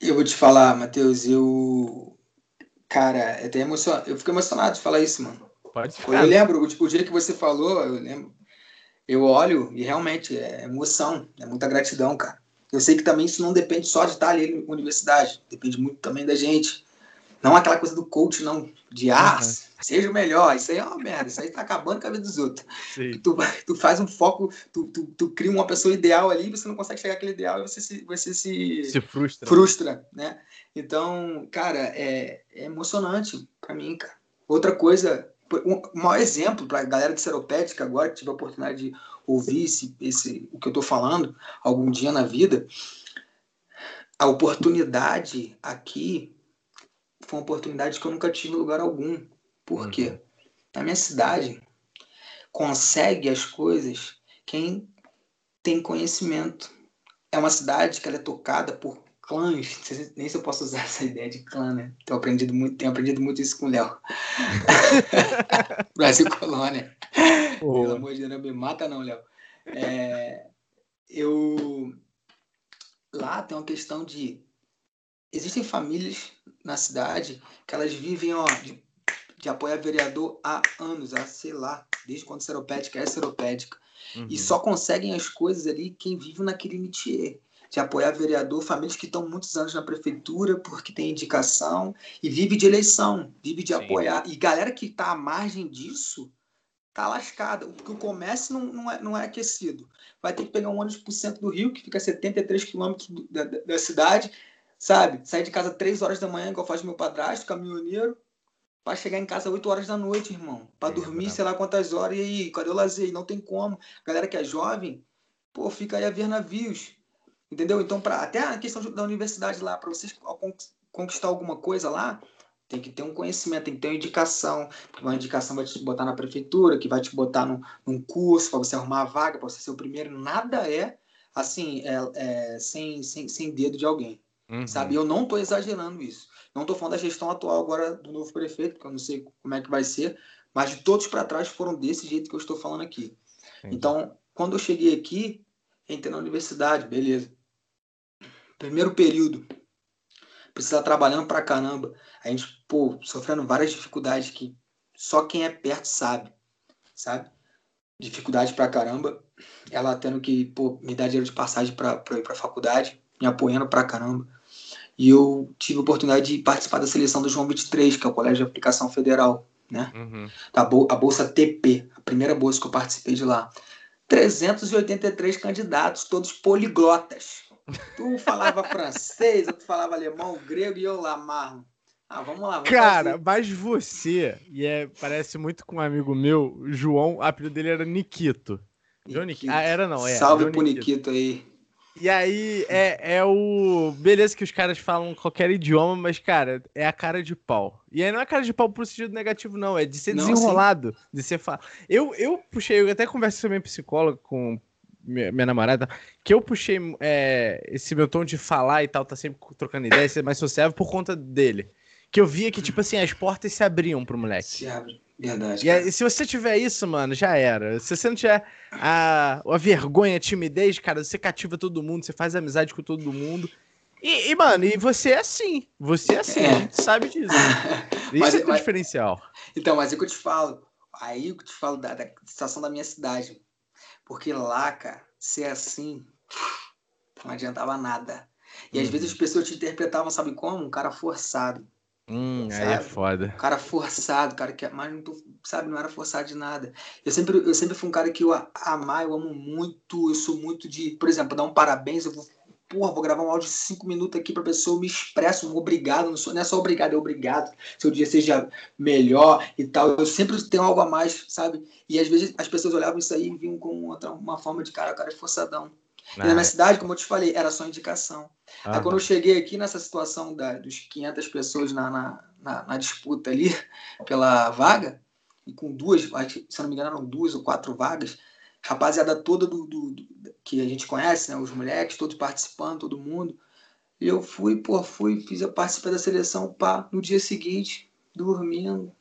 eu 0.00 0.14
vou 0.14 0.22
te 0.22 0.36
falar, 0.36 0.76
Matheus, 0.76 1.26
eu. 1.26 2.16
Cara, 2.88 3.18
é 3.18 3.46
até 3.46 3.60
emocionado. 3.60 4.10
Eu 4.10 4.18
fico 4.18 4.30
emocionado 4.30 4.74
de 4.74 4.82
falar 4.82 5.00
isso, 5.00 5.22
mano. 5.22 5.50
Pode 5.72 5.96
ficar. 5.96 6.22
Eu 6.22 6.28
lembro, 6.28 6.60
o, 6.60 6.84
o 6.84 6.88
dia 6.88 7.02
que 7.02 7.10
você 7.10 7.32
falou, 7.32 7.82
eu 7.82 7.94
lembro 7.94 8.34
eu 9.06 9.22
olho 9.24 9.70
e 9.74 9.82
realmente 9.82 10.36
é 10.38 10.64
emoção, 10.64 11.28
é 11.40 11.46
muita 11.46 11.68
gratidão, 11.68 12.16
cara. 12.16 12.38
Eu 12.72 12.80
sei 12.80 12.96
que 12.96 13.02
também 13.02 13.26
isso 13.26 13.42
não 13.42 13.52
depende 13.52 13.86
só 13.86 14.04
de 14.04 14.12
estar 14.12 14.30
ali 14.30 14.64
na 14.64 14.72
universidade, 14.72 15.42
depende 15.50 15.78
muito 15.78 15.98
também 15.98 16.24
da 16.24 16.34
gente. 16.34 16.84
Não 17.42 17.56
aquela 17.56 17.76
coisa 17.76 17.94
do 17.94 18.06
coach, 18.06 18.42
não, 18.42 18.70
de 18.90 19.10
ah, 19.10 19.38
uhum. 19.42 19.54
seja 19.80 20.08
o 20.08 20.12
melhor, 20.12 20.54
isso 20.54 20.70
aí 20.70 20.78
é 20.78 20.84
uma 20.84 20.96
merda, 20.96 21.28
isso 21.28 21.40
aí 21.40 21.50
tá 21.50 21.60
acabando 21.60 22.00
com 22.00 22.06
a 22.06 22.10
vida 22.10 22.22
dos 22.22 22.38
outros. 22.38 22.64
Tu, 22.94 23.36
tu 23.66 23.74
faz 23.74 23.98
um 23.98 24.06
foco, 24.06 24.50
tu, 24.72 24.86
tu, 24.86 25.06
tu, 25.06 25.30
cria 25.30 25.50
uma 25.50 25.66
pessoa 25.66 25.92
ideal 25.92 26.30
ali, 26.30 26.48
você 26.48 26.68
não 26.68 26.76
consegue 26.76 27.00
chegar 27.00 27.14
àquele 27.14 27.32
ideal 27.32 27.58
e 27.58 27.62
você 27.62 27.80
se, 27.80 28.04
você 28.04 28.32
se, 28.32 28.84
se 28.84 29.00
frustra. 29.00 29.48
frustra, 29.48 30.06
né? 30.12 30.40
Então, 30.74 31.46
cara, 31.50 31.78
é, 31.78 32.42
é 32.54 32.64
emocionante 32.64 33.48
para 33.60 33.74
mim, 33.74 33.98
cara. 33.98 34.14
Outra 34.46 34.72
coisa 34.72 35.31
um, 35.64 35.82
um 35.94 36.02
maior 36.02 36.20
exemplo 36.20 36.66
para 36.66 36.80
a 36.80 36.84
galera 36.84 37.14
de 37.14 37.20
seropédica 37.20 37.84
agora, 37.84 38.10
que 38.10 38.16
tiver 38.16 38.30
a 38.30 38.34
oportunidade 38.34 38.90
de 38.90 38.96
ouvir 39.26 39.64
esse, 39.64 39.96
esse, 40.00 40.48
o 40.52 40.58
que 40.58 40.68
eu 40.68 40.70
estou 40.70 40.82
falando 40.82 41.36
algum 41.62 41.90
dia 41.90 42.12
na 42.12 42.22
vida, 42.22 42.66
a 44.18 44.26
oportunidade 44.26 45.56
aqui 45.62 46.34
foi 47.20 47.38
uma 47.38 47.42
oportunidade 47.42 47.98
que 47.98 48.06
eu 48.06 48.10
nunca 48.10 48.30
tive 48.30 48.54
em 48.54 48.58
lugar 48.58 48.80
algum. 48.80 49.24
Por 49.64 49.90
quê? 49.90 50.10
Uhum. 50.10 50.18
Na 50.74 50.82
minha 50.82 50.96
cidade, 50.96 51.62
consegue 52.50 53.28
as 53.28 53.44
coisas 53.44 54.16
quem 54.44 54.88
tem 55.62 55.80
conhecimento. 55.80 56.70
É 57.30 57.38
uma 57.38 57.50
cidade 57.50 58.00
que 58.00 58.08
ela 58.08 58.16
é 58.16 58.20
tocada 58.20 58.72
por 58.72 59.01
clãs, 59.22 59.80
nem 60.16 60.28
se 60.28 60.36
eu 60.36 60.42
posso 60.42 60.64
usar 60.64 60.82
essa 60.84 61.04
ideia 61.04 61.30
de 61.30 61.40
clã, 61.44 61.72
né? 61.72 61.92
Tenho 62.04 62.18
aprendido 62.18 62.52
muito, 62.52 62.76
tenho 62.76 62.90
aprendido 62.90 63.20
muito 63.20 63.40
isso 63.40 63.58
com 63.58 63.66
o 63.66 63.70
Léo. 63.70 63.96
Brasil 65.96 66.28
Colônia. 66.38 66.96
Pelo 67.58 67.94
amor 67.94 68.12
de 68.12 68.20
Deus, 68.20 68.30
não 68.30 68.40
me 68.40 68.52
mata 68.52 68.88
não, 68.88 69.00
Léo. 69.00 69.20
É, 69.66 70.46
eu 71.08 71.94
lá 73.12 73.42
tem 73.42 73.56
uma 73.56 73.64
questão 73.64 74.04
de 74.04 74.42
existem 75.32 75.62
famílias 75.62 76.32
na 76.64 76.76
cidade 76.76 77.42
que 77.66 77.74
elas 77.74 77.92
vivem 77.92 78.34
ó, 78.34 78.44
de, 78.44 78.82
de 79.38 79.48
apoiar 79.48 79.76
vereador 79.76 80.40
há 80.42 80.60
anos, 80.80 81.14
há, 81.14 81.24
sei 81.26 81.52
lá, 81.52 81.86
desde 82.06 82.24
quando 82.24 82.42
seropédica 82.42 82.98
é 82.98 83.06
seropédica. 83.06 83.78
Uhum. 84.16 84.26
E 84.28 84.36
só 84.36 84.58
conseguem 84.58 85.14
as 85.14 85.28
coisas 85.28 85.66
ali 85.66 85.90
quem 85.90 86.18
vive 86.18 86.42
naquele 86.42 86.78
métier 86.78 87.40
de 87.72 87.80
apoiar 87.80 88.10
vereador, 88.10 88.62
famílias 88.62 88.96
que 88.96 89.06
estão 89.06 89.26
muitos 89.26 89.56
anos 89.56 89.72
na 89.72 89.80
prefeitura 89.80 90.60
porque 90.60 90.92
tem 90.92 91.10
indicação 91.10 91.94
e 92.22 92.28
vive 92.28 92.54
de 92.54 92.66
eleição, 92.66 93.34
vive 93.42 93.62
de 93.62 93.74
Sim. 93.74 93.82
apoiar. 93.82 94.24
E 94.26 94.36
galera 94.36 94.70
que 94.70 94.84
está 94.86 95.10
à 95.10 95.16
margem 95.16 95.66
disso 95.66 96.30
tá 96.92 97.08
lascada, 97.08 97.66
porque 97.66 97.90
o 97.90 97.96
comércio 97.96 98.52
não, 98.52 98.66
não, 98.66 98.90
é, 98.90 99.00
não 99.00 99.16
é 99.16 99.24
aquecido. 99.24 99.88
Vai 100.20 100.34
ter 100.34 100.44
que 100.44 100.52
pegar 100.52 100.68
um 100.68 100.78
ônibus 100.78 100.98
por 100.98 101.12
centro 101.12 101.40
do 101.40 101.48
Rio, 101.48 101.72
que 101.72 101.80
fica 101.80 101.96
a 101.96 102.00
73 102.00 102.62
quilômetros 102.64 103.08
da, 103.30 103.44
da, 103.44 103.58
da, 103.60 103.78
cidade, 103.78 104.30
sabe? 104.78 105.26
Sair 105.26 105.42
de 105.42 105.50
casa 105.50 105.70
3 105.70 106.02
horas 106.02 106.20
da 106.20 106.28
manhã, 106.28 106.50
igual 106.50 106.66
faz 106.66 106.82
meu 106.82 106.92
padrasto, 106.92 107.46
caminhoneiro, 107.46 108.18
para 108.84 108.96
chegar 108.96 109.16
em 109.16 109.24
casa 109.24 109.48
8 109.48 109.66
horas 109.70 109.86
da 109.86 109.96
noite, 109.96 110.34
irmão. 110.34 110.68
Para 110.78 110.92
é, 110.92 110.96
dormir, 110.96 111.28
é 111.28 111.30
sei 111.30 111.42
lá 111.42 111.54
quantas 111.54 111.94
horas. 111.94 112.18
E 112.18 112.20
aí, 112.20 112.50
cadê 112.50 112.68
o 112.68 112.74
lazer? 112.74 113.10
Não 113.10 113.24
tem 113.24 113.40
como. 113.40 113.80
Galera 114.06 114.28
que 114.28 114.36
é 114.36 114.44
jovem, 114.44 115.02
pô, 115.54 115.70
fica 115.70 115.96
aí 115.96 116.04
a 116.04 116.10
ver 116.10 116.28
navios. 116.28 117.00
Entendeu? 117.52 117.82
Então, 117.82 118.00
pra, 118.00 118.22
até 118.22 118.38
a 118.38 118.56
questão 118.56 118.82
da 118.82 119.02
universidade 119.02 119.62
lá, 119.62 119.76
para 119.76 119.90
vocês 119.90 120.18
conquistar 120.90 121.28
alguma 121.28 121.54
coisa 121.54 121.90
lá, 121.90 122.18
tem 122.66 122.80
que 122.80 122.88
ter 122.88 123.02
um 123.02 123.12
conhecimento, 123.12 123.64
tem 123.64 123.74
que 123.74 123.80
ter 123.80 123.88
uma 123.88 123.94
indicação. 123.94 124.70
Uma 125.02 125.14
indicação 125.14 125.54
vai 125.54 125.66
te 125.66 125.78
botar 125.80 126.06
na 126.06 126.14
prefeitura, 126.14 126.78
que 126.78 126.88
vai 126.88 127.02
te 127.02 127.14
botar 127.14 127.44
num, 127.44 127.60
num 127.86 128.00
curso 128.00 128.48
para 128.48 128.58
você 128.60 128.74
arrumar 128.74 129.02
a 129.02 129.04
vaga, 129.04 129.38
para 129.38 129.50
você 129.50 129.60
ser 129.60 129.70
o 129.70 129.76
primeiro. 129.76 130.18
Nada 130.18 130.66
é 130.66 130.96
assim, 131.34 131.82
é, 131.86 132.10
é 132.14 132.58
sem, 132.58 133.02
sem, 133.02 133.28
sem 133.28 133.50
dedo 133.50 133.76
de 133.76 133.84
alguém. 133.84 134.18
Uhum. 134.48 134.66
Sabe? 134.66 134.94
Eu 134.94 135.04
não 135.04 135.24
estou 135.24 135.38
exagerando 135.38 136.02
isso. 136.02 136.28
Não 136.54 136.62
estou 136.62 136.74
falando 136.74 136.92
da 136.92 136.98
gestão 136.98 137.30
atual 137.30 137.60
agora 137.60 137.96
do 137.96 138.10
novo 138.10 138.32
prefeito, 138.32 138.76
porque 138.76 138.86
eu 138.86 138.92
não 138.92 138.98
sei 138.98 139.26
como 139.42 139.54
é 139.54 139.60
que 139.60 139.68
vai 139.68 139.84
ser, 139.84 140.18
mas 140.54 140.70
de 140.70 140.76
todos 140.76 141.06
para 141.06 141.22
trás 141.22 141.48
foram 141.48 141.74
desse 141.74 142.06
jeito 142.06 142.30
que 142.30 142.34
eu 142.34 142.40
estou 142.40 142.56
falando 142.56 142.80
aqui. 142.80 143.14
Entendi. 143.58 143.76
Então, 143.76 144.16
quando 144.32 144.54
eu 144.54 144.58
cheguei 144.58 144.94
aqui, 144.94 145.44
entrei 145.86 146.10
na 146.10 146.16
universidade, 146.16 146.88
beleza 146.88 147.30
primeiro 148.62 148.94
período, 148.94 149.44
precisa 150.54 150.82
trabalhando 150.82 151.26
pra 151.26 151.42
caramba. 151.42 151.92
A 152.22 152.28
gente, 152.28 152.64
pô, 152.68 152.98
sofrendo 153.02 153.46
várias 153.46 153.72
dificuldades 153.72 154.30
que 154.30 154.56
só 154.96 155.24
quem 155.24 155.44
é 155.44 155.50
perto 155.50 155.86
sabe, 155.86 156.32
sabe? 156.94 157.28
Dificuldade 157.98 158.54
pra 158.54 158.68
caramba. 158.68 159.22
Ela 159.70 159.96
tendo 159.96 160.20
que, 160.20 160.44
pô, 160.46 160.78
me 160.80 160.94
dar 160.94 161.08
dinheiro 161.08 161.26
de 161.26 161.32
passagem 161.32 161.74
pra, 161.74 161.96
pra 161.96 162.18
ir 162.18 162.22
pra 162.22 162.34
faculdade, 162.34 163.00
me 163.20 163.26
apoiando 163.26 163.68
pra 163.68 163.84
caramba. 163.84 164.26
E 164.96 165.08
eu 165.08 165.52
tive 165.58 165.78
a 165.78 165.82
oportunidade 165.82 166.36
de 166.36 166.42
participar 166.42 166.78
da 166.78 166.86
seleção 166.86 167.22
do 167.22 167.28
João 167.28 167.48
23, 167.48 167.96
que 167.96 168.06
é 168.06 168.10
o 168.10 168.12
Colégio 168.14 168.44
de 168.44 168.50
Aplicação 168.50 168.88
Federal, 168.88 169.48
né? 169.70 169.90
Uhum. 169.94 170.30
A, 170.54 170.60
a 170.60 170.96
Bolsa 170.96 171.28
TP, 171.28 171.90
a 171.96 172.00
primeira 172.00 172.34
bolsa 172.34 172.60
que 172.60 172.66
eu 172.66 172.70
participei 172.70 173.14
de 173.14 173.24
lá. 173.24 173.50
383 174.06 175.38
candidatos, 175.38 176.04
todos 176.04 176.32
poliglotas. 176.32 177.51
Tu 177.96 178.18
falava 178.18 178.64
francês, 178.64 179.46
tu 179.46 179.64
falava 179.64 179.94
alemão, 179.94 180.38
grego 180.46 180.78
e 180.78 180.84
eu 180.84 181.00
lá, 181.00 181.16
marro. 181.16 181.64
Ah, 182.08 182.22
vamos 182.22 182.42
lá. 182.42 182.56
Vamos 182.56 182.68
Cara, 182.68 183.12
fazer. 183.12 183.22
mas 183.24 183.50
você, 183.50 184.38
e 184.50 184.66
é, 184.66 184.86
parece 185.00 185.38
muito 185.38 185.64
com 185.64 185.76
um 185.76 185.80
amigo 185.80 186.14
meu, 186.14 186.62
João, 186.66 187.16
o 187.16 187.22
apelido 187.22 187.54
dele 187.54 187.70
era 187.70 187.84
Nikito. 187.84 188.60
João 189.08 189.24
Nikito. 189.24 189.52
Ah, 189.52 189.62
era 189.62 189.88
não, 189.88 190.06
é. 190.06 190.14
Salve 190.16 190.42
João 190.42 190.52
pro 190.52 190.62
Nikito. 190.62 191.10
Nikito 191.10 191.10
aí. 191.10 191.52
E 192.00 192.08
aí 192.08 192.64
é, 192.68 193.16
é 193.16 193.24
o. 193.24 193.92
Beleza 193.98 194.36
que 194.36 194.44
os 194.44 194.50
caras 194.50 194.78
falam 194.78 195.14
qualquer 195.14 195.50
idioma, 195.50 195.94
mas, 195.94 196.18
cara, 196.18 196.62
é 196.74 196.86
a 196.86 196.92
cara 196.92 197.22
de 197.22 197.36
pau. 197.36 197.82
E 197.90 198.02
aí 198.02 198.10
não 198.10 198.20
é 198.20 198.26
cara 198.26 198.42
de 198.42 198.52
pau 198.52 198.70
pro 198.70 198.84
sentido 198.86 199.12
negativo, 199.12 199.58
não. 199.58 199.78
É 199.78 199.84
de 199.84 199.98
ser 199.98 200.14
não, 200.14 200.26
desenrolado, 200.26 200.92
sim. 200.92 201.06
de 201.12 201.22
ser. 201.22 201.38
Fa... 201.38 201.60
Eu, 201.88 202.14
eu 202.14 202.38
puxei, 202.50 202.80
eu 202.80 202.90
até 202.90 203.06
conversei 203.06 203.42
com 203.42 203.48
minha 203.48 203.60
psicóloga, 203.60 204.18
com 204.22 204.58
minha, 205.04 205.32
minha 205.32 205.46
namorada, 205.46 205.88
que 206.24 206.32
eu 206.32 206.40
puxei 206.40 206.78
é, 207.00 207.62
esse 207.68 207.94
meu 207.94 208.08
tom 208.08 208.24
de 208.24 208.38
falar 208.38 208.82
e 208.84 208.88
tal, 208.88 209.04
tá 209.04 209.16
sempre 209.16 209.38
trocando 209.56 209.86
ideia, 209.86 210.08
ser 210.08 210.22
mais 210.22 210.38
sociável 210.38 210.72
por 210.72 210.90
conta 210.90 211.14
dele. 211.16 211.68
Que 212.10 212.20
eu 212.20 212.26
via 212.26 212.50
que, 212.50 212.60
tipo 212.60 212.80
assim, 212.80 212.98
as 212.98 213.12
portas 213.12 213.52
se 213.52 213.64
abriam 213.64 214.04
pro 214.04 214.18
moleque. 214.18 214.44
Se 214.44 214.66
abre, 214.66 215.00
verdade. 215.18 215.66
E 215.66 215.70
aí, 215.70 215.90
se 215.90 216.04
você 216.04 216.26
tiver 216.26 216.58
isso, 216.58 216.86
mano, 216.86 217.14
já 217.14 217.36
era. 217.36 217.80
Se 217.80 217.96
você 217.96 218.08
não 218.08 218.14
tiver 218.14 218.44
a, 218.70 219.42
a 219.46 219.56
vergonha, 219.56 220.16
a 220.16 220.20
timidez, 220.20 220.78
cara, 220.78 221.02
você 221.02 221.18
cativa 221.18 221.56
todo 221.56 221.82
mundo, 221.82 222.04
você 222.04 222.12
faz 222.12 222.36
amizade 222.36 222.74
com 222.74 222.82
todo 222.82 223.12
mundo. 223.12 223.48
E, 224.02 224.30
e, 224.30 224.34
mano, 224.34 224.64
e 224.64 224.76
você 224.76 225.12
é 225.12 225.20
assim. 225.20 225.66
Você 225.78 226.14
é 226.14 226.18
assim, 226.18 226.40
é. 226.40 226.50
a 226.50 226.58
gente 226.58 226.82
sabe 226.82 227.08
disso. 227.08 227.32
Isso 228.12 228.18
mas, 228.18 228.34
é 228.34 228.44
o 228.44 228.52
diferencial. 228.52 229.22
Então, 229.56 229.76
mas 229.76 229.92
é 229.92 229.94
o 229.94 229.98
que 229.98 230.04
eu 230.04 230.08
te 230.08 230.16
falo. 230.16 230.66
Aí 231.00 231.28
eu 231.28 231.36
te 231.36 231.54
falo 231.54 231.76
da, 231.78 231.94
da 231.94 232.10
situação 232.26 232.60
da 232.60 232.68
minha 232.68 232.84
cidade. 232.84 233.40
Porque 234.12 234.30
lá, 234.30 234.70
cara, 234.70 235.02
ser 235.18 235.44
assim, 235.44 236.04
não 237.24 237.32
adiantava 237.32 237.78
nada. 237.78 238.28
E 238.70 238.78
às 238.78 238.90
vezes 238.90 239.06
as 239.06 239.12
uhum. 239.12 239.18
pessoas 239.18 239.48
te 239.48 239.54
interpretavam, 239.54 240.10
sabe 240.10 240.34
como? 240.34 240.66
Um 240.66 240.70
cara 240.70 240.90
forçado. 240.90 241.66
Hum, 242.06 242.46
sabe? 242.50 242.62
aí 242.62 242.72
é 242.74 242.80
foda. 242.80 243.32
Um 243.34 243.38
cara 243.38 243.56
forçado, 243.56 244.36
cara 244.36 244.52
que 244.52 244.68
mas 244.68 244.92
não 244.92 245.00
tô, 245.00 245.18
sabe, 245.42 245.70
não 245.70 245.78
era 245.78 245.88
forçado 245.88 246.28
de 246.28 246.34
nada. 246.34 246.74
Eu 247.02 247.10
sempre, 247.10 247.38
eu 247.38 247.54
sempre 247.54 247.74
fui 247.74 247.88
um 247.88 247.92
cara 247.92 248.12
que 248.12 248.22
eu 248.22 248.34
amar, 248.54 249.04
eu 249.04 249.14
amo 249.14 249.32
muito, 249.32 250.10
eu 250.10 250.14
sou 250.14 250.36
muito 250.36 250.68
de, 250.68 250.90
por 250.90 251.08
exemplo, 251.08 251.34
dar 251.34 251.44
um 251.44 251.54
parabéns, 251.54 252.04
eu 252.04 252.12
vou 252.12 252.28
porra, 252.72 252.92
vou 252.92 253.02
gravar 253.02 253.22
um 253.22 253.30
áudio 253.30 253.46
de 253.46 253.54
cinco 253.54 253.86
minutos 253.86 254.18
aqui 254.18 254.32
pra 254.32 254.42
pessoa, 254.42 254.76
eu 254.76 254.80
me 254.80 254.86
expresso, 254.86 255.52
um 255.52 255.56
obrigado, 255.56 256.08
não, 256.08 256.16
sou, 256.16 256.32
não 256.32 256.40
é 256.40 256.44
só 256.44 256.58
obrigado, 256.58 256.94
é 256.94 256.96
obrigado, 256.96 257.54
seu 257.78 257.90
dia 257.90 258.06
seja 258.06 258.48
melhor 258.78 259.46
e 259.58 259.66
tal. 259.66 259.90
Eu 259.90 260.06
sempre 260.06 260.42
tenho 260.48 260.62
algo 260.62 260.80
a 260.80 260.88
mais, 260.88 261.26
sabe? 261.28 261.62
E 261.86 262.00
às 262.00 262.08
vezes 262.08 262.34
as 262.38 262.48
pessoas 262.48 262.72
olhavam 262.72 262.98
isso 262.98 263.12
aí 263.12 263.28
e 263.28 263.36
vinham 263.36 263.58
com 263.58 263.84
outra, 263.84 264.10
uma 264.10 264.38
forma 264.38 264.62
de 264.62 264.72
cara, 264.72 264.94
cara 264.94 265.10
de 265.10 265.16
forçadão. 265.16 265.70
E 266.16 266.18
na 266.18 266.26
minha 266.26 266.40
é. 266.40 266.44
cidade, 266.44 266.78
como 266.78 266.92
eu 266.92 266.96
te 266.96 267.04
falei, 267.04 267.32
era 267.34 267.50
só 267.50 267.66
indicação. 267.66 268.28
Aí 268.64 268.80
quando 268.80 268.96
eu 268.96 269.00
cheguei 269.00 269.36
aqui 269.36 269.58
nessa 269.58 269.78
situação 269.78 270.34
da, 270.34 270.54
dos 270.54 270.80
500 270.80 271.28
pessoas 271.28 271.72
na, 271.72 271.90
na, 271.90 272.24
na, 272.40 272.62
na 272.64 272.76
disputa 272.78 273.30
ali 273.30 273.54
pela 274.06 274.50
vaga, 274.50 275.00
e 275.46 275.52
com 275.52 275.70
duas, 275.72 276.02
se 276.02 276.08
eu 276.08 276.62
não 276.62 276.68
me 276.68 276.74
engano, 276.74 276.90
eram 276.90 277.04
duas 277.04 277.34
ou 277.34 277.42
quatro 277.42 277.74
vagas, 277.74 278.18
rapaziada 278.64 279.16
toda 279.16 279.46
do, 279.46 279.66
do, 279.66 279.90
do, 279.90 280.31
que 280.44 280.60
a 280.60 280.68
gente 280.68 280.86
conhece, 280.86 281.30
né? 281.30 281.36
Os 281.36 281.50
moleques, 281.50 281.96
todos 281.96 282.16
participando, 282.16 282.80
todo 282.80 282.98
mundo. 282.98 283.38
E 284.00 284.08
eu 284.08 284.22
fui, 284.22 284.56
pô, 284.56 284.82
fui, 284.82 285.20
fiz 285.20 285.42
a 285.42 285.48
participar 285.48 285.90
da 285.90 285.98
seleção, 285.98 286.52
pá, 286.52 286.88
no 286.92 287.00
dia 287.00 287.20
seguinte, 287.20 287.88
dormindo, 288.14 288.92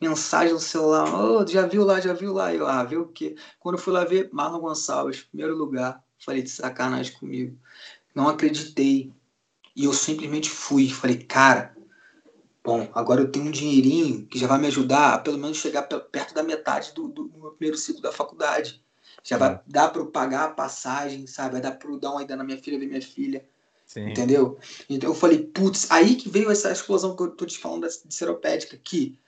mensagem 0.00 0.52
no 0.52 0.60
celular, 0.60 1.12
oh, 1.12 1.46
já 1.46 1.66
viu 1.66 1.84
lá, 1.84 2.00
já 2.00 2.12
viu 2.12 2.32
lá, 2.32 2.54
eu, 2.54 2.66
ah, 2.66 2.84
viu 2.84 3.02
o 3.02 3.08
quê? 3.08 3.36
Quando 3.58 3.76
eu 3.76 3.80
fui 3.82 3.92
lá 3.92 4.04
ver, 4.04 4.30
Marlon 4.32 4.60
Gonçalves, 4.60 5.22
primeiro 5.24 5.56
lugar, 5.56 6.02
falei 6.18 6.42
de 6.42 6.50
sacanagem 6.50 7.12
comigo. 7.14 7.58
Não 8.14 8.28
acreditei. 8.28 9.12
E 9.74 9.84
eu 9.84 9.92
simplesmente 9.92 10.48
fui, 10.48 10.88
falei, 10.88 11.16
cara, 11.18 11.76
bom, 12.62 12.88
agora 12.94 13.22
eu 13.22 13.32
tenho 13.32 13.46
um 13.46 13.50
dinheirinho 13.50 14.24
que 14.26 14.38
já 14.38 14.46
vai 14.46 14.58
me 14.58 14.68
ajudar 14.68 15.14
a 15.14 15.18
pelo 15.18 15.36
menos 15.36 15.56
chegar 15.56 15.82
perto 15.82 16.32
da 16.32 16.44
metade 16.44 16.92
do, 16.94 17.08
do, 17.08 17.24
do 17.24 17.38
meu 17.38 17.50
primeiro 17.50 17.76
ciclo 17.76 18.00
da 18.00 18.12
faculdade. 18.12 18.83
Já 19.24 19.38
vai 19.38 19.58
dar 19.66 19.88
para 19.88 20.02
eu 20.02 20.10
pagar 20.10 20.44
a 20.44 20.50
passagem, 20.50 21.26
sabe? 21.26 21.52
Vai 21.52 21.60
dar 21.62 21.72
para 21.72 21.96
dar 21.96 22.10
uma 22.10 22.22
ideia 22.22 22.36
na 22.36 22.44
minha 22.44 22.62
filha, 22.62 22.78
ver 22.78 22.86
minha 22.86 23.00
filha. 23.00 23.44
Sim. 23.86 24.10
Entendeu? 24.10 24.58
Então 24.88 25.10
eu 25.10 25.14
falei, 25.14 25.46
putz, 25.46 25.90
aí 25.90 26.14
que 26.16 26.28
veio 26.28 26.50
essa 26.50 26.70
explosão 26.70 27.16
que 27.16 27.22
eu 27.22 27.30
tô 27.30 27.46
te 27.46 27.58
falando 27.58 27.88
de 27.88 28.14
seropédica 28.14 28.76
aqui. 28.76 29.18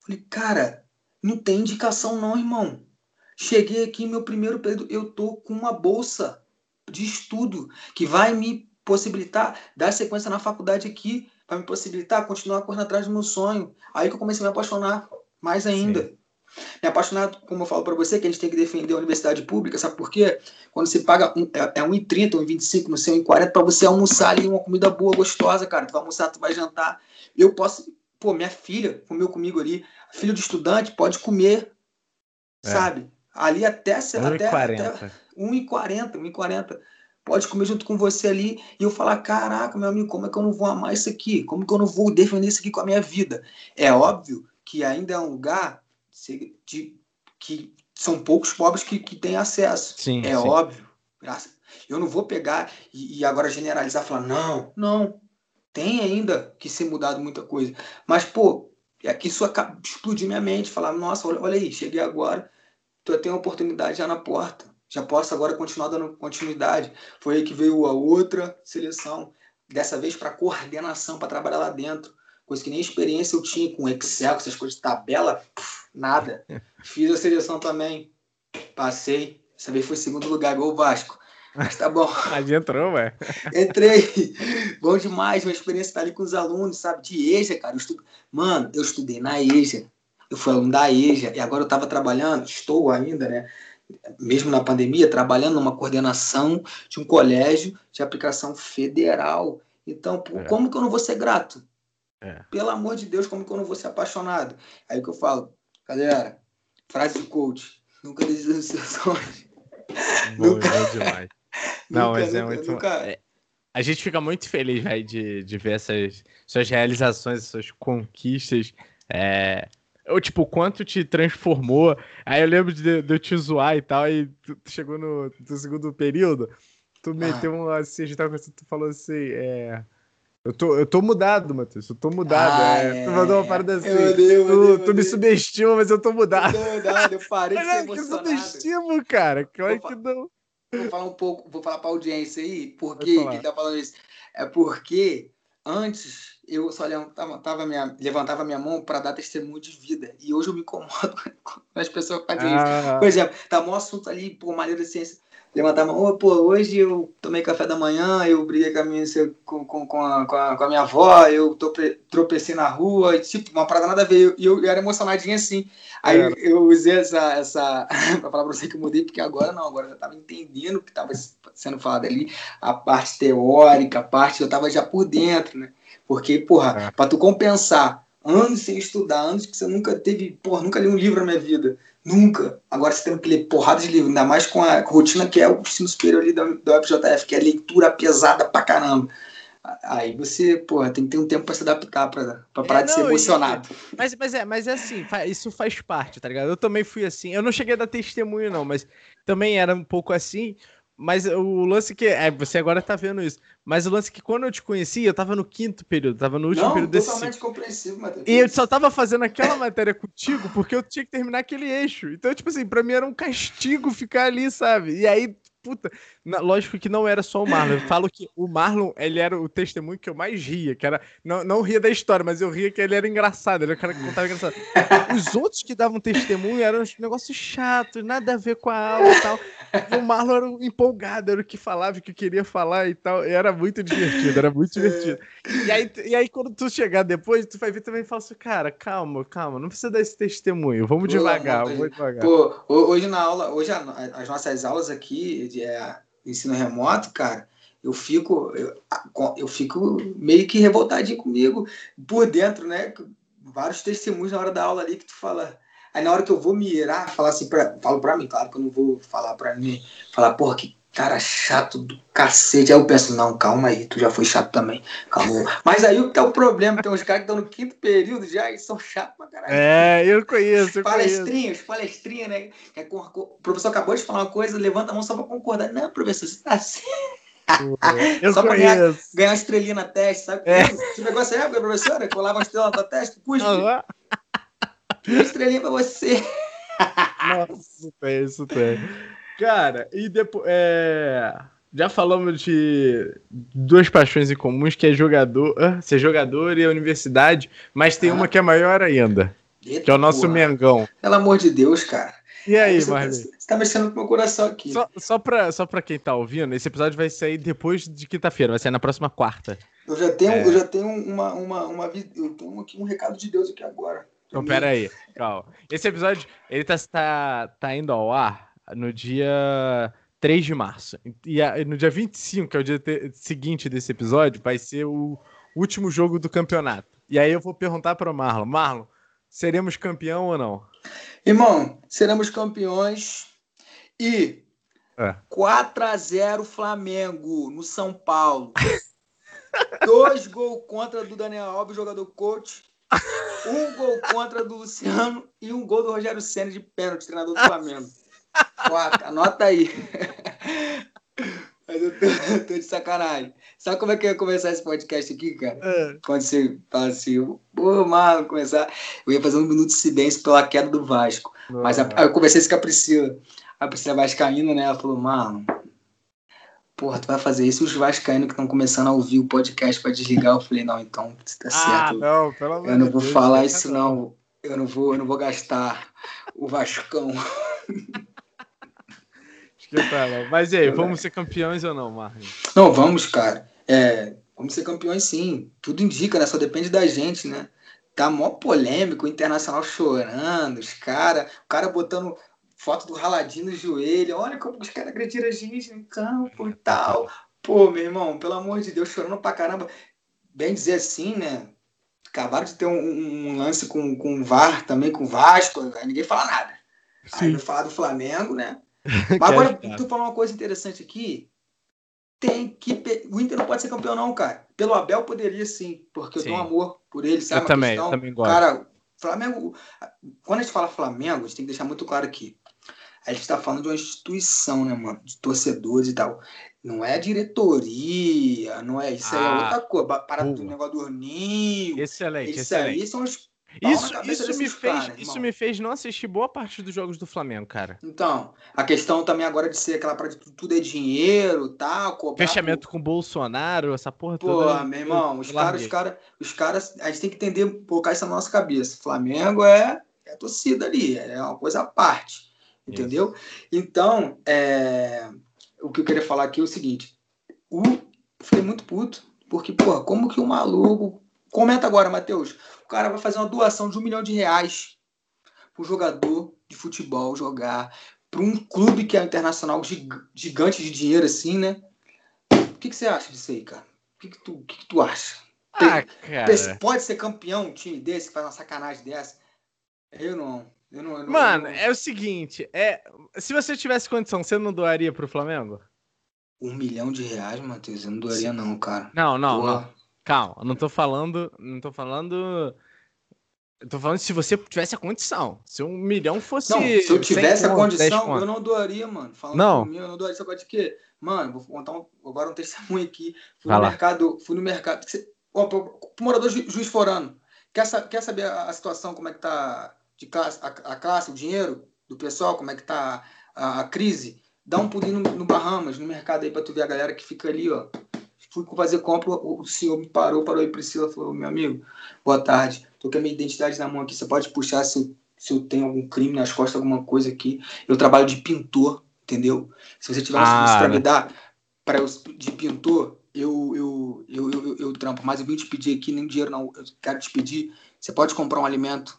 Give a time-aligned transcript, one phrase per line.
[0.00, 0.84] Falei, cara,
[1.22, 2.80] não tem indicação não, irmão.
[3.36, 6.44] Cheguei aqui, meu primeiro período, eu tô com uma bolsa
[6.90, 12.62] de estudo que vai me possibilitar dar sequência na faculdade aqui, vai me possibilitar continuar
[12.62, 13.74] correndo atrás do meu sonho.
[13.94, 15.08] Aí que eu comecei a me apaixonar
[15.40, 16.04] mais ainda.
[16.04, 16.18] Sim.
[16.82, 19.42] Me apaixonado, como eu falo para você, que a gente tem que defender a universidade
[19.42, 20.38] pública, sabe por quê?
[20.72, 24.46] Quando você paga um, é, é 1,30, 1,25, não sei, 1,40 para você almoçar ali
[24.46, 25.86] uma comida boa, gostosa, cara.
[25.86, 27.00] Tu vai almoçar, tu vai jantar.
[27.36, 31.72] Eu posso, pô, minha filha comeu comigo ali, filho de estudante pode comer,
[32.64, 32.68] é.
[32.68, 33.10] sabe?
[33.32, 34.34] Ali até 1,40.
[34.34, 36.78] Até, até 1,40, 1,40
[37.24, 40.36] pode comer junto com você ali e eu falar: caraca, meu amigo, como é que
[40.36, 41.44] eu não vou amar isso aqui?
[41.44, 43.42] Como que eu não vou defender isso aqui com a minha vida?
[43.76, 45.82] É óbvio que ainda é um lugar
[46.66, 47.00] de,
[47.38, 49.94] que são poucos pobres que, que têm acesso.
[49.98, 50.48] Sim, é sim.
[50.48, 50.88] óbvio.
[51.88, 55.20] Eu não vou pegar e, e agora generalizar e falar: não, não.
[55.72, 57.72] Tem ainda que ser mudado muita coisa.
[58.06, 58.72] Mas, pô,
[59.04, 59.44] é que isso
[59.84, 60.70] explodiu minha mente.
[60.70, 62.50] Falar: nossa, olha, olha aí, cheguei agora,
[63.04, 66.92] tu tem uma oportunidade já na porta já posso agora continuar dando continuidade.
[67.20, 69.32] Foi aí que veio a outra seleção,
[69.68, 72.12] dessa vez para coordenação, para trabalhar lá dentro.
[72.50, 75.40] Coisa que nem experiência eu tinha com Excel, com essas coisas de tabela,
[75.94, 76.44] nada.
[76.82, 78.10] Fiz a seleção também,
[78.74, 79.40] passei.
[79.56, 81.16] Dessa vez foi segundo lugar, igual o Vasco.
[81.54, 82.10] Mas tá bom.
[82.28, 83.14] Mas entrou, ué.
[83.54, 84.34] Entrei.
[84.82, 87.04] Bom demais, uma experiência tá ali com os alunos, sabe?
[87.04, 87.74] De EJA, cara.
[87.74, 88.02] Eu estudo...
[88.32, 89.88] Mano, eu estudei na EJA.
[90.28, 93.48] Eu fui aluno da EJA e agora eu estava trabalhando, estou ainda, né?
[94.18, 99.60] mesmo na pandemia, trabalhando numa coordenação de um colégio de aplicação federal.
[99.86, 100.42] Então, é.
[100.48, 101.62] como que eu não vou ser grato?
[102.20, 102.42] É.
[102.50, 104.56] Pelo amor de Deus, como que eu não vou ser apaixonado?
[104.88, 105.54] Aí que eu falo,
[105.88, 106.38] galera,
[106.90, 109.46] frase de coach, nunca desista dos seus sonhos.
[110.36, 110.68] nunca...
[110.68, 111.28] É demais.
[111.90, 112.70] Não, nunca, mas é muito...
[112.70, 112.88] Nunca...
[113.10, 113.18] É,
[113.74, 118.72] a gente fica muito feliz, véio, de, de ver essas suas realizações, essas conquistas.
[119.12, 119.68] É,
[120.10, 121.96] ou, tipo, quanto te transformou.
[122.26, 125.30] Aí eu lembro de, de eu te zoar e tal, e tu, tu chegou no,
[125.48, 126.48] no, segundo período,
[127.02, 127.56] tu meteu ah.
[127.56, 129.84] um assim, a gente tava tu falou assim, é.
[130.44, 131.88] Eu tô, eu tô mudado, Matheus.
[131.88, 132.62] Eu tô mudado.
[132.62, 133.04] Ah, é.
[133.04, 133.88] Tu mandou uma parada assim.
[133.88, 136.56] Eu odeio, eu odeio, tu, tu me subestima, mas eu tô mudado.
[136.56, 138.22] Eu tô mudado, eu parei de ser emocionado.
[138.22, 139.44] Que subestimo, cara.
[139.44, 140.30] Claro que não.
[140.72, 143.94] Vou falar um pouco, vou falar pra audiência aí, por que ele tá falando isso.
[144.34, 145.30] É porque
[145.66, 150.14] antes eu só levantava minha, levantava minha mão para dar testemunho de vida.
[150.20, 150.90] E hoje eu me incomodo
[151.44, 152.64] com as pessoas fazem ah.
[152.64, 152.98] isso.
[152.98, 155.18] Por exemplo, tá um assunto ali, por maneira de ciência.
[155.52, 158.84] Levantar a mão, oh, pô, hoje eu tomei café da manhã, eu briguei com a
[158.84, 159.04] minha,
[159.44, 161.58] com, com, com, a, com, a, com a minha avó, eu
[162.08, 164.16] tropecei na rua, e, tipo, uma parada nada a ver.
[164.16, 165.68] E eu, eu, eu, era emocionadinho assim.
[166.02, 166.32] Aí é.
[166.38, 167.86] eu usei essa, essa
[168.20, 170.82] para falar para você que eu mudei, porque agora não, agora eu estava entendendo o
[170.82, 171.12] que estava
[171.52, 175.72] sendo falado ali, a parte teórica, a parte eu estava já por dentro, né?
[176.06, 176.90] Porque, porra, é.
[176.92, 180.96] para tu compensar anos sem estudar, anos que você nunca teve, porra, nunca li um
[180.96, 181.76] livro na minha vida.
[182.04, 182.60] Nunca.
[182.70, 185.48] Agora você tem que ler porrada de livro, ainda mais com a rotina que é
[185.48, 189.08] o ensino superior ali da, da UFJF, que é leitura pesada pra caramba.
[189.84, 192.92] Aí você, porra, tem que ter um tempo para se adaptar, para parar é, de
[192.92, 193.68] ser emocionado.
[193.70, 196.48] E, mas, mas, é, mas é assim, isso faz parte, tá ligado?
[196.48, 197.34] Eu também fui assim.
[197.34, 198.86] Eu não cheguei a dar testemunho, não, mas
[199.26, 200.56] também era um pouco assim.
[201.02, 202.06] Mas o lance que.
[202.06, 203.38] É, você agora tá vendo isso.
[203.64, 206.48] Mas o lance que quando eu te conheci, eu tava no quinto período, tava no
[206.48, 207.06] último Não, período desse.
[207.06, 208.28] Totalmente compreensível, Matheus.
[208.28, 212.10] E eu só tava fazendo aquela matéria contigo porque eu tinha que terminar aquele eixo.
[212.10, 214.94] Então, tipo assim, pra mim era um castigo ficar ali, sabe?
[214.98, 215.90] E aí puta.
[216.24, 217.74] Na, lógico que não era só o Marlon.
[217.74, 221.00] Eu falo que o Marlon, ele era o testemunho que eu mais ria, que era.
[221.24, 223.62] Não, não ria da história, mas eu ria que ele era engraçado.
[223.62, 224.54] Ele era o cara que contava engraçado.
[225.14, 229.10] Os outros que davam testemunho eram uns negócios chatos, nada a ver com a aula
[229.10, 229.38] e tal.
[229.90, 233.24] E o Marlon era empolgado, era o que falava, o que queria falar e tal.
[233.24, 235.18] E era muito divertido, era muito divertido.
[235.66, 238.34] E aí, e aí, quando tu chegar depois, tu vai ver também e fala assim,
[238.34, 240.86] cara, calma, calma, não precisa dar esse testemunho.
[240.86, 242.24] Vamos Pô, devagar, vamos devagar.
[242.24, 247.48] Pô, hoje na aula, hoje as nossas aulas aqui de é, ensino remoto, cara,
[247.82, 248.80] eu fico, eu,
[249.36, 251.66] eu fico meio que revoltadinho comigo
[252.06, 252.92] por dentro, né?
[253.42, 255.58] Vários testemunhos na hora da aula ali que tu fala.
[255.92, 258.56] Aí na hora que eu vou mirar, falar assim, pra, falo pra mim, claro que
[258.56, 259.82] eu não vou falar pra mim,
[260.12, 262.72] falar, porra, que cara chato do cacete.
[262.72, 264.82] Aí eu penso, não, calma aí, tu já foi chato também.
[265.10, 265.50] Calma.
[265.64, 266.82] Mas aí o que é o problema?
[266.82, 269.52] Tem uns caras que estão no quinto período já e são chatos pra caralho.
[269.52, 270.80] É, eu conheço.
[270.80, 271.64] Eu palestrinhas, conheço.
[271.64, 272.50] palestrinha, né?
[272.76, 275.72] É o professor acabou de falar uma coisa, levanta a mão só pra concordar.
[275.72, 276.82] Não, professor, você tá assim.
[278.22, 278.42] Eu só conheço.
[278.42, 280.42] pra ganhar, ganhar uma estrelinha na testa, sabe?
[280.48, 280.62] É.
[280.62, 282.08] Esse negócio é época, professora?
[282.08, 283.48] Colava uma estrela na tua testa, cuspe.
[283.48, 283.82] Uhum.
[285.08, 286.22] Uma estrelinha pra você.
[287.22, 288.78] Nossa, tem, isso tem.
[289.40, 290.44] Cara, e depois.
[290.46, 291.34] É...
[291.72, 297.48] Já falamos de duas paixões em comuns, que é jogador, ser jogador e a universidade,
[297.72, 298.14] mas tem ah.
[298.14, 299.34] uma que é maior ainda.
[299.64, 300.32] Eita, que é o nosso porra.
[300.32, 300.88] Mengão.
[301.00, 302.12] Pelo amor de Deus, cara.
[302.44, 303.12] E aí, você, Marley?
[303.12, 304.72] Você tá mexendo com o meu coração aqui.
[304.72, 308.52] Só, só, pra, só pra quem tá ouvindo, esse episódio vai sair depois de quinta-feira,
[308.52, 309.56] vai sair na próxima quarta.
[309.86, 310.44] Eu já tenho, é...
[310.44, 311.84] eu já tenho uma, uma, uma.
[312.16, 314.08] Eu tenho aqui um recado de Deus aqui agora.
[314.26, 315.44] Então, pera aí, calma.
[315.70, 320.98] Esse episódio, ele tá, tá, tá indo ao ar no dia 3 de março.
[321.24, 324.84] E a, no dia 25, que é o dia te, seguinte desse episódio, vai ser
[324.84, 325.18] o
[325.56, 326.98] último jogo do campeonato.
[327.08, 328.46] E aí eu vou perguntar para o Marlon.
[328.46, 328.84] Marlon,
[329.28, 330.62] seremos campeão ou não?
[331.24, 333.26] Irmão, seremos campeões
[333.98, 334.44] e
[334.96, 335.16] é.
[335.28, 338.52] 4 a 0 Flamengo no São Paulo.
[339.84, 342.64] Dois gols contra do Daniel Alves, jogador coach.
[343.46, 347.40] Um gol contra do Luciano e um gol do Rogério Senna de pênalti, treinador do
[347.40, 347.88] Flamengo.
[348.68, 349.70] Quatro, anota aí.
[351.70, 353.32] Mas eu tô, eu tô, de sacanagem.
[353.56, 355.58] Sabe como é que eu ia começar esse podcast aqui, cara?
[355.62, 355.98] É.
[356.04, 358.68] Quando você fala assim, pô, mano, começar.
[359.06, 361.32] Eu ia fazer um minuto de silêncio pela queda do Vasco.
[361.48, 363.16] Mas a, eu conversei isso com a Priscila.
[363.60, 364.62] A Priscila Vascaína, né?
[364.62, 365.44] Ela falou, mano,
[366.76, 369.92] porra, tu vai fazer isso os vascaínos que estão começando a ouvir o podcast para
[369.92, 370.34] desligar.
[370.34, 371.98] Eu falei, não, então, tá ah, certo.
[372.00, 374.14] Não, pelo amor eu não vou Deus, falar isso, não.
[374.42, 375.88] Eu não vou, eu não vou gastar
[376.34, 377.12] o Vascão.
[380.30, 382.42] Mas e aí, vamos ser campeões ou não, Marcos?
[382.54, 383.48] Não, vamos, cara.
[383.68, 385.50] É, vamos ser campeões sim.
[385.62, 386.26] Tudo indica, né?
[386.26, 387.48] Só depende da gente, né?
[387.94, 392.16] Tá mó polêmico, o Internacional chorando, os caras, o cara botando
[392.56, 396.54] foto do raladinho no joelho, olha como os caras agrediram a gente no campo e
[396.54, 397.10] tal.
[397.42, 399.66] Pô, meu irmão, pelo amor de Deus, chorando pra caramba.
[400.34, 401.48] Bem dizer assim, né?
[402.08, 405.86] Acabaram de ter um, um lance com, com o VAR também, com o Vasco, aí
[405.86, 406.52] ninguém fala nada.
[407.06, 407.24] Sim.
[407.26, 408.60] Aí não fala do Flamengo, né?
[409.20, 411.30] Mas agora, tu falou uma coisa interessante aqui.
[412.18, 412.82] Tem que.
[413.10, 414.46] O Inter não pode ser campeão, não, cara.
[414.56, 416.28] Pelo Abel poderia sim, porque sim.
[416.28, 417.42] eu tenho amor por ele, sabe?
[417.42, 418.30] Eu também, questão, eu também gosto.
[418.30, 418.66] Cara,
[418.98, 419.54] Flamengo.
[420.22, 422.36] Quando a gente fala Flamengo, a gente tem que deixar muito claro aqui.
[423.06, 425.00] A gente está falando de uma instituição, né, mano?
[425.02, 426.20] De torcedores e tal.
[426.62, 430.00] Não é diretoria, não é isso aí, é ah, outra coisa.
[430.00, 431.80] Para do negócio do Ninho.
[431.80, 432.82] Excelente, isso excelente.
[432.82, 433.29] aí são os
[433.60, 437.06] isso, isso, me fez, cara, isso me fez não assistir boa parte dos jogos do
[437.06, 437.78] Flamengo, cara.
[437.82, 441.90] Então, a questão também agora de ser aquela parte de tudo é dinheiro, tá?
[441.92, 442.72] Cobrar Fechamento por...
[442.72, 444.58] com Bolsonaro, essa porra Pô, toda.
[444.58, 447.92] Pô, meu irmão, os caras, os caras, os caras, a gente tem que entender, colocar
[447.92, 448.78] isso na nossa cabeça.
[448.80, 452.30] Flamengo é, é torcida ali, é uma coisa à parte,
[452.66, 453.12] entendeu?
[453.14, 453.48] Isso.
[453.52, 455.10] Então, é...
[455.60, 456.96] o que eu queria falar aqui é o seguinte:
[457.50, 457.62] o...
[458.22, 461.02] fiquei muito puto, porque, porra, como que o maluco.
[461.30, 462.36] Comenta agora, Matheus
[462.70, 464.78] cara vai fazer uma doação de um milhão de reais
[465.52, 467.76] para um jogador de futebol jogar,
[468.08, 469.60] para um clube que é internacional
[470.14, 471.60] gigante de dinheiro assim, né?
[472.32, 473.66] O que, que você acha disso aí, cara?
[473.96, 475.16] O que, que, tu, que, que tu acha?
[475.52, 476.56] Ah, cara.
[476.60, 479.18] Pode ser campeão um time desse que faz uma sacanagem dessa?
[479.90, 480.46] Eu não.
[480.70, 481.58] Eu não, eu não Mano, eu não...
[481.58, 482.80] é o seguinte, é,
[483.18, 485.60] se você tivesse condição, você não doaria pro Flamengo?
[486.40, 488.88] Um milhão de reais, Matheus, eu não doaria não, cara.
[488.94, 489.52] Não, não, Porra.
[489.52, 489.79] não.
[490.10, 491.32] Calma, não tô falando.
[491.38, 492.52] Não tô falando.
[493.60, 495.40] Eu tô falando se você tivesse a condição.
[495.46, 496.50] Se um milhão fosse.
[496.50, 499.14] Não, se eu tivesse a condição, eu não doaria, mano.
[499.14, 499.64] Falando não.
[499.64, 500.16] Mim, eu não doaria.
[500.16, 500.76] Você pode de quê?
[501.00, 503.14] Mano, vou contar um, agora um testemunho aqui.
[503.38, 503.68] Fui Vai no lá.
[503.68, 504.18] mercado.
[504.26, 504.84] Fui no mercado.
[505.32, 507.16] Ó, pro, pro morador ju, juiz forano.
[507.52, 511.12] Quer, quer saber a, a, situação, como é que tá de classe, a, a, classe,
[511.12, 514.20] o dinheiro do pessoal, como é que tá a, a crise?
[514.44, 517.04] Dá um pulinho no, no Bahamas, no mercado aí, pra tu ver a galera que
[517.04, 517.68] fica ali, ó
[518.30, 521.64] fui fazer compra, o senhor me parou, parou aí, Priscila, falou, meu amigo,
[522.04, 524.96] boa tarde, tô com a minha identidade na mão aqui, você pode puxar se eu,
[525.18, 527.40] se eu tenho algum crime nas costas, alguma coisa aqui.
[527.68, 529.50] Eu trabalho de pintor, entendeu?
[529.78, 531.12] Se você tiver ah, um para me dar
[531.64, 535.76] para eu de pintor, eu, eu, eu, eu, eu, trampo, mas eu vim te pedir
[535.76, 538.98] aqui, nem dinheiro não, eu quero te pedir, você pode comprar um alimento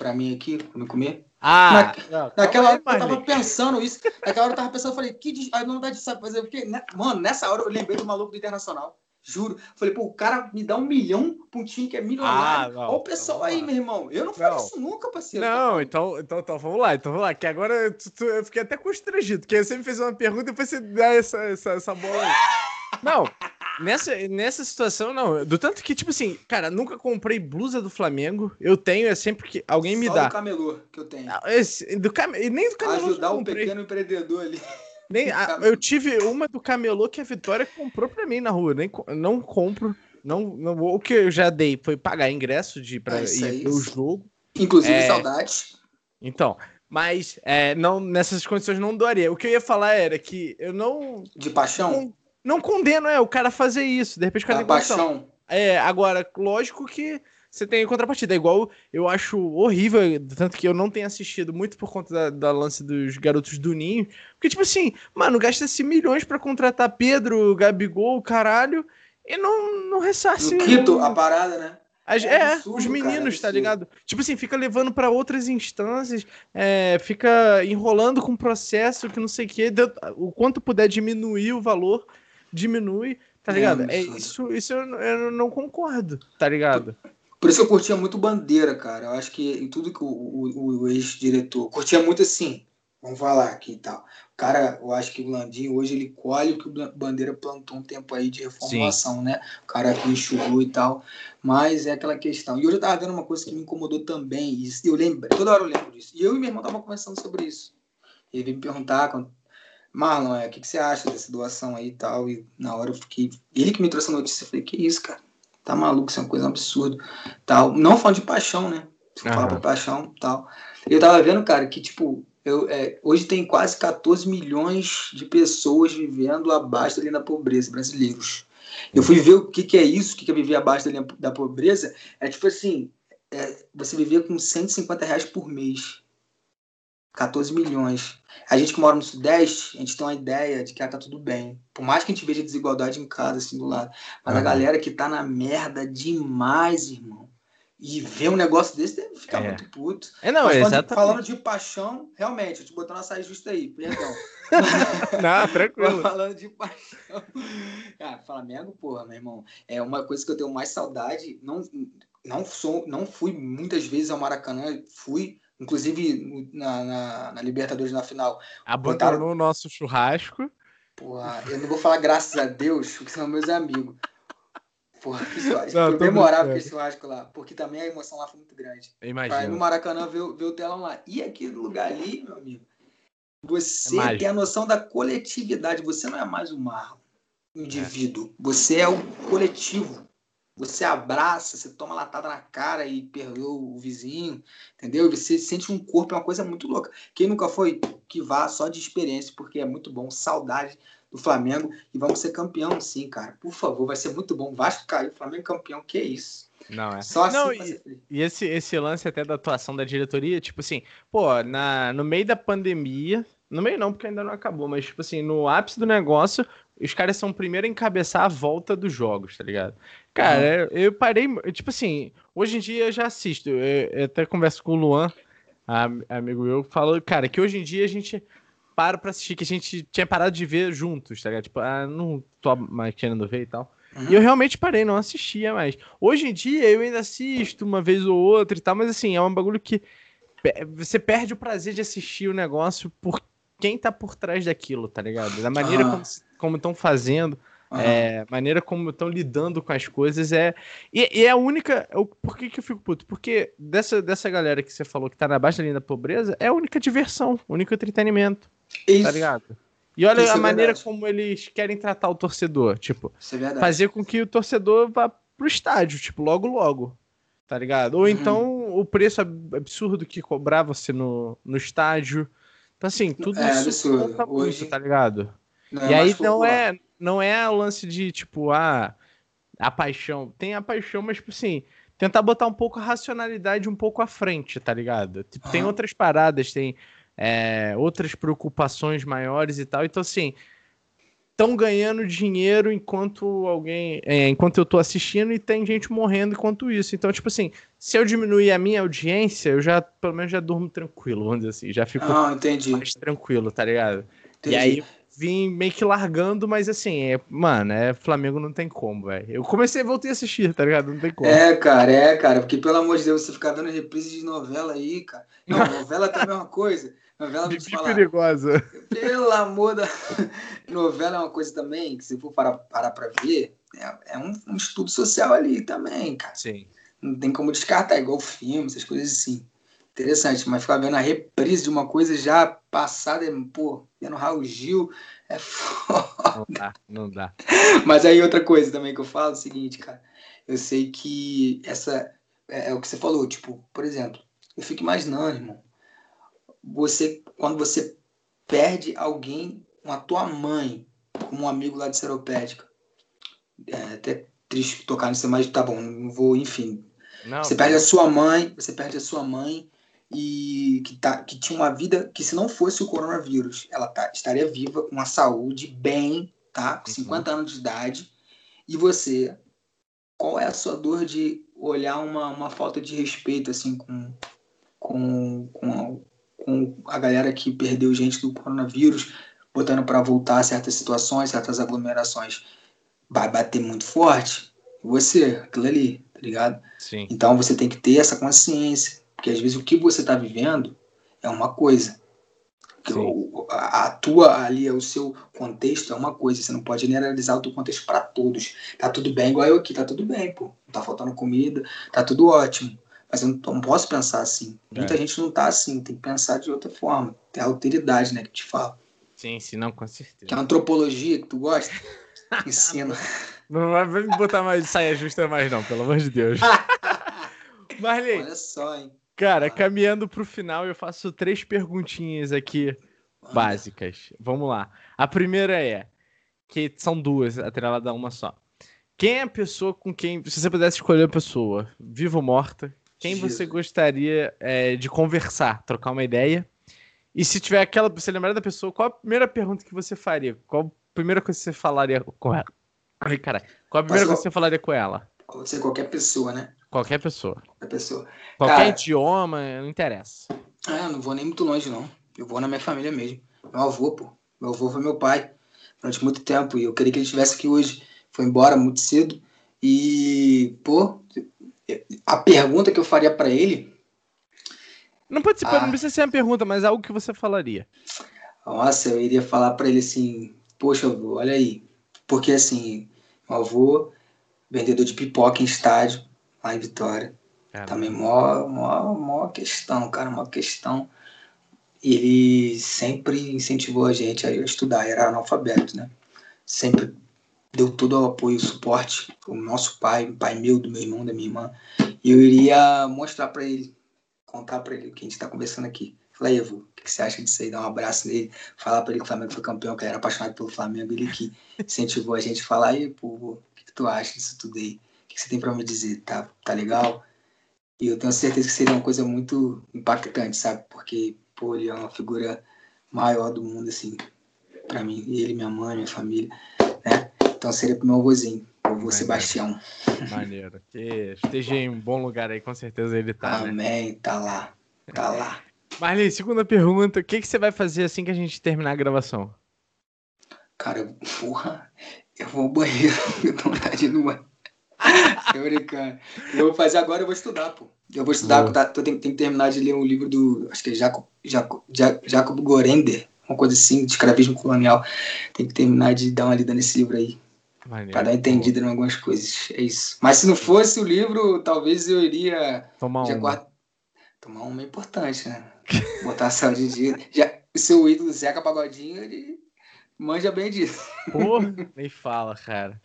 [0.00, 1.26] para mim aqui, para me comer?
[1.38, 4.00] Ah, Na, não, naquela hora eu tava pensando isso.
[4.26, 6.40] Naquela hora eu tava pensando, eu falei, que aí não dá de saber fazer.
[6.40, 6.82] Porque, né?
[6.96, 8.98] mano, nessa hora eu lembrei do maluco do Internacional.
[9.22, 9.58] Juro.
[9.76, 12.80] Falei, pô, o cara me dá um milhão pra um time que é milionário.
[12.80, 14.10] Ah, Olha o pessoal aí, meu irmão.
[14.10, 15.44] Eu não faço isso nunca, parceiro.
[15.44, 17.34] Não, então, então, então vamos lá, então vamos lá.
[17.34, 20.46] Que agora tu, tu, eu fiquei até constrangido, porque você me fez uma pergunta e
[20.46, 22.32] depois você dá essa, essa, essa bola aí.
[23.02, 23.24] Não,
[23.80, 25.44] nessa, nessa situação, não.
[25.44, 28.54] Do tanto que, tipo assim, cara, nunca comprei blusa do Flamengo.
[28.60, 30.26] Eu tenho, é sempre que alguém me dá.
[30.26, 31.30] do camelô que eu tenho.
[31.30, 32.28] Ah, esse, do cam...
[32.28, 33.06] Nem do camelô.
[33.06, 34.60] Ajudar o pequeno empreendedor ali.
[35.10, 38.74] Nem, a, eu tive uma do camelô que a Vitória comprou pra mim na rua.
[38.74, 39.96] Nem, não compro.
[40.22, 43.68] Não, não, o que eu já dei foi pagar ingresso de, pra é ir ver
[43.68, 44.26] o jogo.
[44.54, 45.78] Inclusive, é, saudades.
[46.20, 46.56] Então,
[46.88, 49.32] mas é, não, nessas condições não doaria.
[49.32, 51.24] O que eu ia falar era que eu não.
[51.34, 52.12] De paixão?
[52.44, 54.18] Não, condeno, é, o cara fazer isso.
[54.18, 55.28] De repente o cara tem paixão.
[55.48, 58.34] É, agora, lógico que você tem contrapartida.
[58.34, 60.00] É igual eu acho horrível,
[60.36, 63.72] tanto que eu não tenho assistido muito por conta da, da lance dos garotos do
[63.72, 64.06] Ninho.
[64.34, 68.86] Porque, tipo assim, mano, gasta-se milhões para contratar Pedro, Gabigol, caralho,
[69.26, 70.54] e não, não ressarce.
[70.54, 71.76] No quinto, a parada, né?
[72.06, 73.88] As, é, é absurdo, os meninos, cara, tá ligado?
[74.04, 79.28] Tipo assim, fica levando para outras instâncias, é, fica enrolando com o processo que não
[79.28, 79.72] sei o que,
[80.16, 82.04] o quanto puder diminuir o valor,
[82.52, 83.90] diminui, tá ligado?
[83.90, 86.96] É, é isso, isso eu, eu, não concordo, tá ligado?
[87.40, 89.06] Por isso eu curtia muito Bandeira, cara.
[89.06, 92.66] Eu acho que em tudo que o, o, o ex-diretor curtia muito assim,
[93.00, 94.04] vamos falar aqui e tal.
[94.36, 97.82] Cara, eu acho que o Landim hoje ele colhe o que o Bandeira plantou um
[97.82, 99.24] tempo aí de reformulação, Sim.
[99.24, 99.40] né?
[99.62, 101.04] O cara enxugou e tal.
[101.42, 102.58] Mas é aquela questão.
[102.58, 104.54] E hoje eu tava vendo uma coisa que me incomodou também.
[104.54, 106.12] E eu lembro, toda hora eu lembro disso.
[106.14, 107.74] E eu e meu irmão tava conversando sobre isso.
[108.32, 109.30] Ele veio me perguntar quando,
[109.92, 112.28] Marlon, é, o que, que, você acha dessa doação aí e tal?
[112.28, 113.30] E na hora eu fiquei.
[113.54, 115.20] Ele que me trouxe a notícia, eu falei, que isso, cara?
[115.64, 116.96] Tá maluco, isso é uma coisa absurda.
[117.44, 117.72] Tal.
[117.72, 118.86] Não falando de paixão, né?
[119.16, 119.34] Se uhum.
[119.34, 120.48] falar pra paixão tal.
[120.88, 125.92] Eu tava vendo, cara, que, tipo, eu, é, hoje tem quase 14 milhões de pessoas
[125.92, 128.46] vivendo abaixo da linha da pobreza, brasileiros.
[128.94, 130.90] Eu fui ver o que, que é isso, o que, que é viver abaixo da
[130.90, 131.94] linha da pobreza.
[132.18, 132.90] É tipo assim,
[133.30, 136.02] é, você viver com 150 reais por mês.
[137.12, 138.18] 14 milhões.
[138.48, 140.98] A gente que mora no Sudeste, a gente tem uma ideia de que ah, tá
[140.98, 141.60] tudo bem.
[141.74, 143.90] Por mais que a gente veja desigualdade em casa, assim, do lado.
[144.24, 144.40] Mas uhum.
[144.40, 147.28] a galera que tá na merda demais, irmão.
[147.82, 149.48] E ver um negócio desse deve ficar é.
[149.48, 150.08] muito puto.
[150.20, 150.94] É, não, exatamente.
[150.94, 154.14] Falando de paixão, realmente, eu te botou na saia justa aí, perdão.
[155.22, 156.00] não, tranquilo.
[156.02, 157.22] falando de paixão.
[157.98, 159.44] Ah, Flamengo, porra, meu irmão.
[159.66, 161.40] É uma coisa que eu tenho mais saudade.
[161.42, 161.62] Não,
[162.24, 168.02] não, sou, não fui muitas vezes ao Maracanã, fui inclusive na, na, na Libertadores na
[168.02, 168.40] final.
[168.64, 169.26] Abandonou botaram...
[169.28, 170.50] o nosso churrasco.
[170.96, 173.96] Porra, eu não vou falar graças a Deus, porque são meus amigos.
[175.02, 175.78] Porra, que churrasco.
[175.78, 178.90] Não, foi memorável aquele churrasco lá, porque também a emoção lá foi muito grande.
[179.02, 179.48] Imagina.
[179.48, 181.00] no Maracanã ver, ver o telão lá.
[181.06, 182.66] E aquele lugar ali, meu amigo,
[183.42, 185.82] você é tem a noção da coletividade.
[185.82, 186.98] Você não é mais um Marlon,
[187.54, 188.26] um indivíduo.
[188.26, 188.42] É.
[188.42, 190.06] Você é o coletivo.
[190.60, 194.44] Você abraça, você toma latada na cara e perdoa o vizinho,
[194.76, 195.10] entendeu?
[195.10, 196.90] Você sente um corpo, é uma coisa muito louca.
[197.14, 200.10] Quem nunca foi, que vá só de experiência, porque é muito bom.
[200.10, 200.78] Saudade
[201.10, 203.38] do Flamengo e vamos ser campeão, sim, cara.
[203.40, 204.54] Por favor, vai ser muito bom.
[204.54, 206.50] Vasco caiu, Flamengo campeão, que isso?
[206.68, 207.00] Não, é.
[207.00, 207.80] Só assim não, e,
[208.10, 212.26] e, esse, esse lance até da atuação da diretoria, tipo assim, pô, na, no meio
[212.26, 215.86] da pandemia, no meio não, porque ainda não acabou, mas tipo assim, no ápice do
[215.86, 216.46] negócio,
[216.80, 219.74] os caras são o primeiro a encabeçar a volta dos jogos, tá ligado?
[220.14, 220.78] Cara, uhum.
[220.78, 221.28] eu parei.
[221.52, 223.50] Tipo assim, hoje em dia eu já assisto.
[223.50, 225.12] Eu, eu até converso com o Luan,
[226.08, 228.22] amigo meu, falou, cara, que hoje em dia a gente
[228.74, 231.44] para pra assistir, que a gente tinha parado de ver juntos, tá ligado?
[231.44, 233.74] Tipo, ah, não tô mais querendo ver e tal.
[233.94, 234.06] Uhum.
[234.08, 235.76] E eu realmente parei, não assistia mais.
[236.00, 239.20] Hoje em dia eu ainda assisto uma vez ou outra e tal, mas assim, é
[239.20, 239.82] um bagulho que
[240.74, 243.20] você perde o prazer de assistir o negócio por
[243.60, 245.40] quem tá por trás daquilo, tá ligado?
[245.42, 245.84] Da maneira
[246.38, 247.38] como estão fazendo.
[247.70, 247.78] Uhum.
[247.78, 250.54] É, maneira como estão lidando com as coisas é.
[250.92, 251.88] E, e, é a única.
[251.92, 253.06] Eu, por que, que eu fico puto?
[253.06, 256.48] Porque dessa, dessa galera que você falou que tá na baixa linha da pobreza, é
[256.48, 258.48] a única diversão, o único entretenimento.
[258.48, 259.04] Tá Isso.
[259.04, 259.56] Tá ligado?
[259.96, 260.84] E olha Isso a é maneira verdade.
[260.84, 262.76] como eles querem tratar o torcedor.
[262.78, 266.96] Tipo, é fazer com que o torcedor vá pro estádio, tipo, logo, logo.
[267.46, 267.94] Tá ligado?
[267.94, 268.08] Ou uhum.
[268.08, 272.28] então o preço absurdo que cobrava-se no, no estádio.
[272.80, 275.30] Então, assim, tudo é, isso conta muito, tá ligado?
[275.70, 278.94] Não é e aí não é, não é o lance de, tipo, ah,
[279.58, 280.32] a paixão.
[280.38, 281.62] Tem a paixão, mas, tipo assim,
[281.98, 285.22] tentar botar um pouco a racionalidade um pouco à frente, tá ligado?
[285.24, 286.74] Tipo, Tem outras paradas, tem
[287.18, 289.84] é, outras preocupações maiores e tal.
[289.84, 290.32] Então, assim,
[291.32, 294.00] estão ganhando dinheiro enquanto alguém.
[294.06, 296.94] É, enquanto eu tô assistindo e tem gente morrendo enquanto isso.
[296.94, 300.68] Então, tipo assim, se eu diminuir a minha audiência, eu já, pelo menos, já durmo
[300.68, 301.72] tranquilo, vamos dizer assim.
[301.72, 302.36] Já fico ah,
[302.68, 304.04] mais tranquilo, tá ligado?
[304.38, 304.54] Entendi.
[304.54, 304.84] E aí
[305.16, 309.26] vim meio que largando, mas assim, é, mano, é Flamengo não tem como, velho.
[309.30, 310.92] Eu comecei, voltei a assistir, tá ligado?
[310.92, 311.30] Não tem como.
[311.30, 314.74] É, cara, é, cara, porque pelo amor de Deus, você ficar dando reprise de novela
[314.74, 315.26] aí, cara.
[315.46, 316.94] Não, novela também é uma coisa.
[317.18, 317.94] Novela te falar.
[317.94, 318.62] perigosa.
[318.90, 319.88] Pelo amor da.
[320.68, 324.32] novela é uma coisa também que, se for parar, parar pra ver, é, é um,
[324.48, 326.34] um, estudo social ali também, cara.
[326.34, 326.66] Sim.
[327.00, 329.46] Não tem como descartar, igual filme, essas coisas assim
[329.92, 334.90] interessante, mas ficar vendo a reprise de uma coisa já passada, pô, vendo Raul Gil,
[335.28, 336.36] é foda.
[336.36, 337.34] Não dá, não dá.
[337.84, 340.02] Mas aí outra coisa também que eu falo é o seguinte, cara,
[340.46, 342.12] eu sei que essa,
[342.48, 344.20] é, é o que você falou, tipo, por exemplo,
[344.56, 345.62] eu fico imaginando, irmão,
[346.62, 347.96] você, quando você
[348.46, 350.86] perde alguém, a tua mãe,
[351.28, 352.68] como um amigo lá de Seropédica,
[353.66, 356.84] é até triste tocar nisso, mas tá bom, não vou, enfim.
[357.24, 359.68] Não, você perde a sua mãe, você perde a sua mãe,
[360.12, 364.10] e que, tá, que tinha uma vida que, se não fosse o coronavírus, ela tá,
[364.12, 366.78] estaria viva, com a saúde, bem, tá?
[366.78, 367.38] Com 50 uhum.
[367.38, 368.10] anos de idade.
[368.66, 369.38] E você,
[370.16, 374.12] qual é a sua dor de olhar uma, uma falta de respeito assim com,
[374.80, 379.12] com, com, a, com a galera que perdeu gente do coronavírus,
[379.54, 382.44] botando para voltar certas situações, certas aglomerações.
[383.08, 384.52] Vai bater muito forte.
[384.82, 386.62] Você, aquilo ali, tá ligado?
[386.78, 387.06] Sim.
[387.10, 389.00] Então você tem que ter essa consciência.
[389.16, 390.76] Porque às vezes o que você está vivendo
[391.22, 392.00] é uma coisa.
[392.94, 396.42] O, a, a, tua ali, o seu contexto é uma coisa.
[396.42, 398.54] Você não pode generalizar o teu contexto para todos.
[398.78, 400.46] Tá tudo bem, igual eu aqui, tá tudo bem, pô.
[400.66, 402.78] Não tá faltando comida, tá tudo ótimo.
[403.10, 404.58] Mas eu não, não posso pensar assim.
[404.70, 404.96] Muita é.
[404.96, 407.14] gente não tá assim, tem que pensar de outra forma.
[407.32, 408.78] Tem a alteridade, né, que te fala.
[409.16, 410.24] Sim, sim, não, com certeza.
[410.24, 411.74] Que é a antropologia que tu gosta,
[412.46, 412.96] ensina.
[413.50, 416.38] Não vai me botar mais saia justa mais, não, pelo amor de Deus.
[417.80, 418.22] Marley.
[418.22, 418.92] Olha só, hein.
[419.16, 419.50] Cara, ah.
[419.50, 422.76] caminhando pro final, eu faço três perguntinhas aqui
[423.34, 424.12] básicas.
[424.20, 424.70] Vamos lá.
[424.96, 425.88] A primeira é,
[426.46, 428.34] que são duas, atrelada a uma só.
[428.96, 432.72] Quem é a pessoa com quem, se você pudesse escolher a pessoa, viva ou morta,
[433.00, 433.34] quem Jesus.
[433.34, 436.48] você gostaria é, de conversar, trocar uma ideia?
[437.12, 440.38] E se tiver aquela, você lembrar da pessoa, qual a primeira pergunta que você faria?
[440.46, 442.44] Qual a primeira coisa que você falaria com ela?
[443.00, 445.08] Ai, cara, qual a primeira coisa que você falaria com ela?
[445.26, 446.52] Pode ser qualquer pessoa, né?
[446.70, 447.42] Qualquer pessoa.
[447.46, 448.06] Qualquer pessoa.
[448.36, 450.28] Qualquer Cara, idioma, não interessa.
[450.66, 451.88] Ah, não vou nem muito longe, não.
[452.18, 453.20] Eu vou na minha família mesmo.
[453.52, 454.12] Meu avô, pô.
[454.40, 455.30] Meu avô foi meu pai
[455.80, 456.58] durante muito tempo.
[456.58, 457.82] E eu queria que ele estivesse aqui hoje.
[458.12, 459.20] Foi embora muito cedo.
[459.62, 461.00] E, pô,
[462.06, 463.72] a pergunta que eu faria para ele.
[465.08, 467.66] Não pode ser, ah, não precisa ser uma pergunta, mas algo que você falaria.
[468.46, 471.64] Nossa, eu iria falar para ele assim: Poxa, avô, olha aí.
[472.06, 472.88] Porque assim,
[473.30, 473.92] meu avô,
[474.50, 476.02] vendedor de pipoca em estádio,
[476.42, 477.14] lá em Vitória.
[477.52, 477.72] Caramba.
[477.72, 480.88] Também mó, mó, mó questão, cara, mó questão.
[481.82, 485.88] Ele sempre incentivou a gente a estudar, era analfabeto, né?
[486.44, 486.94] Sempre
[487.52, 491.04] deu todo o apoio e suporte, o nosso pai, o pai meu, do meu irmão,
[491.04, 491.50] da minha irmã.
[492.02, 493.74] E eu iria mostrar para ele,
[494.26, 495.96] contar para ele o que a gente está conversando aqui.
[496.20, 497.50] Falei, Evo, o que você acha disso aí?
[497.50, 499.96] Dar um abraço nele, falar para ele que o Flamengo foi campeão, que ele era
[499.96, 503.72] apaixonado pelo Flamengo, ele que incentivou a gente a falar, aí, pô, o que, que
[503.72, 504.78] tu acha disso tudo aí?
[505.04, 506.02] O que você tem para me dizer?
[506.02, 507.02] Tá, tá legal?
[507.80, 510.62] E eu tenho certeza que seria uma coisa muito impactante, sabe?
[510.68, 512.44] Porque, pô, ele é uma figura
[512.92, 513.96] maior do mundo, assim,
[514.68, 515.02] para mim.
[515.06, 516.28] E ele, minha mãe, minha família,
[516.84, 517.10] né?
[517.34, 519.58] Então seria pro meu avôzinho, o avô Sebastião.
[520.10, 520.60] Maneiro.
[520.70, 523.38] Que esteja em um bom lugar aí, com certeza ele tá.
[523.38, 523.48] Né?
[523.48, 523.98] Amém, né?
[524.02, 524.52] tá lá,
[524.92, 525.49] tá lá.
[525.80, 528.76] Marli, segunda pergunta, o que, que você vai fazer assim que a gente terminar a
[528.76, 529.34] gravação?
[530.58, 531.72] Cara, porra,
[532.18, 532.94] eu vou ao banheiro,
[533.24, 534.26] eu tô vontade no banheiro.
[535.32, 535.98] Tô brincando.
[536.34, 537.66] Eu vou fazer agora, eu vou estudar, pô.
[537.94, 540.62] Eu vou estudar, tá, tô, tenho, tenho, que terminar de ler um livro do, acho
[540.62, 541.62] que é Jacob, Jacob,
[542.04, 544.84] Jacob Gorender, uma coisa assim, de escravismo colonial.
[545.32, 547.18] Tem que terminar de dar uma lida nesse livro aí.
[547.66, 549.48] Maneiro, pra dar entendida em algumas coisas.
[549.52, 549.96] É isso.
[550.02, 552.64] Mas se não fosse o livro, talvez eu iria.
[552.78, 553.18] Tomar um.
[553.18, 553.49] Guarda...
[554.20, 555.42] Tomar um é importante, né?
[556.02, 556.98] Botar a saúde de dia.
[557.10, 559.38] Já, o seu ídolo Zeca Pagodinho, ele
[559.98, 560.86] manja bem disso.
[561.10, 562.78] Porra, nem fala, cara.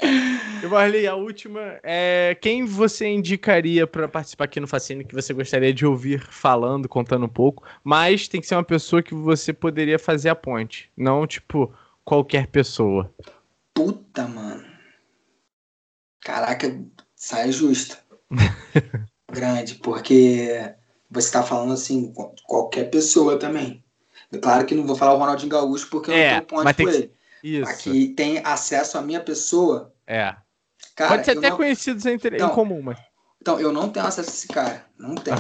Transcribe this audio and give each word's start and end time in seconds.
Eu 0.64 0.70
Marley, 0.70 1.06
a 1.08 1.16
última 1.16 1.80
é 1.84 2.38
quem 2.42 2.64
você 2.64 3.08
indicaria 3.08 3.86
para 3.86 4.08
participar 4.08 4.46
aqui 4.46 4.60
no 4.62 4.68
Fascínio 4.68 5.06
que 5.06 5.14
você 5.14 5.34
gostaria 5.34 5.74
de 5.74 5.86
ouvir 5.86 6.22
falando, 6.22 6.88
contando 6.88 7.26
um 7.26 7.30
pouco, 7.30 7.68
mas 7.84 8.28
tem 8.30 8.40
que 8.40 8.48
ser 8.48 8.56
uma 8.56 8.64
pessoa 8.64 9.04
que 9.04 9.14
você 9.14 9.52
poderia 9.52 10.00
fazer 10.00 10.30
a 10.30 10.36
ponte, 10.36 10.90
não 10.96 11.28
tipo 11.28 11.74
qualquer 12.06 12.48
pessoa. 12.48 13.14
Puta, 13.74 14.26
mano. 14.26 14.66
Caraca, 16.22 16.82
saia 17.14 17.52
justa. 17.52 18.00
Grande, 19.32 19.76
porque 19.76 20.74
você 21.16 21.32
tá 21.32 21.44
falando 21.44 21.74
assim, 21.74 22.14
qualquer 22.46 22.90
pessoa 22.90 23.38
também. 23.38 23.84
Claro 24.42 24.66
que 24.66 24.76
não 24.76 24.86
vou 24.86 24.96
falar 24.96 25.14
o 25.14 25.18
Ronaldinho 25.18 25.50
Gaúcho 25.52 25.90
porque 25.90 26.12
é, 26.12 26.16
eu 26.16 26.18
não 26.18 26.30
tenho 26.30 26.64
ponto 26.64 26.76
com 26.76 26.90
ele. 26.90 27.12
Isso. 27.44 27.70
Aqui 27.70 28.08
tem 28.10 28.40
acesso 28.44 28.98
à 28.98 29.02
minha 29.02 29.20
pessoa. 29.20 29.94
É. 30.08 30.36
Cara, 30.96 31.12
Pode 31.12 31.26
ser 31.26 31.38
até 31.38 31.50
não... 31.50 31.58
conhecidos 31.58 32.06
entre... 32.06 32.36
então, 32.36 32.50
em 32.50 32.54
comum, 32.54 32.82
mas. 32.82 32.98
Então, 33.42 33.60
eu 33.60 33.72
não 33.72 33.90
tenho 33.90 34.06
acesso 34.06 34.30
a 34.30 34.34
esse 34.34 34.48
cara. 34.48 34.86
Não 34.98 35.14
tenho. 35.16 35.38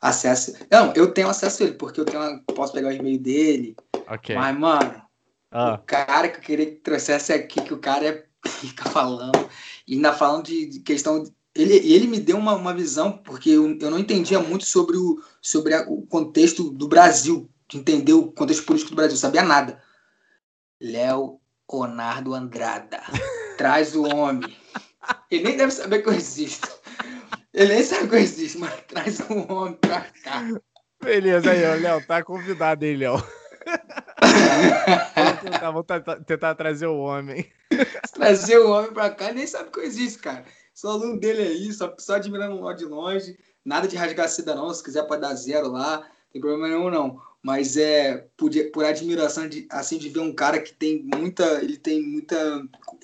Acesso. 0.00 0.54
Não, 0.70 0.94
eu 0.94 1.12
tenho 1.12 1.28
acesso 1.28 1.62
a 1.62 1.66
ele, 1.66 1.74
porque 1.74 2.00
eu 2.00 2.06
tenho... 2.06 2.42
posso 2.54 2.72
pegar 2.72 2.88
o 2.88 2.92
e-mail 2.92 3.18
dele. 3.18 3.76
Ok. 4.08 4.34
Mas, 4.34 4.58
mano, 4.58 5.02
ah. 5.50 5.74
o 5.74 5.78
cara 5.78 6.28
que 6.28 6.38
eu 6.38 6.42
queria 6.42 6.66
que 6.66 6.76
trouxesse 6.76 7.32
aqui, 7.32 7.60
que 7.60 7.74
o 7.74 7.78
cara 7.78 8.06
é 8.06 8.24
fica 8.48 8.88
falando, 8.88 9.50
e 9.86 9.96
ainda 9.96 10.12
falando 10.14 10.44
de, 10.44 10.80
questão. 10.80 11.24
Ele, 11.60 11.74
ele 11.92 12.06
me 12.06 12.18
deu 12.18 12.38
uma, 12.38 12.54
uma 12.54 12.72
visão, 12.72 13.12
porque 13.12 13.50
eu, 13.50 13.78
eu 13.78 13.90
não 13.90 13.98
entendia 13.98 14.40
muito 14.40 14.64
sobre, 14.64 14.96
o, 14.96 15.22
sobre 15.42 15.74
a, 15.74 15.82
o 15.82 16.06
contexto 16.06 16.70
do 16.70 16.88
Brasil, 16.88 17.50
de 17.68 17.76
entender 17.76 18.14
o 18.14 18.32
contexto 18.32 18.64
político 18.64 18.92
do 18.92 18.96
Brasil, 18.96 19.16
sabia 19.16 19.42
nada. 19.42 19.82
Léo 20.80 21.38
Leonardo 21.70 22.34
Andrada. 22.34 23.02
Traz 23.58 23.94
o 23.94 24.04
homem. 24.04 24.56
Ele 25.30 25.44
nem 25.44 25.56
deve 25.58 25.70
saber 25.70 26.02
que 26.02 26.08
eu 26.08 26.14
existo. 26.14 26.68
Ele 27.52 27.74
nem 27.74 27.82
sabe 27.82 28.08
que 28.08 28.14
eu 28.14 28.20
existo, 28.20 28.58
mas 28.58 28.72
traz 28.86 29.20
o 29.20 29.52
homem 29.52 29.74
pra 29.74 30.06
cá. 30.22 30.42
Beleza 31.02 31.50
aí, 31.50 31.80
Léo. 31.80 32.06
Tá 32.06 32.22
convidado 32.22 32.84
aí, 32.84 32.96
Léo. 32.96 33.16
vamos, 35.14 35.40
tentar, 35.40 35.70
vamos 35.70 35.86
tentar, 35.86 36.16
tentar, 36.20 36.54
trazer 36.54 36.86
o 36.86 36.96
homem. 36.96 37.52
Trazer 38.14 38.58
o 38.58 38.70
homem 38.70 38.92
pra 38.92 39.10
cá, 39.10 39.32
nem 39.32 39.46
sabe 39.46 39.70
que 39.70 39.80
eu 39.80 39.84
existo, 39.84 40.22
cara. 40.22 40.44
Sou 40.80 40.92
aluno 40.92 41.20
dele 41.20 41.42
aí, 41.42 41.72
só, 41.74 41.94
só 41.98 42.14
admirando 42.14 42.58
lá 42.58 42.72
de 42.72 42.86
longe. 42.86 43.36
Nada 43.62 43.86
de 43.86 43.96
rasgar 43.96 44.26
seda, 44.30 44.54
não. 44.54 44.72
Se 44.72 44.82
quiser, 44.82 45.02
pode 45.02 45.20
dar 45.20 45.34
zero 45.34 45.70
lá. 45.70 45.98
Não 45.98 46.32
tem 46.32 46.40
problema 46.40 46.68
nenhum, 46.68 46.88
não. 46.88 47.20
Mas 47.42 47.76
é 47.76 48.26
por, 48.34 48.50
por 48.72 48.86
admiração 48.86 49.46
de 49.46 49.68
assim 49.70 49.98
de 49.98 50.08
ver 50.08 50.20
um 50.20 50.32
cara 50.32 50.58
que 50.58 50.72
tem 50.72 51.02
muita 51.02 51.44
ele 51.62 51.76
tem 51.76 52.02
muita 52.02 52.36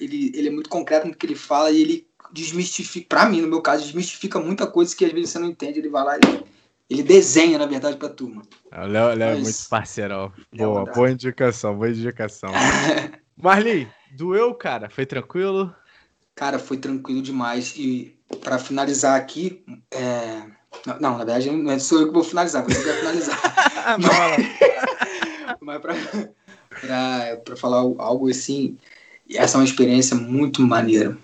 ele, 0.00 0.32
ele 0.34 0.48
é 0.48 0.50
muito 0.50 0.70
concreto 0.70 1.06
no 1.06 1.14
que 1.14 1.26
ele 1.26 1.34
fala 1.34 1.70
e 1.70 1.82
ele 1.82 2.08
desmistifica 2.32 3.06
para 3.08 3.28
mim 3.28 3.42
no 3.42 3.48
meu 3.48 3.60
caso 3.60 3.84
desmistifica 3.84 4.38
muita 4.40 4.66
coisa 4.66 4.96
que 4.96 5.04
às 5.04 5.12
vezes 5.12 5.30
você 5.30 5.38
não 5.38 5.48
entende. 5.48 5.78
Ele 5.78 5.90
vai 5.90 6.02
lá 6.02 6.16
ele, 6.16 6.44
ele 6.88 7.02
desenha 7.02 7.58
na 7.58 7.66
verdade 7.66 7.98
para 7.98 8.08
turma. 8.08 8.42
É, 8.72 8.80
o 8.80 8.86
Léo, 8.86 9.14
Léo 9.14 9.36
é 9.36 9.40
muito 9.40 9.68
parceirão. 9.68 10.32
boa 10.50 10.86
boa 10.86 11.10
indicação 11.10 11.76
boa 11.76 11.90
indicação. 11.90 12.50
Marli 13.36 13.86
doeu 14.16 14.54
cara? 14.54 14.88
Foi 14.88 15.04
tranquilo 15.04 15.74
cara 16.36 16.58
foi 16.58 16.76
tranquilo 16.76 17.22
demais 17.22 17.74
e 17.76 18.14
para 18.42 18.58
finalizar 18.58 19.18
aqui, 19.18 19.64
é... 19.90 20.42
não, 20.86 21.00
na 21.00 21.16
verdade 21.16 21.50
não 21.50 21.72
é 21.72 21.78
sou 21.78 22.00
eu 22.00 22.08
que 22.08 22.12
vou 22.12 22.22
finalizar, 22.22 22.62
você 22.62 22.78
vai 22.84 22.98
finalizar. 22.98 23.40
mas 23.98 25.80
mas 25.80 25.80
para 25.80 27.56
falar 27.56 27.78
algo 27.78 28.28
assim, 28.28 28.76
essa 29.30 29.56
é 29.56 29.60
uma 29.60 29.64
experiência 29.64 30.14
muito 30.14 30.62
maneira, 30.62 31.16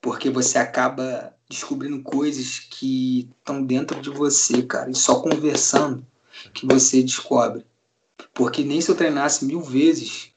porque 0.00 0.28
você 0.28 0.58
acaba 0.58 1.32
descobrindo 1.48 2.02
coisas 2.02 2.58
que 2.58 3.30
estão 3.38 3.62
dentro 3.62 4.00
de 4.02 4.10
você, 4.10 4.62
cara, 4.62 4.90
e 4.90 4.94
só 4.94 5.20
conversando 5.20 6.04
que 6.52 6.66
você 6.66 7.02
descobre. 7.02 7.64
Porque 8.34 8.62
nem 8.62 8.80
se 8.80 8.90
eu 8.90 8.96
treinasse 8.96 9.44
mil 9.44 9.60
vezes, 9.60 10.32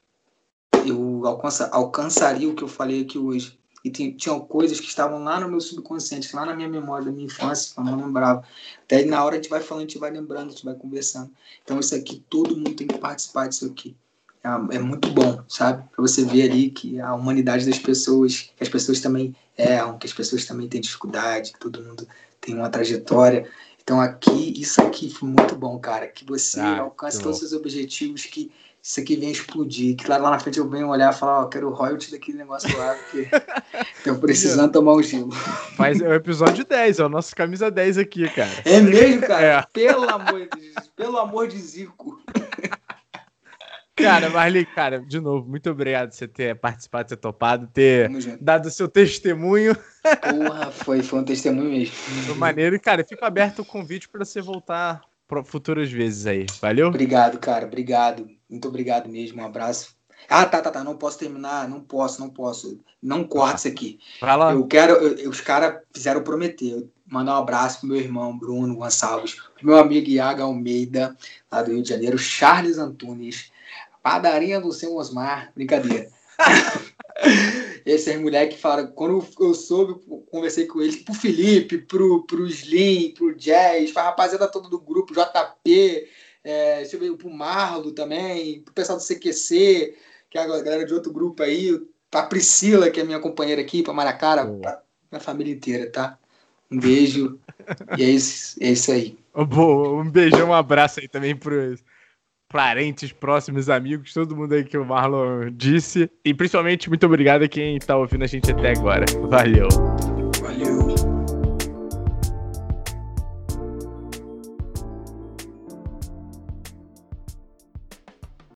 eu 0.86 1.26
alcança, 1.26 1.68
alcançaria 1.72 2.48
o 2.48 2.54
que 2.54 2.62
eu 2.62 2.68
falei 2.68 3.02
aqui 3.02 3.18
hoje. 3.18 3.58
E 3.84 3.90
tinham 3.90 4.40
coisas 4.40 4.78
que 4.78 4.86
estavam 4.86 5.24
lá 5.24 5.40
no 5.40 5.48
meu 5.48 5.60
subconsciente, 5.60 6.34
lá 6.36 6.46
na 6.46 6.54
minha 6.54 6.68
memória 6.68 7.06
da 7.06 7.10
minha 7.10 7.26
infância, 7.26 7.74
que 7.74 7.80
eu 7.80 7.84
não 7.84 7.96
lembrava. 7.96 8.44
Até 8.84 9.04
na 9.04 9.24
hora 9.24 9.34
a 9.34 9.38
gente 9.38 9.50
vai 9.50 9.60
falando, 9.60 9.84
a 9.84 9.86
gente 9.88 9.98
vai 9.98 10.10
lembrando, 10.10 10.48
a 10.48 10.50
gente 10.50 10.64
vai 10.64 10.74
conversando. 10.74 11.30
Então 11.64 11.80
isso 11.80 11.94
aqui, 11.94 12.24
todo 12.30 12.56
mundo 12.56 12.74
tem 12.74 12.86
que 12.86 12.98
participar 12.98 13.48
disso 13.48 13.66
aqui. 13.66 13.96
É, 14.44 14.76
é 14.76 14.78
muito 14.78 15.10
bom, 15.10 15.42
sabe? 15.48 15.82
Para 15.90 16.00
você 16.00 16.24
ver 16.24 16.50
ali 16.50 16.70
que 16.70 17.00
a 17.00 17.12
humanidade 17.14 17.66
das 17.66 17.78
pessoas, 17.78 18.52
que 18.56 18.62
as 18.62 18.68
pessoas 18.68 19.00
também 19.00 19.34
erram, 19.58 19.98
que 19.98 20.06
as 20.06 20.12
pessoas 20.12 20.44
também 20.44 20.68
têm 20.68 20.80
dificuldade, 20.80 21.52
que 21.52 21.58
todo 21.58 21.82
mundo 21.82 22.06
tem 22.40 22.54
uma 22.54 22.70
trajetória. 22.70 23.48
Então 23.82 24.00
aqui, 24.00 24.60
isso 24.60 24.80
aqui 24.80 25.10
foi 25.10 25.28
muito 25.28 25.56
bom, 25.56 25.76
cara. 25.78 26.06
Que 26.06 26.24
você 26.24 26.60
ah, 26.60 26.80
alcance 26.80 27.20
todos 27.20 27.42
os 27.42 27.48
seus 27.48 27.60
objetivos, 27.60 28.24
que 28.26 28.50
isso 28.82 29.00
aqui 29.00 29.14
venha 29.16 29.30
explodir. 29.30 29.94
Que 29.96 30.08
lá, 30.08 30.16
lá 30.16 30.30
na 30.30 30.40
frente 30.40 30.58
eu 30.58 30.68
venho 30.68 30.88
olhar 30.88 31.12
e 31.12 31.16
falar, 31.16 31.40
ó, 31.40 31.42
oh, 31.44 31.48
quero 31.48 31.68
o 31.68 31.72
royalty 31.72 32.10
daquele 32.10 32.38
negócio 32.38 32.76
lá, 32.76 32.94
porque 32.94 33.28
tô 34.02 34.16
precisando 34.16 34.72
tomar 34.72 34.94
um 34.94 35.02
gelo. 35.02 35.30
Mas 35.78 36.00
é 36.00 36.08
o 36.08 36.14
episódio 36.14 36.64
10, 36.64 36.98
é 36.98 37.04
o 37.04 37.08
nosso 37.08 37.34
camisa 37.36 37.70
10 37.70 37.98
aqui, 37.98 38.28
cara. 38.30 38.50
É 38.64 38.80
mesmo, 38.80 39.20
cara? 39.22 39.44
É. 39.44 39.66
Pelo 39.72 40.10
amor 40.10 40.48
de 40.48 40.72
pelo 40.96 41.18
amor 41.18 41.46
de 41.46 41.58
Zico. 41.58 42.20
Cara, 43.94 44.30
Marli, 44.30 44.64
cara, 44.64 45.00
de 45.00 45.20
novo, 45.20 45.48
muito 45.48 45.70
obrigado 45.70 46.08
por 46.08 46.16
você 46.16 46.26
ter 46.26 46.56
participado, 46.56 47.10
ter 47.10 47.16
topado, 47.16 47.68
ter 47.68 48.10
dado 48.40 48.66
o 48.66 48.70
seu 48.70 48.88
testemunho. 48.88 49.76
Porra, 50.02 50.70
foi, 50.72 51.02
foi 51.02 51.20
um 51.20 51.24
testemunho 51.24 51.70
mesmo. 51.70 51.94
Foi 51.94 52.34
maneiro. 52.34 52.74
E, 52.74 52.78
cara, 52.78 53.04
fica 53.04 53.26
aberto 53.26 53.60
o 53.60 53.64
convite 53.64 54.08
para 54.08 54.24
você 54.24 54.40
voltar 54.40 55.02
futuras 55.44 55.90
vezes 55.90 56.26
aí. 56.26 56.46
Valeu? 56.60 56.88
Obrigado, 56.88 57.38
cara. 57.38 57.66
Obrigado. 57.66 58.28
Muito 58.48 58.68
obrigado 58.68 59.08
mesmo. 59.08 59.40
Um 59.40 59.46
abraço. 59.46 59.94
Ah, 60.28 60.44
tá, 60.44 60.60
tá, 60.60 60.70
tá. 60.70 60.84
Não 60.84 60.96
posso 60.96 61.18
terminar. 61.18 61.68
Não 61.68 61.80
posso, 61.80 62.20
não 62.20 62.28
posso. 62.28 62.78
Não 63.02 63.24
corta 63.24 63.56
isso 63.56 63.68
aqui. 63.68 63.98
Vai 64.20 64.36
lá. 64.36 64.52
Eu 64.52 64.66
quero. 64.66 64.94
Eu, 64.94 65.30
os 65.30 65.40
caras 65.40 65.80
fizeram 65.92 66.22
prometer. 66.22 66.86
Mandar 67.06 67.34
um 67.34 67.42
abraço 67.42 67.80
pro 67.80 67.88
meu 67.88 67.98
irmão 67.98 68.38
Bruno 68.38 68.74
Gonçalves, 68.74 69.34
pro 69.34 69.66
meu 69.66 69.76
amigo 69.76 70.08
Iago 70.08 70.42
Almeida, 70.42 71.14
lá 71.50 71.62
do 71.62 71.72
Rio 71.72 71.82
de 71.82 71.90
Janeiro, 71.90 72.16
Charles 72.16 72.78
Antunes, 72.78 73.52
Padaria 74.02 74.58
do 74.58 74.72
seu 74.72 74.96
Osmar. 74.96 75.52
Brincadeira. 75.54 76.08
Esses 77.84 78.20
moleques 78.20 78.60
falaram, 78.60 78.88
quando 78.92 79.26
eu 79.40 79.54
soube, 79.54 80.00
conversei 80.30 80.66
com 80.66 80.80
eles, 80.80 80.96
pro 80.96 81.14
Felipe, 81.14 81.78
pro, 81.78 82.24
pro 82.26 82.46
Slim, 82.46 83.12
pro 83.14 83.34
Jazz, 83.34 83.90
pra 83.90 84.04
rapaziada 84.04 84.48
toda 84.48 84.68
do 84.68 84.80
grupo, 84.80 85.14
JP, 85.14 86.08
é, 86.44 86.76
deixa 86.80 86.96
eu 86.96 87.00
ver, 87.00 87.16
pro 87.16 87.30
Marlo 87.30 87.92
também, 87.92 88.62
pro 88.62 88.74
pessoal 88.74 88.98
do 88.98 89.04
CQC, 89.04 89.96
que 90.30 90.38
é 90.38 90.42
a 90.42 90.46
galera 90.46 90.84
de 90.84 90.94
outro 90.94 91.12
grupo 91.12 91.42
aí, 91.42 91.80
pra 92.10 92.24
Priscila, 92.24 92.90
que 92.90 93.00
é 93.00 93.04
minha 93.04 93.20
companheira 93.20 93.60
aqui, 93.60 93.82
pra 93.82 93.92
Maracara, 93.92 94.46
pra 94.46 94.82
minha 95.10 95.20
família 95.20 95.52
inteira, 95.52 95.90
tá? 95.90 96.18
Um 96.70 96.78
beijo. 96.78 97.38
e 97.98 98.02
é 98.02 98.08
isso, 98.08 98.56
é 98.62 98.70
isso 98.70 98.92
aí. 98.92 99.18
Boa, 99.34 100.02
um 100.02 100.10
beijão, 100.10 100.48
um 100.48 100.54
abraço 100.54 101.00
aí 101.00 101.08
também 101.08 101.34
pros 101.34 101.82
parentes, 102.52 103.10
próximos 103.10 103.70
amigos, 103.70 104.12
todo 104.12 104.36
mundo 104.36 104.52
aí 104.52 104.62
que 104.62 104.76
o 104.76 104.84
Marlon 104.84 105.50
disse. 105.50 106.08
E 106.24 106.34
principalmente, 106.34 106.88
muito 106.88 107.06
obrigado 107.06 107.42
a 107.42 107.48
quem 107.48 107.78
tá 107.78 107.96
ouvindo 107.96 108.22
a 108.22 108.26
gente 108.26 108.52
até 108.52 108.72
agora. 108.72 109.06
Valeu! 109.28 110.11